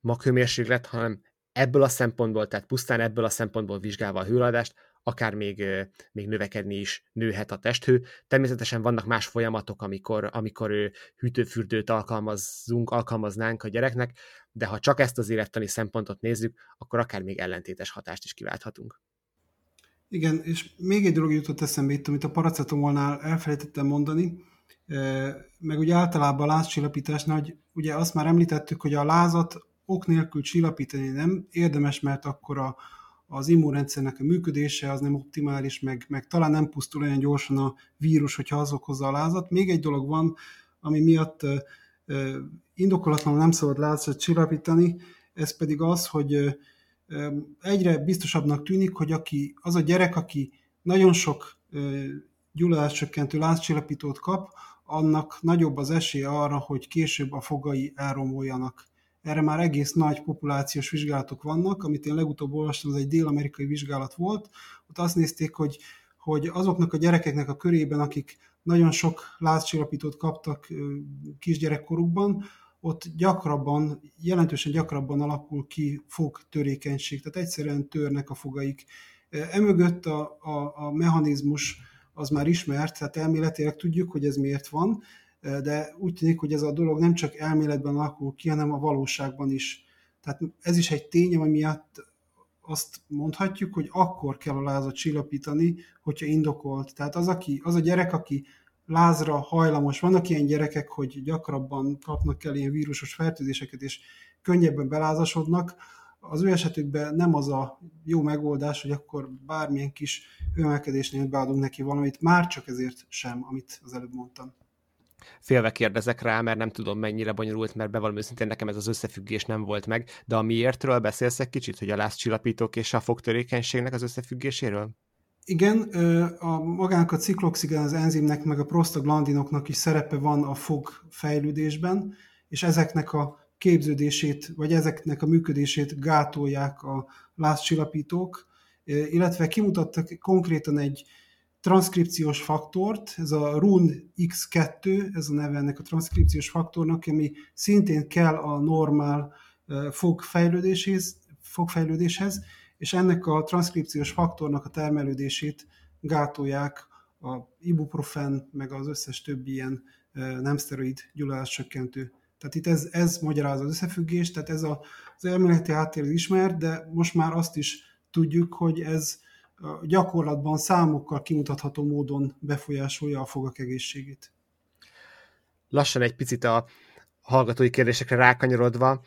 maghőmérséklet, 0.00 0.86
hanem 0.86 1.22
ebből 1.52 1.82
a 1.82 1.88
szempontból, 1.88 2.48
tehát 2.48 2.66
pusztán 2.66 3.00
ebből 3.00 3.24
a 3.24 3.28
szempontból 3.28 3.78
vizsgálva 3.78 4.20
a 4.20 4.24
hőadást, 4.24 4.74
akár 5.02 5.34
még, 5.34 5.64
még 6.12 6.28
növekedni 6.28 6.74
is 6.74 7.04
nőhet 7.12 7.50
a 7.50 7.58
testhő. 7.58 8.04
Természetesen 8.26 8.82
vannak 8.82 9.04
más 9.04 9.26
folyamatok, 9.26 9.82
amikor, 9.82 10.28
amikor 10.32 10.90
hűtőfürdőt 11.16 11.90
alkalmazzunk, 11.90 12.90
alkalmaznánk 12.90 13.62
a 13.62 13.68
gyereknek, 13.68 14.18
de 14.52 14.66
ha 14.66 14.78
csak 14.78 15.00
ezt 15.00 15.18
az 15.18 15.28
élettani 15.28 15.66
szempontot 15.66 16.20
nézzük, 16.20 16.58
akkor 16.78 16.98
akár 16.98 17.22
még 17.22 17.38
ellentétes 17.38 17.90
hatást 17.90 18.24
is 18.24 18.34
kiválthatunk. 18.34 19.00
Igen, 20.08 20.40
és 20.42 20.70
még 20.76 21.06
egy 21.06 21.12
dolog 21.12 21.32
jutott 21.32 21.60
eszembe 21.60 21.92
itt, 21.92 22.08
amit 22.08 22.24
a 22.24 22.30
paracetamolnál 22.30 23.20
elfelejtettem 23.20 23.86
mondani, 23.86 24.44
e, 24.86 25.34
meg 25.58 25.78
ugye 25.78 25.94
általában 25.94 26.48
a 26.48 26.52
lázcsillapításnál, 26.52 27.40
hogy 27.40 27.56
ugye 27.72 27.94
azt 27.94 28.14
már 28.14 28.26
említettük, 28.26 28.80
hogy 28.80 28.94
a 28.94 29.04
lázat 29.04 29.66
ok 29.84 30.06
nélkül 30.06 30.42
csillapítani 30.42 31.08
nem 31.08 31.46
érdemes, 31.50 32.00
mert 32.00 32.24
akkor 32.24 32.58
a, 32.58 32.76
az 33.26 33.48
immunrendszernek 33.48 34.16
a 34.18 34.24
működése 34.24 34.90
az 34.92 35.00
nem 35.00 35.14
optimális, 35.14 35.80
meg, 35.80 36.04
meg 36.08 36.26
talán 36.26 36.50
nem 36.50 36.68
pusztul 36.68 37.02
olyan 37.02 37.18
gyorsan 37.18 37.58
a 37.58 37.74
vírus, 37.96 38.34
hogyha 38.34 38.58
az 38.58 38.72
okozza 38.72 39.06
a 39.06 39.12
lázat. 39.12 39.50
Még 39.50 39.70
egy 39.70 39.80
dolog 39.80 40.08
van, 40.08 40.36
ami 40.80 41.00
miatt 41.00 41.42
e, 41.42 41.62
e, 42.06 42.14
indokolatlanul 42.74 43.40
nem 43.40 43.50
szabad 43.50 43.78
lázat 43.78 44.20
csillapítani, 44.20 44.96
ez 45.34 45.56
pedig 45.56 45.80
az, 45.80 46.06
hogy 46.06 46.56
egyre 47.60 47.98
biztosabbnak 47.98 48.62
tűnik, 48.62 48.94
hogy 48.96 49.12
aki, 49.12 49.54
az 49.60 49.74
a 49.74 49.80
gyerek, 49.80 50.16
aki 50.16 50.52
nagyon 50.82 51.12
sok 51.12 51.56
gyulladáscsökkentő 52.52 53.38
lázcsillapítót 53.38 54.18
kap, 54.18 54.48
annak 54.84 55.38
nagyobb 55.40 55.76
az 55.76 55.90
esélye 55.90 56.28
arra, 56.28 56.56
hogy 56.56 56.88
később 56.88 57.32
a 57.32 57.40
fogai 57.40 57.92
elromoljanak. 57.94 58.84
Erre 59.22 59.40
már 59.40 59.60
egész 59.60 59.92
nagy 59.92 60.22
populációs 60.22 60.90
vizsgálatok 60.90 61.42
vannak, 61.42 61.82
amit 61.82 62.06
én 62.06 62.14
legutóbb 62.14 62.52
olvastam, 62.52 62.92
az 62.92 62.96
egy 62.96 63.08
dél-amerikai 63.08 63.66
vizsgálat 63.66 64.14
volt. 64.14 64.50
Ott 64.88 64.98
azt 64.98 65.16
nézték, 65.16 65.54
hogy, 65.54 65.78
hogy 66.18 66.50
azoknak 66.52 66.92
a 66.92 66.96
gyerekeknek 66.96 67.48
a 67.48 67.56
körében, 67.56 68.00
akik 68.00 68.38
nagyon 68.62 68.90
sok 68.90 69.22
lázcsillapítót 69.38 70.16
kaptak 70.16 70.68
kisgyerekkorukban, 71.38 72.44
ott 72.86 73.04
gyakrabban, 73.16 74.00
jelentősen 74.16 74.72
gyakrabban 74.72 75.20
alakul 75.20 75.66
ki 75.66 76.02
fogtörékenység, 76.06 77.22
tehát 77.22 77.48
egyszerűen 77.48 77.88
törnek 77.88 78.30
a 78.30 78.34
fogaik. 78.34 78.84
Emögött 79.30 80.06
a, 80.06 80.38
a, 80.40 80.72
a 80.76 80.92
mechanizmus 80.92 81.78
az 82.14 82.28
már 82.28 82.46
ismert, 82.46 82.98
tehát 82.98 83.16
elméletileg 83.16 83.76
tudjuk, 83.76 84.10
hogy 84.10 84.24
ez 84.24 84.36
miért 84.36 84.68
van, 84.68 85.02
de 85.40 85.94
úgy 85.98 86.14
tűnik, 86.14 86.38
hogy 86.38 86.52
ez 86.52 86.62
a 86.62 86.72
dolog 86.72 86.98
nem 86.98 87.14
csak 87.14 87.36
elméletben 87.36 87.96
alakul 87.96 88.34
ki, 88.34 88.48
hanem 88.48 88.72
a 88.72 88.78
valóságban 88.78 89.50
is. 89.50 89.84
Tehát 90.20 90.40
ez 90.60 90.76
is 90.76 90.90
egy 90.90 91.08
tény, 91.08 91.36
ami 91.36 91.50
miatt 91.50 92.04
azt 92.60 93.00
mondhatjuk, 93.06 93.74
hogy 93.74 93.88
akkor 93.92 94.36
kell 94.36 94.56
a 94.56 94.62
lázat 94.62 94.94
csillapítani, 94.94 95.76
hogyha 96.02 96.26
indokolt. 96.26 96.94
Tehát 96.94 97.16
az, 97.16 97.28
aki, 97.28 97.60
az 97.64 97.74
a 97.74 97.80
gyerek, 97.80 98.12
aki 98.12 98.46
lázra 98.86 99.36
hajlamos. 99.36 100.00
Vannak 100.00 100.28
ilyen 100.28 100.46
gyerekek, 100.46 100.88
hogy 100.88 101.22
gyakrabban 101.22 101.98
kapnak 101.98 102.44
el 102.44 102.54
ilyen 102.54 102.70
vírusos 102.70 103.14
fertőzéseket, 103.14 103.80
és 103.80 104.00
könnyebben 104.42 104.88
belázasodnak. 104.88 105.74
Az 106.20 106.42
ő 106.42 106.50
esetükben 106.50 107.14
nem 107.14 107.34
az 107.34 107.48
a 107.48 107.80
jó 108.04 108.22
megoldás, 108.22 108.82
hogy 108.82 108.90
akkor 108.90 109.30
bármilyen 109.46 109.92
kis 109.92 110.26
hőemelkedésnél 110.54 111.26
beadunk 111.26 111.60
neki 111.60 111.82
valamit, 111.82 112.20
már 112.20 112.46
csak 112.46 112.68
ezért 112.68 113.06
sem, 113.08 113.44
amit 113.48 113.80
az 113.84 113.94
előbb 113.94 114.14
mondtam. 114.14 114.54
Félve 115.40 115.72
kérdezek 115.72 116.20
rá, 116.22 116.40
mert 116.40 116.58
nem 116.58 116.70
tudom 116.70 116.98
mennyire 116.98 117.32
bonyolult, 117.32 117.74
mert 117.74 117.90
bevallom 117.90 118.16
őszintén 118.16 118.46
nekem 118.46 118.68
ez 118.68 118.76
az 118.76 118.86
összefüggés 118.86 119.44
nem 119.44 119.62
volt 119.62 119.86
meg, 119.86 120.08
de 120.26 120.36
a 120.36 120.42
miértről 120.42 120.98
beszélsz 120.98 121.40
egy 121.40 121.50
kicsit, 121.50 121.78
hogy 121.78 121.90
a 121.90 121.96
lázcsillapítók 121.96 122.76
és 122.76 122.94
a 122.94 123.00
fogtörékenységnek 123.00 123.92
az 123.92 124.02
összefüggéséről? 124.02 124.90
Igen, 125.48 125.80
a 126.38 126.62
magának 126.62 127.12
a 127.12 127.16
cikloxigen, 127.16 127.82
az 127.82 127.92
enzimnek, 127.92 128.44
meg 128.44 128.58
a 128.58 128.64
prostaglandinoknak 128.64 129.68
is 129.68 129.76
szerepe 129.76 130.16
van 130.16 130.42
a 130.42 130.54
fog 130.54 130.90
fejlődésben, 131.10 132.14
és 132.48 132.62
ezeknek 132.62 133.12
a 133.12 133.50
képződését, 133.58 134.52
vagy 134.56 134.72
ezeknek 134.72 135.22
a 135.22 135.26
működését 135.26 136.00
gátolják 136.00 136.82
a 136.82 137.06
lázcsillapítók, 137.34 138.46
illetve 138.84 139.48
kimutattak 139.48 140.18
konkrétan 140.18 140.78
egy 140.78 141.04
transzkripciós 141.60 142.42
faktort, 142.42 143.14
ez 143.16 143.30
a 143.30 143.58
RUN 143.58 144.12
X2, 144.16 145.08
ez 145.16 145.28
a 145.28 145.34
neve 145.34 145.58
ennek 145.58 145.78
a 145.78 145.82
transzkripciós 145.82 146.50
faktornak, 146.50 147.04
ami 147.06 147.32
szintén 147.54 148.08
kell 148.08 148.34
a 148.34 148.60
normál 148.60 149.32
fogfejlődéshez, 149.90 151.16
fogfejlődéshez, 151.40 152.40
és 152.78 152.92
ennek 152.92 153.26
a 153.26 153.42
transzkripciós 153.42 154.10
faktornak 154.10 154.64
a 154.64 154.68
termelődését 154.68 155.66
gátolják 156.00 156.86
a 157.20 157.36
ibuprofen, 157.58 158.48
meg 158.52 158.72
az 158.72 158.86
összes 158.86 159.22
többi 159.22 159.52
ilyen 159.52 159.82
nem 160.40 160.56
szteroid 160.56 160.98
gyulladáscsökkentő. 161.12 162.12
Tehát 162.38 162.54
itt 162.54 162.66
ez, 162.66 162.88
ez 162.90 163.18
magyaráz 163.18 163.60
az 163.60 163.68
összefüggést, 163.68 164.32
tehát 164.32 164.48
ez 164.48 164.62
a, 164.62 164.80
az 165.16 165.24
elméleti 165.24 165.72
háttér 165.72 166.04
ismert, 166.04 166.58
de 166.58 166.88
most 166.92 167.14
már 167.14 167.32
azt 167.32 167.56
is 167.56 167.82
tudjuk, 168.10 168.54
hogy 168.54 168.80
ez 168.80 169.18
gyakorlatban 169.82 170.56
számokkal 170.56 171.22
kimutatható 171.22 171.84
módon 171.84 172.36
befolyásolja 172.38 173.20
a 173.20 173.24
fogak 173.24 173.58
egészségét. 173.58 174.32
Lassan 175.68 176.02
egy 176.02 176.16
picit 176.16 176.44
a 176.44 176.66
hallgatói 177.20 177.70
kérdésekre 177.70 178.16
rákanyarodva, 178.16 179.02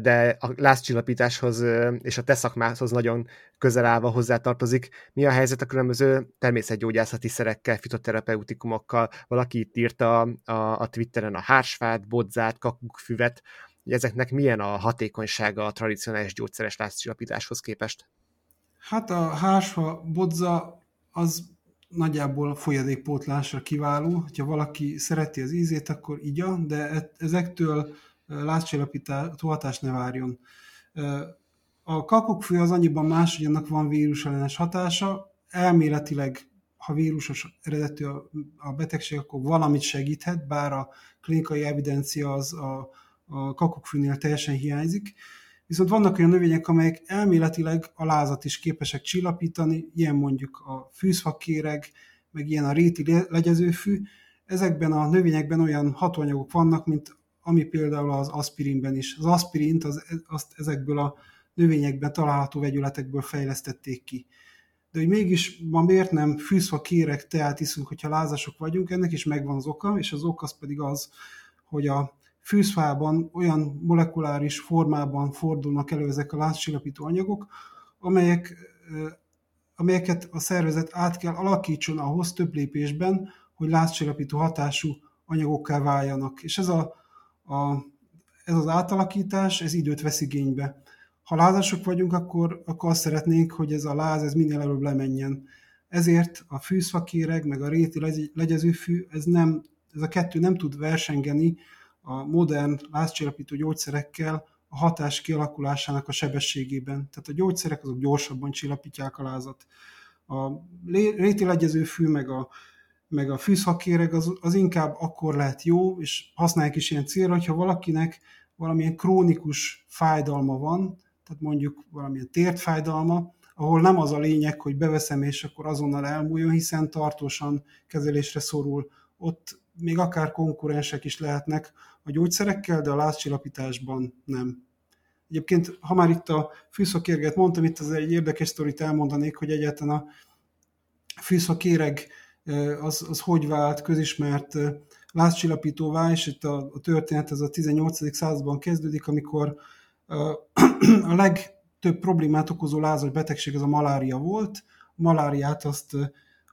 de 0.00 0.36
a 0.40 0.52
lázcsillapításhoz 0.56 1.64
és 1.98 2.18
a 2.18 2.22
te 2.22 2.34
szakmához 2.34 2.90
nagyon 2.90 3.26
közel 3.58 3.84
állva 3.84 4.10
hozzátartozik. 4.10 4.88
Mi 5.12 5.26
a 5.26 5.30
helyzet 5.30 5.62
a 5.62 5.66
különböző 5.66 6.26
természetgyógyászati 6.38 7.28
szerekkel, 7.28 7.76
fitoterapeutikumokkal? 7.76 9.08
Valaki 9.26 9.58
itt 9.58 9.76
írta 9.76 10.20
a, 10.44 10.52
a 10.52 10.88
Twitteren 10.88 11.34
a 11.34 11.40
hársfát, 11.40 12.08
bodzát, 12.08 12.58
kakukfüvet, 12.58 13.42
hogy 13.82 13.92
ezeknek 13.92 14.30
milyen 14.30 14.60
a 14.60 14.76
hatékonysága 14.76 15.64
a 15.64 15.72
tradicionális 15.72 16.34
gyógyszeres 16.34 16.76
lázcsillapításhoz 16.76 17.60
képest? 17.60 18.08
Hát 18.78 19.10
a 19.10 19.28
hársfa, 19.28 20.02
bodza 20.12 20.82
az 21.10 21.42
nagyjából 21.88 22.54
folyadékpótlásra 22.54 23.60
kiváló. 23.60 24.24
Ha 24.36 24.44
valaki 24.44 24.98
szereti 24.98 25.40
az 25.40 25.52
ízét, 25.52 25.88
akkor 25.88 26.18
igya, 26.22 26.56
de 26.56 26.88
e- 26.88 27.10
ezektől 27.16 27.94
lázcsillapító 28.26 29.48
hatást 29.48 29.82
ne 29.82 29.90
várjon. 29.90 30.38
A 31.82 32.04
kakokkfő 32.04 32.60
az 32.60 32.70
annyiban 32.70 33.06
más, 33.06 33.36
hogy 33.36 33.46
annak 33.46 33.68
van 33.68 33.88
vírusellenes 33.88 34.56
hatása, 34.56 35.26
elméletileg 35.48 36.48
ha 36.84 36.92
vírusos 36.92 37.58
eredetű 37.62 38.04
a 38.56 38.72
betegség, 38.76 39.18
akkor 39.18 39.42
valamit 39.42 39.80
segíthet, 39.80 40.46
bár 40.46 40.72
a 40.72 40.88
klinikai 41.20 41.64
evidencia 41.64 42.32
az 42.32 42.52
a, 42.52 42.90
a 43.26 43.54
kakokkfűnél 43.54 44.16
teljesen 44.16 44.54
hiányzik. 44.54 45.14
Viszont 45.66 45.88
vannak 45.88 46.18
olyan 46.18 46.30
növények, 46.30 46.68
amelyek 46.68 47.02
elméletileg 47.04 47.84
a 47.94 48.04
lázat 48.04 48.44
is 48.44 48.58
képesek 48.58 49.00
csillapítani, 49.00 49.86
ilyen 49.94 50.14
mondjuk 50.14 50.62
a 50.66 50.90
fűszfakéreg, 50.92 51.90
meg 52.30 52.48
ilyen 52.48 52.64
a 52.64 52.72
réti 52.72 53.24
legyezőfű. 53.28 54.02
Ezekben 54.44 54.92
a 54.92 55.08
növényekben 55.08 55.60
olyan 55.60 55.92
hatóanyagok 55.92 56.52
vannak, 56.52 56.86
mint 56.86 57.16
ami 57.46 57.64
például 57.64 58.10
az 58.10 58.28
aspirinben 58.28 58.96
is. 58.96 59.16
Az 59.18 59.24
aspirint 59.24 59.84
az, 59.84 60.04
azt 60.26 60.52
ezekből 60.56 60.98
a 60.98 61.14
növényekben 61.54 62.12
található 62.12 62.60
vegyületekből 62.60 63.20
fejlesztették 63.20 64.04
ki. 64.04 64.26
De 64.92 64.98
hogy 64.98 65.08
mégis 65.08 65.60
ma 65.70 65.82
miért 65.82 66.10
nem 66.10 66.36
fűszfa 66.36 66.80
kérek 66.80 67.26
teát 67.26 67.60
iszunk, 67.60 67.86
hogyha 67.86 68.08
lázasok 68.08 68.58
vagyunk, 68.58 68.90
ennek 68.90 69.12
is 69.12 69.24
megvan 69.24 69.56
az 69.56 69.66
oka, 69.66 69.98
és 69.98 70.12
az 70.12 70.24
ok 70.24 70.42
az 70.42 70.58
pedig 70.58 70.80
az, 70.80 71.10
hogy 71.64 71.86
a 71.86 72.16
fűszfában 72.40 73.30
olyan 73.32 73.80
molekuláris 73.82 74.60
formában 74.60 75.32
fordulnak 75.32 75.90
elő 75.90 76.08
ezek 76.08 76.32
a 76.32 76.36
lázcsillapító 76.36 77.04
anyagok, 77.04 77.46
amelyek, 77.98 78.54
amelyeket 79.74 80.28
a 80.30 80.38
szervezet 80.38 80.88
át 80.92 81.16
kell 81.16 81.34
alakítson 81.34 81.98
ahhoz 81.98 82.32
több 82.32 82.54
lépésben, 82.54 83.28
hogy 83.54 83.68
lázcsillapító 83.68 84.38
hatású 84.38 84.90
anyagokká 85.24 85.80
váljanak. 85.80 86.42
És 86.42 86.58
ez 86.58 86.68
a 86.68 87.03
a, 87.44 87.74
ez 88.44 88.54
az 88.54 88.68
átalakítás, 88.68 89.60
ez 89.60 89.74
időt 89.74 90.00
vesz 90.00 90.20
igénybe. 90.20 90.82
Ha 91.22 91.36
lázasok 91.36 91.84
vagyunk, 91.84 92.12
akkor, 92.12 92.62
akkor 92.66 92.90
azt 92.90 93.00
szeretnénk, 93.00 93.52
hogy 93.52 93.72
ez 93.72 93.84
a 93.84 93.94
láz 93.94 94.22
ez 94.22 94.34
minél 94.34 94.60
előbb 94.60 94.80
lemenjen. 94.80 95.44
Ezért 95.88 96.44
a 96.48 96.58
fűszfakéreg, 96.58 97.46
meg 97.46 97.62
a 97.62 97.68
réti 97.68 98.30
legyezőfű, 98.34 99.06
ez, 99.10 99.24
nem, 99.24 99.62
ez 99.94 100.02
a 100.02 100.08
kettő 100.08 100.38
nem 100.38 100.56
tud 100.56 100.78
versengeni 100.78 101.56
a 102.00 102.24
modern 102.24 102.78
lázcsillapító 102.90 103.56
gyógyszerekkel 103.56 104.44
a 104.68 104.76
hatás 104.76 105.20
kialakulásának 105.20 106.08
a 106.08 106.12
sebességében. 106.12 107.08
Tehát 107.10 107.28
a 107.28 107.32
gyógyszerek 107.32 107.82
azok 107.82 107.98
gyorsabban 107.98 108.50
csillapítják 108.50 109.18
a 109.18 109.22
lázat. 109.22 109.66
A 110.26 110.48
réti 111.16 111.44
legyezőfű, 111.44 112.06
meg 112.06 112.28
a 112.28 112.48
meg 113.14 113.30
a 113.30 113.38
fűszakéreg 113.38 114.14
az, 114.14 114.32
az 114.40 114.54
inkább 114.54 114.96
akkor 114.98 115.34
lehet 115.34 115.62
jó, 115.62 116.00
és 116.00 116.24
használják 116.34 116.76
is 116.76 116.90
ilyen 116.90 117.06
célra, 117.06 117.32
hogyha 117.32 117.54
valakinek 117.54 118.20
valamilyen 118.56 118.96
krónikus 118.96 119.84
fájdalma 119.88 120.58
van, 120.58 120.96
tehát 121.24 121.42
mondjuk 121.42 121.84
valamilyen 121.90 122.30
tértfájdalma, 122.30 123.34
ahol 123.54 123.80
nem 123.80 123.98
az 123.98 124.12
a 124.12 124.18
lényeg, 124.18 124.60
hogy 124.60 124.76
beveszem 124.76 125.22
és 125.22 125.44
akkor 125.44 125.66
azonnal 125.66 126.06
elmúljon, 126.06 126.50
hiszen 126.50 126.90
tartósan 126.90 127.64
kezelésre 127.86 128.40
szorul. 128.40 128.90
Ott 129.16 129.62
még 129.72 129.98
akár 129.98 130.32
konkurensek 130.32 131.04
is 131.04 131.18
lehetnek 131.18 131.72
a 132.02 132.10
gyógyszerekkel, 132.10 132.80
de 132.80 132.90
a 132.90 132.96
lázcsillapításban 132.96 134.22
nem. 134.24 134.66
Egyébként, 135.30 135.78
ha 135.80 135.94
már 135.94 136.10
itt 136.10 136.28
a 136.28 136.50
fűszakérget 136.70 137.36
mondtam, 137.36 137.64
itt 137.64 137.78
az 137.78 137.90
egy 137.90 138.12
érdekes 138.12 138.48
sztorit 138.48 138.80
elmondanék, 138.80 139.36
hogy 139.36 139.50
egyáltalán 139.50 140.04
a 141.16 141.20
fűszakéreg 141.20 142.06
az, 142.80 143.06
az 143.08 143.20
hogy 143.20 143.48
vált 143.48 143.82
közismert 143.82 144.56
lázcsillapítóvá, 145.12 146.10
és 146.10 146.26
itt 146.26 146.44
a, 146.44 146.70
a 146.74 146.78
történet 146.80 147.30
ez 147.30 147.40
a 147.40 147.48
18. 147.48 148.16
században 148.16 148.58
kezdődik, 148.58 149.06
amikor 149.06 149.56
a 151.10 151.14
legtöbb 151.14 151.98
problémát 151.98 152.50
okozó 152.50 152.80
lázas 152.80 153.10
betegség 153.10 153.54
az 153.54 153.62
a 153.62 153.66
malária 153.66 154.18
volt. 154.18 154.64
A 154.88 155.02
maláriát 155.02 155.64
azt, 155.64 155.96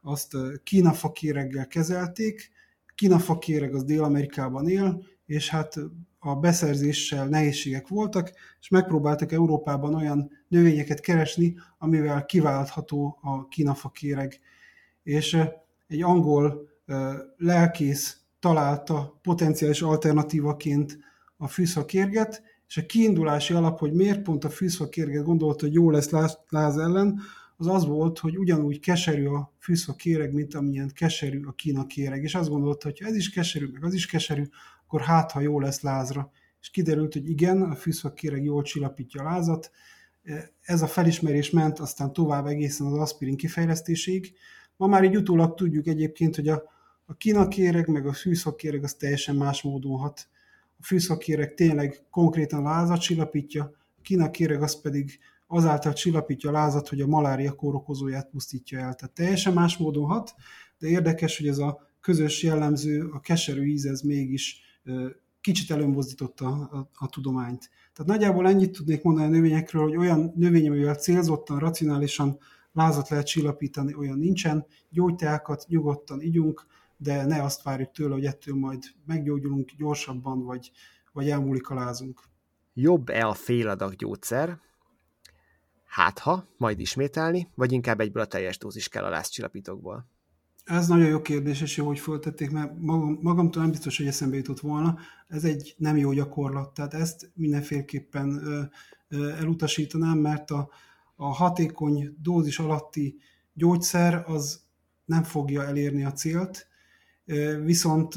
azt 0.01 0.37
kínafakéreggel 0.63 1.67
kezelték, 1.67 2.51
kínafakéreg 2.95 3.73
az 3.73 3.83
Dél-Amerikában 3.83 4.67
él, 4.67 5.03
és 5.25 5.49
hát 5.49 5.75
a 6.19 6.35
beszerzéssel 6.35 7.27
nehézségek 7.27 7.87
voltak, 7.87 8.31
és 8.59 8.69
megpróbáltak 8.69 9.31
Európában 9.31 9.95
olyan 9.95 10.31
növényeket 10.47 10.99
keresni, 10.99 11.55
amivel 11.77 12.25
kiváltható 12.25 13.17
a 13.21 13.47
kínafakéreg. 13.47 14.39
És 15.03 15.37
egy 15.91 16.01
angol 16.01 16.69
lelkész 17.37 18.17
találta 18.39 19.19
potenciális 19.21 19.81
alternatívaként 19.81 20.97
a 21.37 21.47
fűszakérget, 21.47 22.43
és 22.67 22.77
a 22.77 22.85
kiindulási 22.85 23.53
alap, 23.53 23.79
hogy 23.79 23.93
miért 23.93 24.21
pont 24.21 24.43
a 24.43 24.49
fűszakérget 24.49 25.23
gondolta, 25.23 25.65
hogy 25.65 25.73
jó 25.73 25.89
lesz 25.89 26.09
láz, 26.49 26.77
ellen, 26.77 27.19
az 27.57 27.67
az 27.67 27.85
volt, 27.85 28.19
hogy 28.19 28.37
ugyanúgy 28.37 28.79
keserű 28.79 29.25
a 29.25 29.53
fűszakéreg, 29.59 30.33
mint 30.33 30.53
amilyen 30.53 30.91
keserű 30.93 31.43
a 31.45 31.51
kínakéreg. 31.51 32.23
És 32.23 32.35
azt 32.35 32.49
gondolta, 32.49 32.87
hogy 32.87 32.99
ha 32.99 33.07
ez 33.07 33.15
is 33.15 33.29
keserű, 33.29 33.69
meg 33.71 33.83
az 33.83 33.93
is 33.93 34.05
keserű, 34.05 34.43
akkor 34.83 35.01
hát, 35.01 35.31
ha 35.31 35.39
jó 35.39 35.59
lesz 35.59 35.81
lázra. 35.81 36.31
És 36.61 36.69
kiderült, 36.69 37.13
hogy 37.13 37.29
igen, 37.29 37.61
a 37.61 37.75
fűszakéreg 37.75 38.43
jól 38.43 38.63
csillapítja 38.63 39.21
a 39.21 39.23
lázat. 39.23 39.71
Ez 40.61 40.81
a 40.81 40.87
felismerés 40.87 41.49
ment 41.49 41.79
aztán 41.79 42.13
tovább 42.13 42.45
egészen 42.45 42.87
az 42.87 42.99
aspirin 42.99 43.37
kifejlesztésig, 43.37 44.33
Ma 44.81 44.87
már 44.87 45.03
így 45.03 45.17
utólag 45.17 45.53
tudjuk 45.53 45.87
egyébként, 45.87 46.35
hogy 46.35 46.47
a, 46.47 46.63
a 47.05 47.17
kinakéreg 47.17 47.87
meg 47.87 48.05
a 48.07 48.13
fűszakéreg 48.13 48.83
az 48.83 48.93
teljesen 48.93 49.35
más 49.35 49.61
módon 49.61 49.97
hat. 49.97 50.27
A 50.79 50.83
fűszakéreg 50.83 51.53
tényleg 51.53 52.03
konkrétan 52.09 52.63
lázat 52.63 52.99
csillapítja, 52.99 53.63
a 53.97 54.01
kinakéreg 54.01 54.61
az 54.61 54.81
pedig 54.81 55.19
azáltal 55.47 55.93
csillapítja 55.93 56.49
a 56.49 56.53
lázat, 56.53 56.87
hogy 56.87 57.01
a 57.01 57.07
malária 57.07 57.51
kórokozóját 57.51 58.29
pusztítja 58.29 58.79
el. 58.79 58.93
Tehát 58.95 59.15
teljesen 59.15 59.53
más 59.53 59.77
módon 59.77 60.05
hat, 60.05 60.33
de 60.79 60.87
érdekes, 60.87 61.37
hogy 61.37 61.47
ez 61.47 61.57
a 61.57 61.87
közös 61.99 62.43
jellemző, 62.43 63.09
a 63.13 63.19
keserű 63.19 63.65
íz, 63.65 63.85
ez 63.85 64.01
mégis 64.01 64.61
kicsit 65.41 65.71
előmozdította 65.71 66.45
a, 66.47 66.89
a, 66.93 67.07
tudományt. 67.07 67.69
Tehát 67.93 68.11
nagyjából 68.11 68.47
ennyit 68.47 68.71
tudnék 68.71 69.03
mondani 69.03 69.27
a 69.27 69.31
növényekről, 69.31 69.83
hogy 69.83 69.97
olyan 69.97 70.33
növény, 70.35 70.67
amivel 70.67 70.95
célzottan, 70.95 71.59
racionálisan 71.59 72.39
lázat 72.73 73.09
lehet 73.09 73.25
csillapítani, 73.25 73.95
olyan 73.95 74.17
nincsen. 74.17 74.65
Gyógyteákat 74.89 75.65
nyugodtan 75.67 76.21
igyunk, 76.21 76.65
de 76.97 77.25
ne 77.25 77.43
azt 77.43 77.63
várjuk 77.63 77.91
tőle, 77.91 78.13
hogy 78.13 78.25
ettől 78.25 78.55
majd 78.55 78.83
meggyógyulunk 79.05 79.71
gyorsabban, 79.77 80.43
vagy, 80.43 80.71
vagy 81.11 81.29
elmúlik 81.29 81.69
a 81.69 81.73
lázunk. 81.73 82.21
Jobb-e 82.73 83.27
a 83.27 83.33
féladag 83.33 83.95
gyógyszer, 83.95 84.59
hát 85.85 86.19
ha, 86.19 86.47
majd 86.57 86.79
ismételni, 86.79 87.47
vagy 87.55 87.71
inkább 87.71 87.99
egyből 87.99 88.23
a 88.23 88.25
teljes 88.25 88.57
dózis 88.57 88.87
kell 88.87 89.03
a 89.03 89.09
lázcsillapítókból? 89.09 90.09
Ez 90.63 90.87
nagyon 90.87 91.07
jó 91.07 91.21
kérdés, 91.21 91.61
és 91.61 91.77
jó, 91.77 91.85
hogy 91.85 91.99
föltették, 91.99 92.51
mert 92.51 92.71
magam, 92.77 93.19
magamtól 93.21 93.61
nem 93.61 93.71
biztos, 93.71 93.97
hogy 93.97 94.07
eszembe 94.07 94.35
jutott 94.35 94.59
volna. 94.59 94.97
Ez 95.27 95.43
egy 95.43 95.75
nem 95.77 95.97
jó 95.97 96.11
gyakorlat, 96.11 96.73
tehát 96.73 96.93
ezt 96.93 97.31
mindenféleképpen 97.33 98.39
ö, 98.43 98.61
ö, 99.07 99.29
elutasítanám, 99.29 100.17
mert 100.17 100.51
a, 100.51 100.69
a 101.21 101.33
hatékony 101.33 102.15
dózis 102.21 102.59
alatti 102.59 103.17
gyógyszer 103.53 104.23
az 104.27 104.61
nem 105.05 105.23
fogja 105.23 105.63
elérni 105.63 106.03
a 106.03 106.11
célt, 106.11 106.67
viszont 107.63 108.15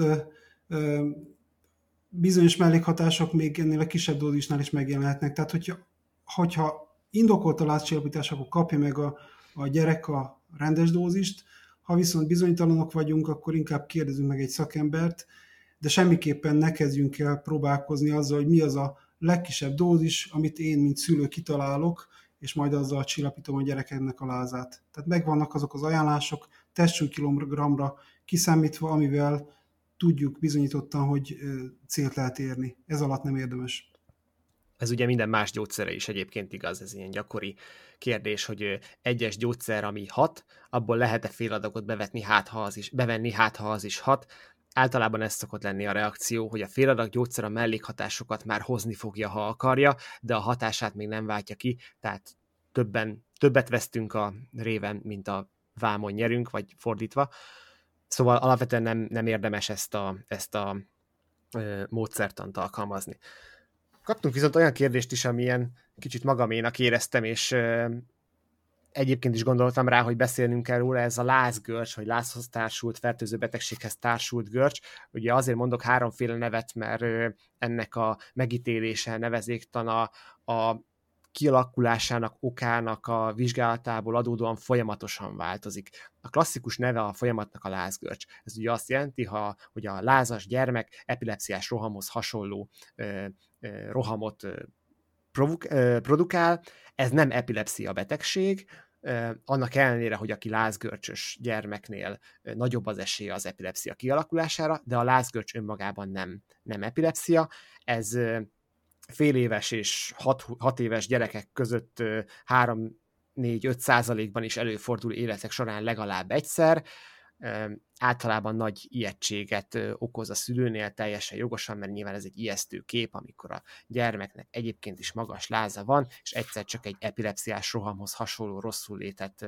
bizonyos 2.09 2.57
mellékhatások 2.57 3.33
még 3.33 3.59
ennél 3.59 3.81
a 3.81 3.87
kisebb 3.87 4.19
dózisnál 4.19 4.61
is 4.61 4.71
megjelenhetnek. 4.71 5.33
Tehát, 5.33 5.51
hogyha, 5.51 5.79
hogyha 6.25 6.97
indokolt 7.11 7.61
a 7.61 7.65
lázcsillapítás, 7.65 8.33
akkor 8.33 8.49
kapja 8.49 8.79
meg 8.79 8.99
a, 8.99 9.19
a 9.55 9.67
gyerek 9.67 10.09
a 10.09 10.43
rendes 10.59 10.91
dózist, 10.91 11.45
ha 11.83 11.95
viszont 11.95 12.27
bizonytalanok 12.27 12.93
vagyunk, 12.93 13.29
akkor 13.29 13.55
inkább 13.55 13.87
kérdezünk 13.87 14.29
meg 14.29 14.41
egy 14.41 14.49
szakembert, 14.49 15.27
de 15.79 15.89
semmiképpen 15.89 16.57
ne 16.57 16.73
kezdjünk 16.73 17.19
el 17.19 17.37
próbálkozni 17.37 18.11
azzal, 18.11 18.39
hogy 18.39 18.49
mi 18.49 18.61
az 18.61 18.77
a 18.77 18.97
legkisebb 19.19 19.75
dózis, 19.75 20.29
amit 20.33 20.59
én, 20.59 20.79
mint 20.79 20.97
szülő 20.97 21.29
kitalálok, 21.29 22.13
és 22.45 22.55
majd 22.55 22.75
azzal 22.75 23.05
csillapítom 23.05 23.57
a 23.57 23.63
gyerekeknek 23.63 24.21
a 24.21 24.27
lázát. 24.27 24.83
Tehát 24.93 25.09
megvannak 25.09 25.55
azok 25.55 25.75
az 25.75 25.83
ajánlások, 25.83 26.49
testsúlykilogramra 26.73 27.95
kiszámítva, 28.25 28.91
amivel 28.91 29.49
tudjuk 29.97 30.39
bizonyítottan, 30.39 31.07
hogy 31.07 31.37
célt 31.87 32.15
lehet 32.15 32.39
érni. 32.39 32.77
Ez 32.87 33.01
alatt 33.01 33.23
nem 33.23 33.37
érdemes. 33.37 33.91
Ez 34.77 34.91
ugye 34.91 35.07
minden 35.07 35.29
más 35.29 35.51
gyógyszere 35.51 35.93
is 35.93 36.09
egyébként 36.09 36.53
igaz, 36.53 36.83
ez 36.83 36.95
ilyen 36.95 37.11
gyakori 37.11 37.57
kérdés, 37.99 38.45
hogy 38.45 38.79
egyes 39.03 39.37
gyógyszer, 39.37 39.85
ami 39.85 40.07
hat, 40.09 40.45
abból 40.71 40.97
lehet-e 40.97 41.29
fél 41.29 41.53
adagot 41.53 41.85
bevetni, 41.85 42.23
hát 42.23 42.49
ha 42.49 42.63
az 42.63 42.77
is, 42.77 42.91
bevenni, 42.91 43.33
hát 43.33 43.57
ha 43.57 43.71
az 43.71 43.85
is 43.85 43.99
hat. 43.99 44.27
Általában 44.77 45.21
ez 45.21 45.33
szokott 45.33 45.63
lenni 45.63 45.87
a 45.87 45.93
reakció, 45.93 46.49
hogy 46.49 46.61
a 46.61 46.69
féladag 46.69 47.09
gyógyszer 47.09 47.45
a 47.45 47.49
mellékhatásokat 47.49 48.45
már 48.45 48.61
hozni 48.61 48.95
fogja, 48.95 49.29
ha 49.29 49.47
akarja, 49.47 49.97
de 50.21 50.35
a 50.35 50.39
hatását 50.39 50.95
még 50.95 51.09
nem 51.09 51.27
váltja 51.27 51.57
ki, 51.57 51.79
tehát 52.01 52.37
többen, 52.73 53.27
többet 53.39 53.69
vesztünk 53.69 54.15
a 54.15 54.35
réven, 54.57 55.01
mint 55.03 55.29
a 55.29 55.51
vámon 55.75 56.13
nyerünk, 56.13 56.51
vagy 56.51 56.75
fordítva. 56.79 57.31
Szóval 58.09 58.37
alapvetően 58.37 58.83
nem, 58.83 59.07
nem 59.11 59.27
érdemes 59.27 59.69
ezt 59.69 59.95
a, 59.95 60.17
ezt 60.27 60.55
a 60.55 60.77
ö, 61.57 61.83
módszertant 61.89 62.57
alkalmazni. 62.57 63.19
Kaptunk 64.03 64.35
viszont 64.35 64.57
olyan 64.57 64.73
kérdést 64.73 65.13
is, 65.13 65.25
amilyen 65.25 65.73
kicsit 65.99 66.25
magaménak 66.25 66.79
éreztem, 66.79 67.25
és 67.25 67.57
egyébként 68.95 69.35
is 69.35 69.45
gondoltam 69.45 69.89
rá, 69.89 70.03
hogy 70.03 70.17
beszélnünk 70.17 70.63
kell 70.63 70.79
róla, 70.79 70.99
ez 71.01 71.19
a 71.19 71.23
lázgörcs, 71.23 71.97
vagy 71.97 72.07
lázhoz 72.07 72.49
társult, 72.49 72.99
fertőző 72.99 73.37
betegséghez 73.37 73.97
társult 73.97 74.51
görcs. 74.51 74.81
Ugye 75.11 75.35
azért 75.35 75.57
mondok 75.57 75.83
háromféle 75.83 76.37
nevet, 76.37 76.75
mert 76.75 77.35
ennek 77.59 77.95
a 77.95 78.19
megítélése 78.35 79.17
nevezéktan 79.17 79.89
a, 79.89 80.11
a 80.53 80.85
kialakulásának 81.31 82.37
okának 82.41 83.07
a 83.07 83.33
vizsgálatából 83.33 84.17
adódóan 84.17 84.57
folyamatosan 84.57 85.37
változik. 85.37 85.89
A 86.21 86.29
klasszikus 86.29 86.77
neve 86.77 87.01
a 87.03 87.13
folyamatnak 87.13 87.65
a 87.65 87.69
lázgörcs. 87.69 88.25
Ez 88.45 88.57
ugye 88.59 88.73
azt 88.73 88.89
jelenti, 88.89 89.25
ha, 89.25 89.57
hogy 89.73 89.87
a 89.87 90.03
lázas 90.03 90.47
gyermek 90.47 91.03
epilepsziás 91.05 91.71
rohamhoz 91.71 92.09
hasonló 92.09 92.69
ö, 92.95 93.27
ö, 93.61 93.91
rohamot 93.91 94.43
ö, 94.43 94.63
provuk, 95.35 95.65
ö, 95.65 95.99
produkál. 96.03 96.63
Ez 96.95 97.11
nem 97.11 97.31
epilepsia 97.31 97.93
betegség, 97.93 98.67
annak 99.45 99.75
ellenére, 99.75 100.15
hogy 100.15 100.31
aki 100.31 100.49
lázgörcsös 100.49 101.39
gyermeknél 101.41 102.19
nagyobb 102.43 102.87
az 102.87 102.99
esélye 102.99 103.35
az 103.35 103.47
epilepsia 103.47 103.95
kialakulására, 103.95 104.81
de 104.85 104.97
a 104.97 105.03
lázgörcs 105.03 105.55
önmagában 105.55 106.09
nem, 106.09 106.43
nem 106.63 106.83
epilepsia. 106.83 107.49
Ez 107.85 108.19
fél 109.09 109.35
éves 109.35 109.71
és 109.71 110.13
hat, 110.17 110.45
hat 110.59 110.81
éves 110.81 111.07
gyerekek 111.07 111.49
között 111.53 112.03
3-4-5 112.47 113.79
százalékban 113.79 114.43
is 114.43 114.57
előfordul 114.57 115.13
életek 115.13 115.51
során 115.51 115.83
legalább 115.83 116.31
egyszer. 116.31 116.85
Általában 117.99 118.57
nagy 118.57 118.87
ijegységet 118.89 119.79
okoz 119.93 120.31
a 120.31 120.35
szülőnél 120.35 120.91
teljesen 120.91 121.39
jogosan, 121.39 121.79
mert 121.79 121.93
nyilván 121.93 122.15
ez 122.15 122.25
egy 122.25 122.39
ijesztő 122.39 122.81
kép, 122.81 123.15
amikor 123.15 123.53
a 123.53 123.63
gyermeknek 123.87 124.47
egyébként 124.51 124.99
is 124.99 125.13
magas 125.13 125.49
láza 125.49 125.85
van, 125.85 126.07
és 126.23 126.33
egyszer 126.33 126.65
csak 126.65 126.87
egy 126.87 126.97
epilepsziás 126.99 127.73
rohamhoz 127.73 128.15
hasonló 128.15 128.61
rosszul 128.61 128.99
létet 128.99 129.47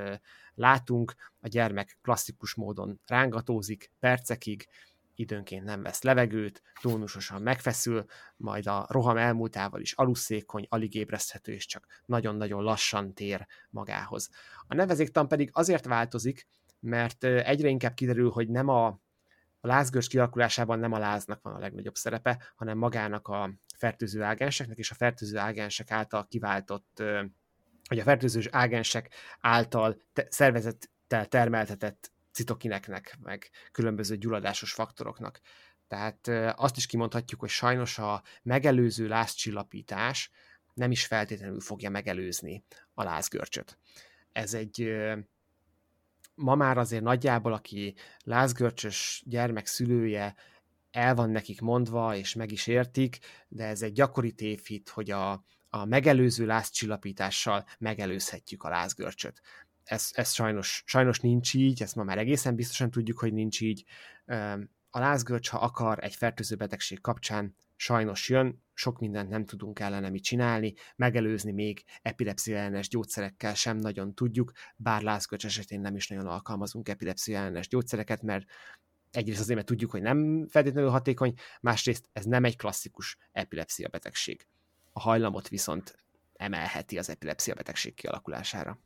látunk. 0.54 1.14
A 1.40 1.48
gyermek 1.48 1.98
klasszikus 2.02 2.54
módon 2.54 3.00
rángatózik 3.06 3.92
percekig, 3.98 4.68
időnként 5.14 5.64
nem 5.64 5.82
vesz 5.82 6.02
levegőt, 6.02 6.62
tónusosan 6.80 7.42
megfeszül, 7.42 8.04
majd 8.36 8.66
a 8.66 8.86
roham 8.88 9.16
elmúltával 9.16 9.80
is 9.80 9.92
aluszékony, 9.92 10.66
alig 10.68 10.94
ébreszthető, 10.94 11.52
és 11.52 11.66
csak 11.66 11.86
nagyon-nagyon 12.06 12.62
lassan 12.62 13.14
tér 13.14 13.46
magához. 13.70 14.30
A 14.66 14.74
nevezéktan 14.74 15.28
pedig 15.28 15.50
azért 15.52 15.84
változik, 15.84 16.46
mert 16.80 17.24
egyre 17.24 17.68
inkább 17.68 17.94
kiderül, 17.94 18.30
hogy 18.30 18.48
nem 18.48 18.68
a, 18.68 18.86
a 19.60 19.66
lázgörcs 19.66 20.08
kialakulásában 20.08 20.78
nem 20.78 20.92
a 20.92 20.98
láznak 20.98 21.42
van 21.42 21.54
a 21.54 21.58
legnagyobb 21.58 21.94
szerepe, 21.94 22.52
hanem 22.56 22.78
magának 22.78 23.28
a 23.28 23.50
fertőző 23.76 24.22
ágenseknek 24.22 24.78
és 24.78 24.90
a 24.90 24.94
fertőző 24.94 25.38
ágensek 25.38 25.90
által 25.90 26.26
kiváltott, 26.26 27.02
vagy 27.88 27.98
a 27.98 28.02
fertőző 28.02 28.42
ágensek 28.50 29.14
által 29.40 29.96
te, 30.12 30.26
szervezettel 30.30 31.26
termeltetett 31.26 32.10
citokineknek, 32.32 33.18
meg 33.22 33.50
különböző 33.72 34.16
gyulladásos 34.16 34.72
faktoroknak. 34.72 35.40
Tehát 35.88 36.28
azt 36.56 36.76
is 36.76 36.86
kimondhatjuk, 36.86 37.40
hogy 37.40 37.48
sajnos 37.48 37.98
a 37.98 38.22
megelőző 38.42 39.08
lázcsillapítás 39.08 40.30
nem 40.74 40.90
is 40.90 41.06
feltétlenül 41.06 41.60
fogja 41.60 41.90
megelőzni 41.90 42.64
a 42.94 43.02
lázgörcsöt. 43.02 43.78
Ez 44.32 44.54
egy 44.54 44.96
ma 46.36 46.54
már 46.54 46.78
azért 46.78 47.02
nagyjából, 47.02 47.52
aki 47.52 47.94
lázgörcsös 48.24 49.22
gyermek 49.26 49.66
szülője, 49.66 50.34
el 50.90 51.14
van 51.14 51.30
nekik 51.30 51.60
mondva, 51.60 52.16
és 52.16 52.34
meg 52.34 52.52
is 52.52 52.66
értik, 52.66 53.18
de 53.48 53.64
ez 53.64 53.82
egy 53.82 53.92
gyakori 53.92 54.32
tévhit, 54.32 54.88
hogy 54.88 55.10
a, 55.10 55.44
a 55.68 55.84
megelőző 55.84 56.46
lázcsillapítással 56.46 57.64
megelőzhetjük 57.78 58.62
a 58.62 58.68
lázgörcsöt 58.68 59.42
ez, 59.86 60.10
ez 60.12 60.32
sajnos, 60.32 60.82
sajnos 60.86 61.20
nincs 61.20 61.54
így, 61.54 61.82
ezt 61.82 61.94
ma 61.94 62.02
már 62.02 62.18
egészen 62.18 62.54
biztosan 62.54 62.90
tudjuk, 62.90 63.18
hogy 63.18 63.32
nincs 63.32 63.60
így. 63.60 63.84
A 64.90 64.98
lázgörcs, 64.98 65.48
ha 65.48 65.58
akar 65.58 66.04
egy 66.04 66.14
fertőző 66.14 66.56
betegség 66.56 67.00
kapcsán, 67.00 67.56
sajnos 67.76 68.28
jön, 68.28 68.62
sok 68.74 68.98
mindent 68.98 69.28
nem 69.28 69.44
tudunk 69.44 69.78
ellene 69.80 70.10
mit 70.10 70.22
csinálni, 70.22 70.74
megelőzni 70.96 71.52
még 71.52 71.84
epilepszia 72.02 72.56
ellenes 72.56 72.88
gyógyszerekkel 72.88 73.54
sem 73.54 73.76
nagyon 73.76 74.14
tudjuk, 74.14 74.52
bár 74.76 75.02
lázgörcs 75.02 75.44
esetén 75.44 75.80
nem 75.80 75.96
is 75.96 76.08
nagyon 76.08 76.26
alkalmazunk 76.26 76.88
epilepszia 76.88 77.38
ellenes 77.38 77.68
gyógyszereket, 77.68 78.22
mert 78.22 78.46
egyrészt 79.10 79.40
azért, 79.40 79.54
mert 79.54 79.66
tudjuk, 79.68 79.90
hogy 79.90 80.02
nem 80.02 80.46
feltétlenül 80.48 80.90
hatékony, 80.90 81.34
másrészt 81.60 82.08
ez 82.12 82.24
nem 82.24 82.44
egy 82.44 82.56
klasszikus 82.56 83.16
epilepszia 83.32 83.88
betegség. 83.88 84.46
A 84.92 85.00
hajlamot 85.00 85.48
viszont 85.48 85.96
emelheti 86.36 86.98
az 86.98 87.08
epilepszia 87.08 87.54
betegség 87.54 87.94
kialakulására. 87.94 88.78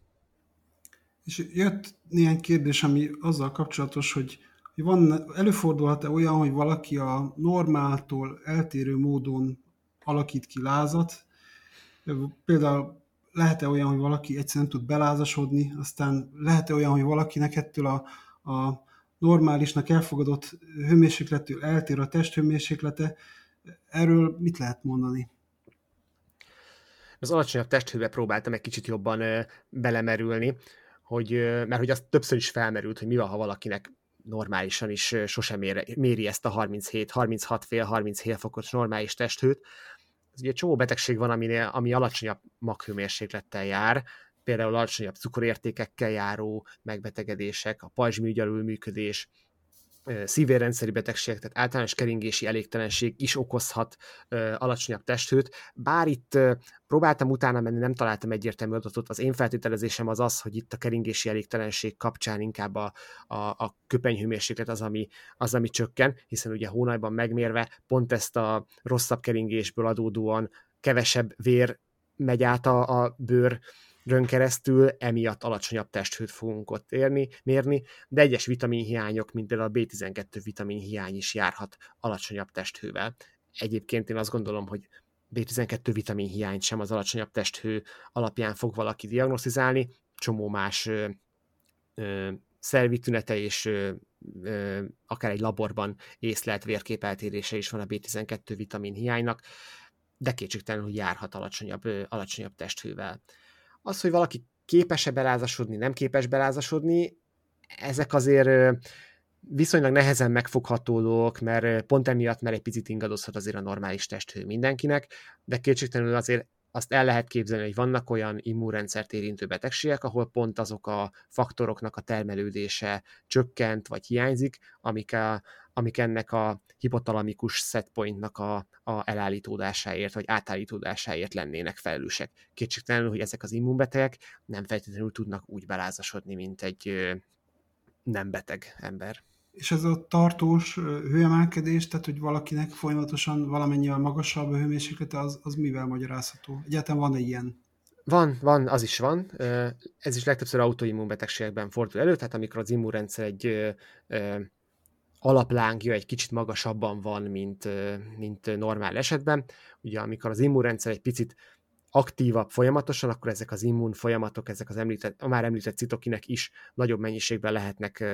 És 1.25 1.47
jött 1.53 1.95
néhány 2.09 2.41
kérdés, 2.41 2.83
ami 2.83 3.11
azzal 3.21 3.53
kapcsolatos, 3.53 4.13
hogy, 4.13 4.39
hogy 4.75 4.85
van, 4.85 5.33
előfordulhat-e 5.37 6.11
olyan, 6.11 6.35
hogy 6.35 6.51
valaki 6.51 6.97
a 6.97 7.33
normáltól 7.37 8.41
eltérő 8.45 8.97
módon 8.97 9.59
alakít 10.05 10.47
ki 10.47 10.63
lázat, 10.63 11.25
például 12.45 13.03
lehet-e 13.33 13.69
olyan, 13.69 13.89
hogy 13.89 13.99
valaki 13.99 14.37
egyszerűen 14.37 14.71
tud 14.71 14.85
belázasodni, 14.85 15.75
aztán 15.79 16.31
lehet-e 16.35 16.75
olyan, 16.75 16.91
hogy 16.91 17.03
valakinek 17.03 17.57
ettől 17.57 17.87
a, 17.87 18.05
a 18.53 18.85
normálisnak 19.19 19.89
elfogadott 19.89 20.59
hőmérsékletől 20.75 21.65
eltér 21.65 22.01
a 22.01 22.09
testhőmérséklete, 22.09 23.15
erről 23.87 24.37
mit 24.39 24.59
lehet 24.59 24.85
mondani? 24.85 25.31
Az 27.19 27.31
alacsonyabb 27.31 27.67
testhőbe 27.67 28.09
próbáltam 28.09 28.53
egy 28.53 28.61
kicsit 28.61 28.87
jobban 28.87 29.47
belemerülni 29.69 30.57
hogy, 31.11 31.31
mert 31.67 31.77
hogy 31.77 31.91
az 31.91 32.03
többször 32.11 32.39
is 32.39 32.51
felmerült, 32.51 32.99
hogy 32.99 33.09
mi 33.09 33.17
van, 33.17 33.29
ha 33.29 33.37
valakinek 33.37 33.93
normálisan 34.31 34.91
is 34.91 35.15
sosem 35.27 35.59
méri, 35.59 35.95
méri 35.97 36.27
ezt 36.27 36.47
a 36.47 36.49
37, 36.49 37.11
36 37.11 37.65
fél, 37.65 37.85
37 37.85 38.37
fokos 38.37 38.71
normális 38.71 39.15
testhőt. 39.15 39.67
Ez 40.33 40.41
ugye 40.41 40.53
csomó 40.53 40.77
betegség 40.77 41.19
van, 41.19 41.31
aminél, 41.31 41.71
ami 41.73 41.93
alacsonyabb 41.93 42.41
maghőmérséklettel 42.59 43.65
jár, 43.65 44.05
például 44.45 44.75
alacsonyabb 44.75 45.15
cukorértékekkel 45.15 46.11
járó 46.11 46.67
megbetegedések, 46.83 47.83
a 47.83 47.89
pajzsmű 47.89 48.43
működés, 48.43 49.29
szívérrendszeri 50.25 50.91
betegségek, 50.91 51.41
tehát 51.41 51.59
általános 51.59 51.95
keringési 51.95 52.47
elégtelenség 52.47 53.15
is 53.17 53.37
okozhat 53.37 53.97
alacsonyabb 54.59 55.05
testhőt, 55.05 55.51
bár 55.75 56.07
itt 56.07 56.39
próbáltam 56.87 57.31
utána 57.31 57.61
menni, 57.61 57.79
nem 57.79 57.95
találtam 57.95 58.33
egyértelmű 58.33 58.75
adatot, 58.75 59.09
az 59.09 59.19
én 59.19 59.33
feltételezésem 59.33 60.09
az 60.09 60.21
az, 60.21 60.41
hogy 60.41 60.57
itt 60.57 60.73
a 60.73 60.77
keringési 60.77 61.29
elégtelenség 61.29 61.97
kapcsán 61.97 62.41
inkább 62.41 62.75
a, 62.75 62.93
a, 63.27 63.35
a 63.37 63.77
köpenyhőmérséklet 63.87 64.69
az 64.69 64.83
ami, 64.83 65.09
az, 65.37 65.55
ami 65.55 65.69
csökken, 65.69 66.17
hiszen 66.27 66.53
ugye 66.53 66.69
hónajban 66.69 67.13
megmérve 67.13 67.81
pont 67.87 68.13
ezt 68.13 68.37
a 68.37 68.67
rosszabb 68.83 69.21
keringésből 69.21 69.87
adódóan 69.87 70.51
kevesebb 70.81 71.33
vér 71.43 71.79
megy 72.17 72.43
át 72.43 72.67
a, 72.67 73.03
a 73.03 73.15
bőr 73.19 73.61
keresztül, 74.27 74.89
emiatt 74.89 75.45
alacsonyabb 75.45 75.91
testhőt 75.91 76.31
fogunk 76.31 76.71
ott 76.71 76.93
érni, 76.93 77.29
mérni, 77.43 77.83
de 78.09 78.21
egyes 78.21 78.47
vitaminhiányok, 78.47 79.33
mint 79.33 79.47
például 79.47 79.69
a 79.69 79.73
B12 79.73 80.41
vitaminhiány 80.43 81.17
is 81.17 81.35
járhat 81.35 81.77
alacsonyabb 82.01 82.51
testhővel. 82.51 83.17
Egyébként 83.59 84.11
én 84.11 84.17
azt 84.17 84.31
gondolom, 84.31 84.67
hogy 84.67 84.89
B12 85.35 85.91
vitaminhiányt 85.93 86.63
sem 86.63 86.81
az 86.81 86.93
alacsonyabb 86.93 87.31
testhő 87.31 87.83
alapján 88.13 88.55
fog 88.55 88.75
valaki 88.75 89.07
diagnosztizálni, 89.07 89.89
csomó 90.15 90.49
más 90.49 90.87
ö, 90.87 91.09
ö, 91.95 92.33
szervi 92.59 92.99
tünete 92.99 93.37
és 93.37 93.65
ö, 93.65 93.93
ö, 94.43 94.85
akár 95.07 95.31
egy 95.31 95.41
laborban 95.41 95.97
észlelt 96.19 96.65
vérképeltérése 96.65 97.57
is 97.57 97.71
van 97.71 97.81
a 97.81 97.87
B12 97.87 98.55
vitamin 98.57 98.95
hiánynak, 98.95 99.41
de 100.17 100.33
kétségtelenül 100.33 100.95
járhat 100.95 101.35
alacsonyabb, 101.35 101.85
ö, 101.85 102.03
alacsonyabb 102.09 102.55
testhővel. 102.55 103.23
Az, 103.83 104.01
hogy 104.01 104.11
valaki 104.11 104.45
képes-e 104.65 105.11
belázasodni, 105.11 105.77
nem 105.77 105.93
képes 105.93 106.27
belázasodni, 106.27 107.17
ezek 107.77 108.15
azért 108.15 108.79
viszonylag 109.41 109.93
nehezen 109.93 110.31
megfogható 110.31 111.01
mert 111.41 111.83
pont 111.83 112.09
emiatt, 112.09 112.41
mert 112.41 112.57
egy 112.57 112.63
picit 112.63 112.89
ingadozhat 112.89 113.37
azért 113.37 113.57
a 113.57 113.61
normális 113.61 114.07
testhő 114.07 114.45
mindenkinek, 114.45 115.13
de 115.45 115.59
kétségtelenül 115.59 116.15
azért 116.15 116.47
azt 116.71 116.93
el 116.93 117.05
lehet 117.05 117.29
képzelni, 117.29 117.65
hogy 117.65 117.75
vannak 117.75 118.11
olyan 118.11 118.39
immunrendszert 118.41 119.13
érintő 119.13 119.47
betegségek, 119.47 120.05
ahol 120.05 120.31
pont 120.31 120.59
azok 120.59 120.87
a 120.87 121.13
faktoroknak 121.29 121.97
a 121.97 122.01
termelődése 122.01 123.03
csökkent 123.27 123.89
vagy 123.89 124.07
hiányzik, 124.07 124.59
amik, 124.81 125.13
a, 125.13 125.43
amik 125.73 125.99
ennek 125.99 126.33
a 126.33 126.63
hipotalamikus 126.79 127.55
setpointnak 127.55 128.39
a, 128.39 128.67
a 128.83 129.11
elállítódásáért 129.11 130.15
vagy 130.15 130.25
átállítódásáért 130.27 131.35
lennének 131.35 131.77
felelősek. 131.77 132.31
Kétségtelenül, 132.55 133.09
hogy 133.09 133.21
ezek 133.21 133.43
az 133.43 133.53
immunbetegek 133.53 134.17
nem 134.45 134.65
feltétlenül 134.65 135.13
tudnak 135.13 135.49
úgy 135.49 135.67
belázasodni, 135.67 136.35
mint 136.35 136.63
egy 136.63 137.11
nem 138.03 138.31
beteg 138.31 138.75
ember. 138.77 139.23
És 139.51 139.71
ez 139.71 139.85
a 139.85 140.07
tartós 140.09 140.75
hőemelkedés, 140.75 141.89
tehát 141.89 142.05
hogy 142.05 142.19
valakinek 142.19 142.71
folyamatosan 142.71 143.49
valamennyivel 143.49 143.99
magasabb 143.99 144.53
a 144.53 144.57
hőmérséklete, 144.57 145.19
az, 145.19 145.39
az 145.43 145.55
mivel 145.55 145.87
magyarázható? 145.87 146.63
Egyáltalán 146.67 147.01
van-e 147.01 147.19
ilyen? 147.19 147.65
Van, 148.05 148.39
van, 148.41 148.69
az 148.69 148.83
is 148.83 148.99
van. 148.99 149.31
Ez 149.99 150.17
is 150.17 150.25
legtöbbször 150.25 150.61
autoimmunbetegségekben 150.61 151.71
fordul 151.71 152.01
elő, 152.01 152.17
tehát 152.17 152.35
amikor 152.35 152.61
az 152.61 152.71
immunrendszer 152.71 153.25
egy 153.25 153.75
alaplángja 155.23 155.93
egy 155.93 156.07
kicsit 156.07 156.31
magasabban 156.31 157.01
van, 157.01 157.23
mint, 157.23 157.69
mint 158.17 158.57
normál 158.57 158.97
esetben. 158.97 159.45
Ugye 159.81 160.01
amikor 160.01 160.31
az 160.31 160.39
immunrendszer 160.39 160.93
egy 160.93 161.01
picit 161.01 161.37
aktívabb 161.91 162.51
folyamatosan, 162.51 163.11
akkor 163.11 163.31
ezek 163.31 163.51
az 163.51 163.63
immun 163.63 163.93
folyamatok, 163.93 164.49
ezek 164.49 164.69
az 164.69 164.77
említett, 164.77 165.23
a 165.23 165.29
már 165.29 165.45
említett 165.45 165.77
citokinek 165.77 166.29
is 166.29 166.51
nagyobb 166.75 167.01
mennyiségben 167.01 167.53
lehetnek 167.53 168.05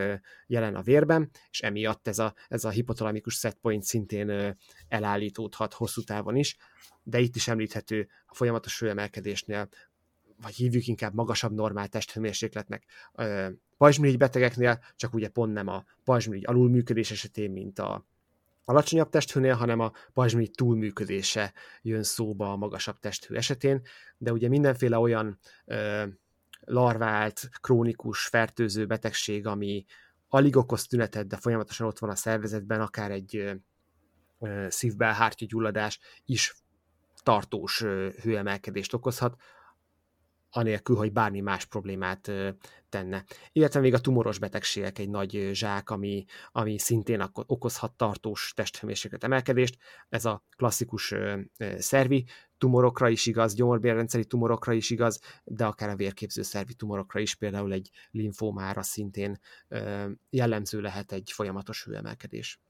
jelen 0.46 0.74
a 0.74 0.82
vérben, 0.82 1.30
és 1.50 1.60
emiatt 1.60 2.08
ez 2.08 2.18
a, 2.18 2.34
ez 2.48 2.64
a 2.64 2.68
hipotalamikus 2.68 3.34
setpoint 3.34 3.82
szintén 3.82 4.56
elállítódhat 4.88 5.74
hosszú 5.74 6.02
távon 6.02 6.36
is, 6.36 6.56
de 7.02 7.18
itt 7.18 7.36
is 7.36 7.48
említhető 7.48 8.08
a 8.26 8.34
folyamatos 8.34 8.76
főemelkedésnél, 8.76 9.68
vagy 10.42 10.54
hívjuk 10.54 10.86
inkább 10.86 11.14
magasabb 11.14 11.52
normál 11.52 11.88
testhőmérsékletnek, 11.88 12.84
pajzsmirigy 13.76 14.18
betegeknél, 14.18 14.80
csak 14.96 15.14
ugye 15.14 15.28
pont 15.28 15.52
nem 15.52 15.66
a 15.66 15.84
pajzsmirigy 16.04 16.46
alulműködés 16.46 17.10
esetén, 17.10 17.50
mint 17.50 17.78
a 17.78 18.06
alacsonyabb 18.64 19.08
testhőnél, 19.08 19.54
hanem 19.54 19.80
a 19.80 19.92
pajzsmirigy 20.12 20.50
túlműködése 20.50 21.52
jön 21.82 22.02
szóba 22.02 22.52
a 22.52 22.56
magasabb 22.56 22.98
testhő 22.98 23.36
esetén, 23.36 23.82
de 24.18 24.32
ugye 24.32 24.48
mindenféle 24.48 24.98
olyan 24.98 25.38
ö, 25.64 26.04
larvált, 26.60 27.48
krónikus, 27.60 28.26
fertőző 28.26 28.86
betegség, 28.86 29.46
ami 29.46 29.84
alig 30.28 30.56
okoz 30.56 30.86
tünetet, 30.86 31.26
de 31.26 31.36
folyamatosan 31.36 31.86
ott 31.86 31.98
van 31.98 32.10
a 32.10 32.16
szervezetben, 32.16 32.80
akár 32.80 33.10
egy 33.10 33.60
szívbelhártya 34.68 35.46
gyulladás 35.48 35.98
is 36.24 36.54
tartós 37.22 37.80
hőemelkedést 38.22 38.94
okozhat, 38.94 39.40
anélkül, 40.50 40.96
hogy 40.96 41.12
bármi 41.12 41.40
más 41.40 41.64
problémát 41.64 42.32
tenne. 42.96 43.24
Illetve 43.52 43.80
még 43.80 43.94
a 43.94 43.98
tumoros 43.98 44.38
betegségek 44.38 44.98
egy 44.98 45.08
nagy 45.08 45.50
zsák, 45.52 45.90
ami, 45.90 46.24
ami 46.52 46.78
szintén 46.78 47.30
okozhat 47.32 47.92
tartós 47.92 48.52
testhőmérséklet 48.54 49.24
emelkedést. 49.24 49.76
Ez 50.08 50.24
a 50.24 50.44
klasszikus 50.56 51.14
szervi 51.78 52.26
tumorokra 52.58 53.08
is 53.08 53.26
igaz, 53.26 53.54
gyomorbérrendszeri 53.54 54.24
tumorokra 54.24 54.72
is 54.72 54.90
igaz, 54.90 55.20
de 55.44 55.64
akár 55.66 55.88
a 55.88 55.96
vérképző 55.96 56.42
szervi 56.42 56.74
tumorokra 56.74 57.20
is, 57.20 57.34
például 57.34 57.72
egy 57.72 57.90
linfómára 58.10 58.82
szintén 58.82 59.38
jellemző 60.30 60.80
lehet 60.80 61.12
egy 61.12 61.30
folyamatos 61.32 61.84
hőemelkedés. 61.84 62.60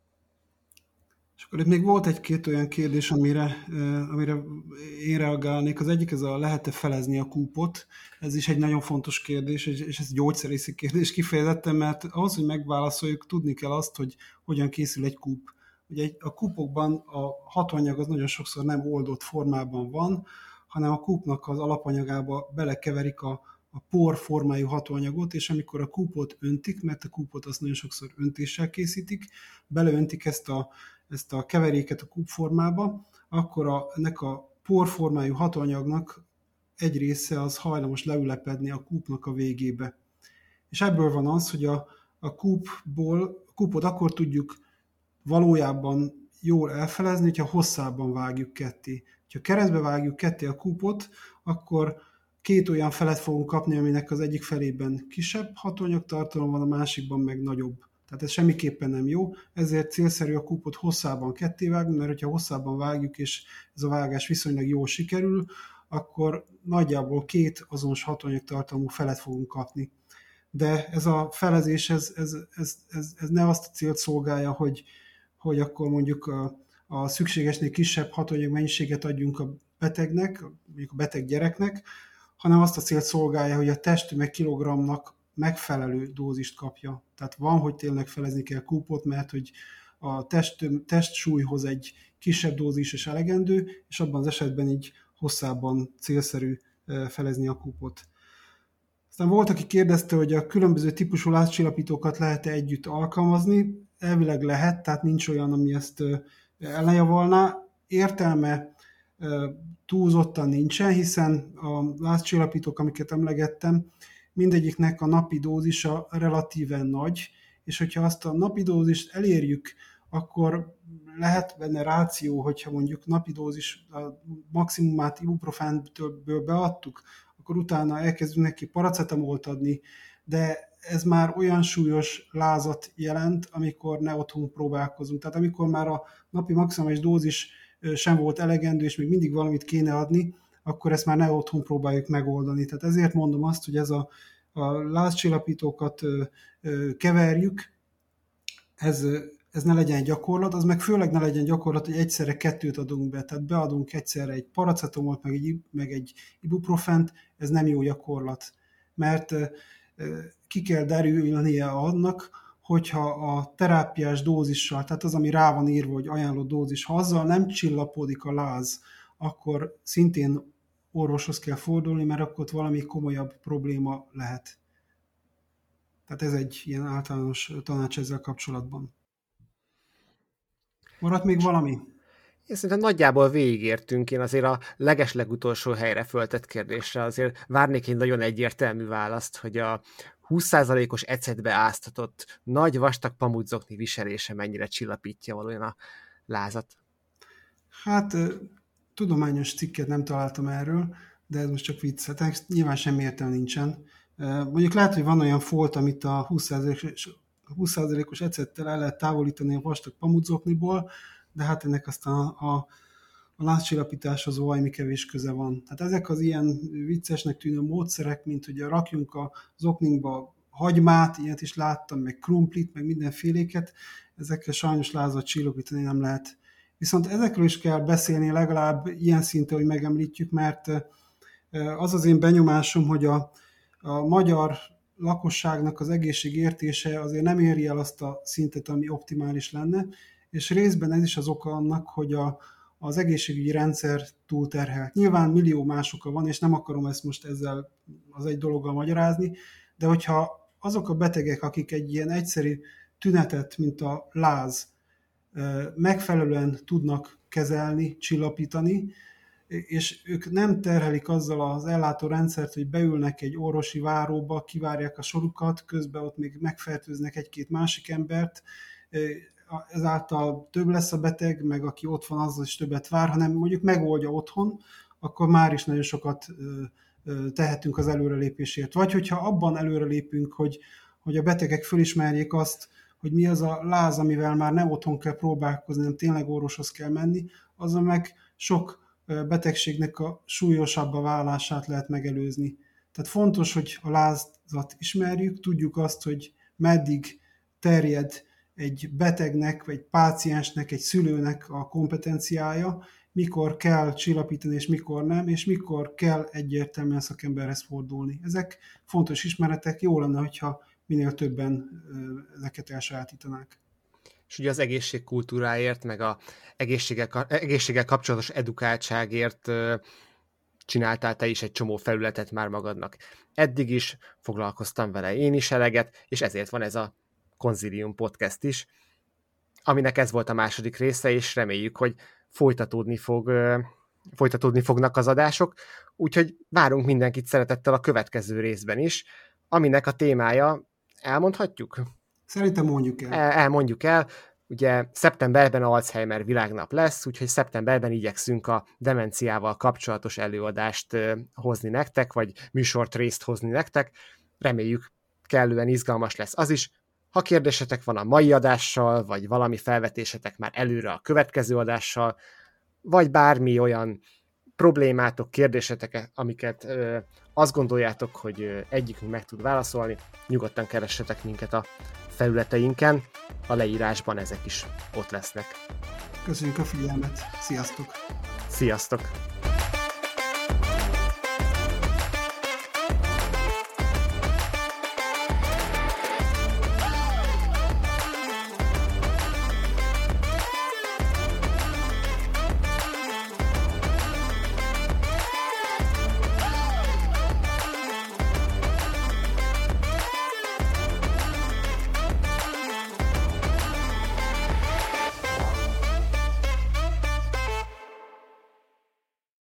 És 1.36 1.44
akkor 1.44 1.60
itt 1.60 1.66
még 1.66 1.82
volt 1.82 2.06
egy-két 2.06 2.46
olyan 2.46 2.68
kérdés, 2.68 3.10
amire, 3.10 3.64
amire 4.10 4.42
én 5.06 5.18
reagálnék. 5.18 5.80
Az 5.80 5.88
egyik 5.88 6.10
ez 6.10 6.20
a 6.20 6.38
lehet-e 6.38 6.70
felezni 6.70 7.18
a 7.18 7.24
kúpot. 7.24 7.86
Ez 8.20 8.34
is 8.34 8.48
egy 8.48 8.58
nagyon 8.58 8.80
fontos 8.80 9.20
kérdés, 9.20 9.66
és 9.66 9.98
ez 9.98 10.12
gyógyszerészi 10.12 10.74
kérdés 10.74 11.12
kifejezetten, 11.12 11.76
mert 11.76 12.04
ahhoz, 12.04 12.34
hogy 12.34 12.44
megválaszoljuk, 12.44 13.26
tudni 13.26 13.54
kell 13.54 13.70
azt, 13.70 13.96
hogy 13.96 14.16
hogyan 14.44 14.68
készül 14.68 15.04
egy 15.04 15.14
kúp. 15.14 15.54
Ugye 15.88 16.10
a 16.18 16.34
kúpokban 16.34 16.94
a 17.06 17.30
hatóanyag 17.44 17.98
az 17.98 18.06
nagyon 18.06 18.26
sokszor 18.26 18.64
nem 18.64 18.80
oldott 18.80 19.22
formában 19.22 19.90
van, 19.90 20.26
hanem 20.66 20.92
a 20.92 21.00
kúpnak 21.00 21.48
az 21.48 21.58
alapanyagába 21.58 22.52
belekeverik 22.54 23.20
a, 23.20 23.40
a 23.70 23.80
por 23.90 24.16
formájú 24.16 24.66
hatóanyagot, 24.66 25.34
és 25.34 25.50
amikor 25.50 25.80
a 25.80 25.86
kúpot 25.86 26.36
öntik, 26.40 26.82
mert 26.82 27.04
a 27.04 27.08
kúpot 27.08 27.46
azt 27.46 27.60
nagyon 27.60 27.74
sokszor 27.74 28.08
öntéssel 28.16 28.70
készítik, 28.70 29.24
beleöntik 29.66 30.24
ezt 30.24 30.48
a 30.48 30.68
ezt 31.08 31.32
a 31.32 31.46
keveréket 31.46 32.00
a 32.00 32.06
kubformába, 32.06 33.08
akkor 33.28 33.66
a, 33.66 33.86
ennek 33.94 34.20
a 34.20 34.56
porformájú 34.62 35.34
hatóanyagnak 35.34 36.24
egy 36.76 36.98
része 36.98 37.40
az 37.42 37.56
hajlamos 37.56 38.04
leülepedni 38.04 38.70
a 38.70 38.82
kúpnak 38.82 39.26
a 39.26 39.32
végébe. 39.32 39.98
És 40.68 40.80
ebből 40.80 41.12
van 41.12 41.26
az, 41.26 41.50
hogy 41.50 41.64
a, 41.64 41.86
a 42.18 42.34
kúpból, 42.34 43.44
a 43.46 43.52
kúpot 43.54 43.84
akkor 43.84 44.12
tudjuk 44.12 44.56
valójában 45.22 46.28
jól 46.40 46.70
elfelezni, 46.70 47.24
hogyha 47.24 47.44
hosszában 47.44 48.12
vágjuk 48.12 48.52
ketté. 48.52 49.02
Ha 49.32 49.40
keresztbe 49.40 49.78
vágjuk 49.78 50.16
ketté 50.16 50.46
a 50.46 50.56
kúpot, 50.56 51.08
akkor 51.42 51.96
két 52.40 52.68
olyan 52.68 52.90
felet 52.90 53.18
fogunk 53.18 53.46
kapni, 53.46 53.76
aminek 53.76 54.10
az 54.10 54.20
egyik 54.20 54.42
felében 54.42 55.06
kisebb 55.08 55.50
hatóanyagtartalom 55.54 56.50
van, 56.50 56.60
a 56.60 56.76
másikban 56.76 57.20
meg 57.20 57.42
nagyobb. 57.42 57.85
Tehát 58.08 58.22
ez 58.22 58.30
semmiképpen 58.30 58.90
nem 58.90 59.06
jó, 59.06 59.30
ezért 59.52 59.90
célszerű 59.90 60.34
a 60.34 60.42
kupot 60.42 60.74
hosszában 60.74 61.32
ketté 61.32 61.68
vágni, 61.68 61.96
mert 61.96 62.10
hogyha 62.10 62.28
hosszában 62.28 62.76
vágjuk, 62.76 63.18
és 63.18 63.44
ez 63.74 63.82
a 63.82 63.88
vágás 63.88 64.26
viszonylag 64.26 64.68
jól 64.68 64.86
sikerül, 64.86 65.44
akkor 65.88 66.44
nagyjából 66.62 67.24
két 67.24 67.64
azonos 67.68 68.02
hatóanyagtartalmú 68.02 68.88
felet 68.88 69.18
fogunk 69.18 69.48
kapni. 69.48 69.92
De 70.50 70.86
ez 70.86 71.06
a 71.06 71.28
felezés, 71.32 71.90
ez, 71.90 72.12
ez, 72.16 72.36
ez, 72.54 72.76
ez, 72.88 73.12
ez 73.16 73.28
ne 73.28 73.48
azt 73.48 73.66
a 73.66 73.70
célt 73.70 73.96
szolgálja, 73.96 74.52
hogy, 74.52 74.82
hogy 75.38 75.60
akkor 75.60 75.88
mondjuk 75.88 76.26
a, 76.26 76.58
a 76.86 77.08
szükségesnél 77.08 77.70
kisebb 77.70 78.10
hatóanyag 78.10 78.50
mennyiséget 78.50 79.04
adjunk 79.04 79.38
a 79.38 79.56
betegnek, 79.78 80.40
mondjuk 80.66 80.92
a 80.92 80.96
beteg 80.96 81.24
gyereknek, 81.24 81.82
hanem 82.36 82.60
azt 82.60 82.76
a 82.76 82.80
célt 82.80 83.04
szolgálja, 83.04 83.56
hogy 83.56 83.68
a 83.68 83.80
testtömeg 83.80 84.30
kilogramnak 84.30 85.15
megfelelő 85.36 86.06
dózist 86.06 86.56
kapja. 86.56 87.02
Tehát 87.16 87.34
van, 87.34 87.58
hogy 87.58 87.74
tényleg 87.74 88.08
felezni 88.08 88.42
kell 88.42 88.60
kúpot, 88.60 89.04
mert 89.04 89.30
hogy 89.30 89.50
a 89.98 90.26
test, 90.26 90.68
test 90.86 91.14
súlyhoz 91.14 91.64
egy 91.64 91.92
kisebb 92.18 92.56
dózis 92.56 92.92
is 92.92 93.06
elegendő, 93.06 93.68
és 93.88 94.00
abban 94.00 94.20
az 94.20 94.26
esetben 94.26 94.68
így 94.68 94.92
hosszában 95.18 95.94
célszerű 96.00 96.58
felezni 97.08 97.48
a 97.48 97.54
kúpot. 97.54 98.00
Aztán 99.08 99.28
volt, 99.28 99.50
aki 99.50 99.66
kérdezte, 99.66 100.16
hogy 100.16 100.32
a 100.32 100.46
különböző 100.46 100.90
típusú 100.90 101.30
lázcsillapítókat 101.30 102.18
lehet-e 102.18 102.50
együtt 102.50 102.86
alkalmazni. 102.86 103.88
Elvileg 103.98 104.42
lehet, 104.42 104.82
tehát 104.82 105.02
nincs 105.02 105.28
olyan, 105.28 105.52
ami 105.52 105.74
ezt 105.74 106.02
ellenjavolná. 106.58 107.58
Értelme 107.86 108.74
túlzottan 109.86 110.48
nincsen, 110.48 110.92
hiszen 110.92 111.52
a 111.54 111.94
lázcsillapítók, 111.98 112.78
amiket 112.78 113.12
emlegettem, 113.12 113.86
mindegyiknek 114.36 115.00
a 115.00 115.06
napi 115.06 115.38
dózisa 115.38 116.06
relatíven 116.10 116.86
nagy, 116.86 117.30
és 117.64 117.78
hogyha 117.78 118.04
azt 118.04 118.24
a 118.24 118.32
napi 118.32 118.62
dózist 118.62 119.14
elérjük, 119.14 119.74
akkor 120.10 120.76
lehet 121.18 121.54
benne 121.58 121.82
ráció, 121.82 122.40
hogyha 122.40 122.70
mondjuk 122.70 123.06
napi 123.06 123.32
dózis 123.32 123.86
a 123.90 124.00
maximumát 124.52 125.20
ibuprofentből 125.20 126.44
beadtuk, 126.44 127.02
akkor 127.38 127.56
utána 127.56 127.98
elkezdünk 127.98 128.46
neki 128.46 128.66
paracetamolt 128.66 129.46
adni, 129.46 129.80
de 130.24 130.58
ez 130.80 131.02
már 131.02 131.36
olyan 131.36 131.62
súlyos 131.62 132.28
lázat 132.30 132.92
jelent, 132.94 133.48
amikor 133.50 133.98
ne 133.98 134.14
otthon 134.14 134.50
próbálkozunk. 134.50 135.20
Tehát 135.20 135.36
amikor 135.36 135.68
már 135.68 135.88
a 135.88 136.02
napi 136.30 136.52
maximális 136.52 137.00
dózis 137.00 137.50
sem 137.94 138.16
volt 138.16 138.38
elegendő, 138.38 138.84
és 138.84 138.96
még 138.96 139.08
mindig 139.08 139.32
valamit 139.32 139.64
kéne 139.64 139.94
adni, 139.94 140.34
akkor 140.66 140.92
ezt 140.92 141.06
már 141.06 141.16
ne 141.16 141.30
otthon 141.30 141.62
próbáljuk 141.62 142.08
megoldani. 142.08 142.64
Tehát 142.64 142.84
ezért 142.84 143.14
mondom 143.14 143.44
azt, 143.44 143.64
hogy 143.64 143.76
ez 143.76 143.90
a, 143.90 144.08
a 144.52 144.72
lázcsillapítókat 144.72 146.00
keverjük, 146.96 147.62
ez, 148.74 149.06
ez 149.50 149.62
ne 149.62 149.74
legyen 149.74 150.02
gyakorlat, 150.02 150.54
az 150.54 150.64
meg 150.64 150.80
főleg 150.80 151.10
ne 151.10 151.20
legyen 151.20 151.44
gyakorlat, 151.44 151.86
hogy 151.86 151.96
egyszerre 151.96 152.36
kettőt 152.36 152.76
adunk 152.76 153.10
be, 153.10 153.22
tehát 153.22 153.44
beadunk 153.44 153.92
egyszerre 153.92 154.32
egy 154.32 154.46
paracetamot, 154.52 155.22
meg 155.22 155.32
egy, 155.32 155.56
meg 155.70 155.92
egy 155.92 156.12
ibuprofent, 156.40 157.12
ez 157.36 157.48
nem 157.48 157.66
jó 157.66 157.82
gyakorlat, 157.82 158.52
mert 158.94 159.34
ki 160.48 160.62
kell 160.62 160.84
derülnie 160.84 161.66
annak, 161.66 162.30
hogyha 162.60 163.08
a 163.08 163.54
terápiás 163.56 164.22
dózissal, 164.22 164.84
tehát 164.84 165.04
az, 165.04 165.14
ami 165.14 165.30
rá 165.30 165.54
van 165.54 165.68
írva, 165.68 165.92
hogy 165.92 166.08
ajánlott 166.08 166.48
dózis, 166.48 166.84
ha 166.84 166.94
azzal 166.94 167.24
nem 167.24 167.46
csillapodik 167.46 168.24
a 168.24 168.32
láz, 168.32 168.80
akkor 169.18 169.76
szintén 169.82 170.54
orvoshoz 170.96 171.38
kell 171.38 171.56
fordulni, 171.56 172.04
mert 172.04 172.20
akkor 172.20 172.40
ott 172.40 172.50
valami 172.50 172.80
komolyabb 172.80 173.36
probléma 173.36 174.06
lehet. 174.12 174.58
Tehát 176.06 176.22
ez 176.22 176.32
egy 176.32 176.62
ilyen 176.64 176.86
általános 176.86 177.52
tanács 177.62 177.98
ezzel 177.98 178.20
kapcsolatban. 178.20 178.94
Maradt 180.98 181.24
még 181.24 181.42
valami? 181.42 181.78
Én 182.46 182.56
szerintem 182.56 182.78
nagyjából 182.78 183.28
végigértünk. 183.28 184.10
Én 184.10 184.20
azért 184.20 184.44
a 184.44 184.60
legeslegutolsó 184.76 185.72
helyre 185.72 186.04
föltett 186.04 186.46
kérdésre 186.46 187.02
azért 187.02 187.44
várnék 187.46 187.88
egy 187.88 187.96
nagyon 187.96 188.20
egyértelmű 188.20 188.86
választ, 188.86 189.36
hogy 189.36 189.56
a 189.56 189.82
20%-os 190.28 191.02
ecetbe 191.02 191.52
áztatott 191.52 192.40
nagy 192.42 192.78
vastag 192.78 193.16
pamutzokni 193.16 193.76
viselése 193.76 194.34
mennyire 194.34 194.66
csillapítja 194.66 195.34
valójában 195.34 195.68
a 195.68 195.76
lázat. 196.26 196.66
Hát 197.82 198.16
tudományos 198.96 199.54
cikket 199.54 199.86
nem 199.86 200.04
találtam 200.04 200.48
erről, 200.48 200.94
de 201.26 201.38
ez 201.38 201.48
most 201.48 201.64
csak 201.64 201.80
vicc. 201.80 202.06
Hát 202.06 202.44
nyilván 202.48 202.76
semmi 202.76 203.02
értelme 203.02 203.34
nincsen. 203.34 203.84
Mondjuk 204.16 204.72
lehet, 204.72 204.94
hogy 204.94 205.04
van 205.04 205.20
olyan 205.20 205.40
folt, 205.40 205.76
amit 205.76 206.04
a 206.04 206.26
20%-os 206.30 207.08
20%-os 207.56 208.20
ecettel 208.20 208.68
el 208.68 208.78
lehet 208.78 208.98
távolítani 208.98 209.54
a 209.54 209.60
vastag 209.60 209.94
pamutzokniból, 209.98 210.90
de 211.32 211.44
hát 211.44 211.64
ennek 211.64 211.86
aztán 211.86 212.14
a, 212.14 212.46
a, 212.46 212.66
a 213.36 213.44
lázcsillapításhoz 213.44 214.38
valami 214.38 214.70
kevés 214.70 215.06
köze 215.06 215.32
van. 215.32 215.62
Tehát 215.62 215.80
ezek 215.80 216.08
az 216.08 216.20
ilyen 216.20 216.60
viccesnek 216.70 217.36
tűnő 217.36 217.60
módszerek, 217.60 218.24
mint 218.24 218.48
ugye 218.48 218.68
rakjunk 218.68 219.14
az 219.56 219.64
okninkba 219.64 220.34
hagymát, 220.48 221.18
ilyet 221.18 221.40
is 221.40 221.54
láttam, 221.54 221.98
meg 221.98 222.18
krumplit, 222.18 222.74
meg 222.74 222.84
mindenféléket, 222.84 223.72
ezekkel 224.16 224.52
sajnos 224.52 224.90
lázat 224.90 225.26
csillapítani 225.26 225.82
nem 225.82 226.00
lehet. 226.00 226.38
Viszont 226.78 227.06
ezekről 227.06 227.44
is 227.44 227.58
kell 227.58 227.80
beszélni 227.80 228.30
legalább 228.30 228.86
ilyen 228.86 229.22
szinten, 229.22 229.56
hogy 229.56 229.66
megemlítjük, 229.66 230.30
mert 230.30 230.70
az 231.76 231.94
az 231.94 232.04
én 232.04 232.20
benyomásom, 232.20 232.86
hogy 232.86 233.04
a, 233.04 233.30
a 233.78 234.06
magyar 234.06 234.58
lakosságnak 234.96 235.80
az 235.80 235.88
egészségértése 235.88 237.00
azért 237.00 237.24
nem 237.24 237.38
éri 237.38 237.66
el 237.66 237.78
azt 237.78 238.02
a 238.02 238.20
szintet, 238.22 238.68
ami 238.68 238.88
optimális 238.88 239.52
lenne, 239.52 239.86
és 240.30 240.50
részben 240.50 240.92
ez 240.92 241.02
is 241.02 241.16
az 241.16 241.28
oka 241.28 241.50
annak, 241.50 241.88
hogy 241.88 242.12
a, 242.12 242.38
az 242.78 242.98
egészségügyi 242.98 243.50
rendszer 243.50 244.02
túlterhelt. 244.26 244.94
Nyilván 244.94 245.30
millió 245.30 245.64
más 245.64 245.92
oka 245.92 246.10
van, 246.10 246.28
és 246.28 246.38
nem 246.38 246.54
akarom 246.54 246.86
ezt 246.86 247.04
most 247.04 247.24
ezzel 247.24 247.70
az 248.10 248.26
egy 248.26 248.38
dologgal 248.38 248.72
magyarázni, 248.72 249.36
de 249.76 249.86
hogyha 249.86 250.50
azok 250.58 250.88
a 250.88 250.94
betegek, 250.94 251.42
akik 251.42 251.72
egy 251.72 251.92
ilyen 251.92 252.10
egyszerű 252.10 252.60
tünetet, 252.98 253.58
mint 253.58 253.80
a 253.80 254.08
láz, 254.12 254.68
megfelelően 255.74 256.58
tudnak 256.64 257.18
kezelni, 257.28 257.96
csillapítani, 257.96 258.92
és 259.46 260.02
ők 260.04 260.30
nem 260.30 260.60
terhelik 260.60 261.08
azzal 261.08 261.50
az 261.50 261.64
ellátórendszert, 261.64 262.54
hogy 262.54 262.66
beülnek 262.66 263.20
egy 263.20 263.36
orvosi 263.36 263.80
váróba, 263.80 264.44
kivárják 264.44 264.98
a 264.98 265.02
sorukat, 265.02 265.64
közben 265.64 266.02
ott 266.02 266.16
még 266.16 266.36
megfertőznek 266.40 267.16
egy-két 267.16 267.50
másik 267.50 267.88
embert, 267.88 268.42
ezáltal 269.68 270.48
több 270.50 270.68
lesz 270.68 270.92
a 270.92 270.98
beteg, 270.98 271.44
meg 271.44 271.64
aki 271.64 271.86
ott 271.86 272.06
van, 272.06 272.18
az 272.18 272.40
is 272.42 272.56
többet 272.56 272.88
vár, 272.88 273.08
hanem 273.08 273.32
mondjuk 273.32 273.62
megoldja 273.62 274.10
otthon, 274.10 274.60
akkor 274.98 275.28
már 275.28 275.52
is 275.52 275.64
nagyon 275.64 275.82
sokat 275.82 276.26
tehetünk 277.32 277.78
az 277.78 277.88
előrelépésért. 277.88 278.74
Vagy 278.74 278.92
hogyha 278.92 279.26
abban 279.26 279.56
előrelépünk, 279.56 280.32
hogy, 280.32 280.58
hogy 281.00 281.16
a 281.16 281.22
betegek 281.22 281.64
fölismerjék 281.64 282.32
azt, 282.32 282.68
hogy 282.98 283.12
mi 283.12 283.26
az 283.26 283.42
a 283.42 283.60
láz, 283.62 283.98
amivel 283.98 284.34
már 284.34 284.52
nem 284.52 284.70
otthon 284.70 284.98
kell 284.98 285.16
próbálkozni, 285.16 285.82
hanem 285.82 285.96
tényleg 285.96 286.28
orvoshoz 286.28 286.70
kell 286.70 286.90
menni, 286.90 287.24
azon 287.56 287.82
meg 287.82 288.12
sok 288.36 288.84
betegségnek 289.06 289.98
a 289.98 290.22
súlyosabb 290.24 290.92
a 290.92 291.00
vállását 291.00 291.66
lehet 291.66 291.88
megelőzni. 291.88 292.56
Tehát 292.92 293.10
fontos, 293.10 293.52
hogy 293.52 293.78
a 293.82 293.90
lázat 293.90 294.74
ismerjük, 294.78 295.40
tudjuk 295.40 295.76
azt, 295.76 296.02
hogy 296.02 296.32
meddig 296.56 297.20
terjed 297.58 298.24
egy 298.54 298.90
betegnek, 298.92 299.64
vagy 299.64 299.80
páciensnek, 299.80 300.72
egy 300.72 300.80
szülőnek 300.80 301.48
a 301.48 301.68
kompetenciája, 301.68 302.84
mikor 303.12 303.56
kell 303.56 303.92
csillapítani, 303.92 304.54
és 304.54 304.66
mikor 304.66 305.04
nem, 305.04 305.28
és 305.28 305.44
mikor 305.44 305.94
kell 305.94 306.28
egyértelműen 306.30 307.00
szakemberhez 307.00 307.62
fordulni. 307.62 308.20
Ezek 308.22 308.58
fontos 308.84 309.24
ismeretek, 309.24 309.80
jó 309.80 310.00
lenne, 310.00 310.18
hogyha 310.18 310.60
minél 310.86 311.12
többen 311.12 311.84
ezeket 312.36 312.70
elsajátítanák. 312.70 313.58
És 314.28 314.38
ugye 314.38 314.50
az 314.50 314.58
egészségkultúráért, 314.58 315.84
meg 315.84 316.00
a 316.00 316.18
egészséggel, 316.56 317.26
egészséggel 317.28 317.84
kapcsolatos 317.84 318.30
edukáltságért 318.30 319.50
csináltál 320.64 321.16
te 321.16 321.26
is 321.26 321.42
egy 321.42 321.52
csomó 321.52 321.76
felületet 321.76 322.30
már 322.30 322.48
magadnak. 322.48 322.96
Eddig 323.34 323.70
is 323.70 323.98
foglalkoztam 324.20 324.92
vele 324.92 325.14
én 325.14 325.34
is 325.34 325.50
eleget, 325.50 326.04
és 326.08 326.22
ezért 326.22 326.50
van 326.50 326.62
ez 326.62 326.74
a 326.74 326.96
Konzilium 327.36 327.94
podcast 327.94 328.44
is, 328.44 328.66
aminek 329.62 329.98
ez 329.98 330.10
volt 330.10 330.28
a 330.28 330.34
második 330.34 330.76
része, 330.76 331.10
és 331.10 331.34
reméljük, 331.34 331.76
hogy 331.76 331.94
folytatódni, 332.28 332.96
fog, 332.96 333.30
folytatódni 334.14 334.60
fognak 334.60 334.96
az 334.96 335.08
adások, 335.08 335.54
úgyhogy 335.96 336.36
várunk 336.48 336.86
mindenkit 336.86 337.26
szeretettel 337.26 337.74
a 337.74 337.80
következő 337.80 338.40
részben 338.40 338.78
is, 338.78 339.04
aminek 339.48 339.86
a 339.86 339.92
témája 339.92 340.68
elmondhatjuk? 341.06 341.80
Szerintem 342.26 342.64
mondjuk 342.64 343.02
el. 343.02 343.12
el 343.12 343.30
elmondjuk 343.30 343.82
el. 343.82 344.06
Ugye 344.48 344.84
szeptemberben 344.92 345.62
Alzheimer 345.62 346.24
világnap 346.24 346.72
lesz, 346.72 347.06
úgyhogy 347.06 347.26
szeptemberben 347.26 347.92
igyekszünk 347.92 348.46
a 348.46 348.66
demenciával 348.78 349.56
kapcsolatos 349.56 350.18
előadást 350.18 350.96
hozni 351.34 351.68
nektek, 351.68 352.12
vagy 352.12 352.32
műsort 352.52 352.94
részt 352.94 353.22
hozni 353.22 353.48
nektek. 353.48 353.90
Reméljük 354.38 354.92
kellően 355.24 355.68
izgalmas 355.68 356.16
lesz 356.16 356.38
az 356.38 356.50
is. 356.50 356.70
Ha 357.10 357.20
kérdésetek 357.22 357.84
van 357.84 357.96
a 357.96 358.04
mai 358.04 358.32
adással, 358.32 359.04
vagy 359.04 359.28
valami 359.28 359.56
felvetésetek 359.56 360.36
már 360.36 360.50
előre 360.54 360.92
a 360.92 361.00
következő 361.02 361.56
adással, 361.56 362.16
vagy 362.80 363.10
bármi 363.10 363.58
olyan 363.58 364.00
problémátok, 364.56 365.30
kérdésetek, 365.30 366.10
amiket 366.14 366.64
ö, 366.64 366.96
azt 367.34 367.52
gondoljátok, 367.52 368.16
hogy 368.16 368.42
ö, 368.42 368.58
egyikünk 368.68 369.10
meg 369.10 369.24
tud 369.24 369.42
válaszolni, 369.42 369.96
nyugodtan 370.26 370.66
keressetek 370.66 371.24
minket 371.24 371.52
a 371.52 371.64
felületeinken, 372.08 373.02
a 373.46 373.54
leírásban 373.54 374.18
ezek 374.18 374.40
is 374.44 374.66
ott 374.96 375.10
lesznek. 375.10 375.46
Köszönjük 376.24 376.58
a 376.58 376.64
figyelmet, 376.64 377.18
sziasztok! 377.40 377.86
Sziasztok! 378.48 379.00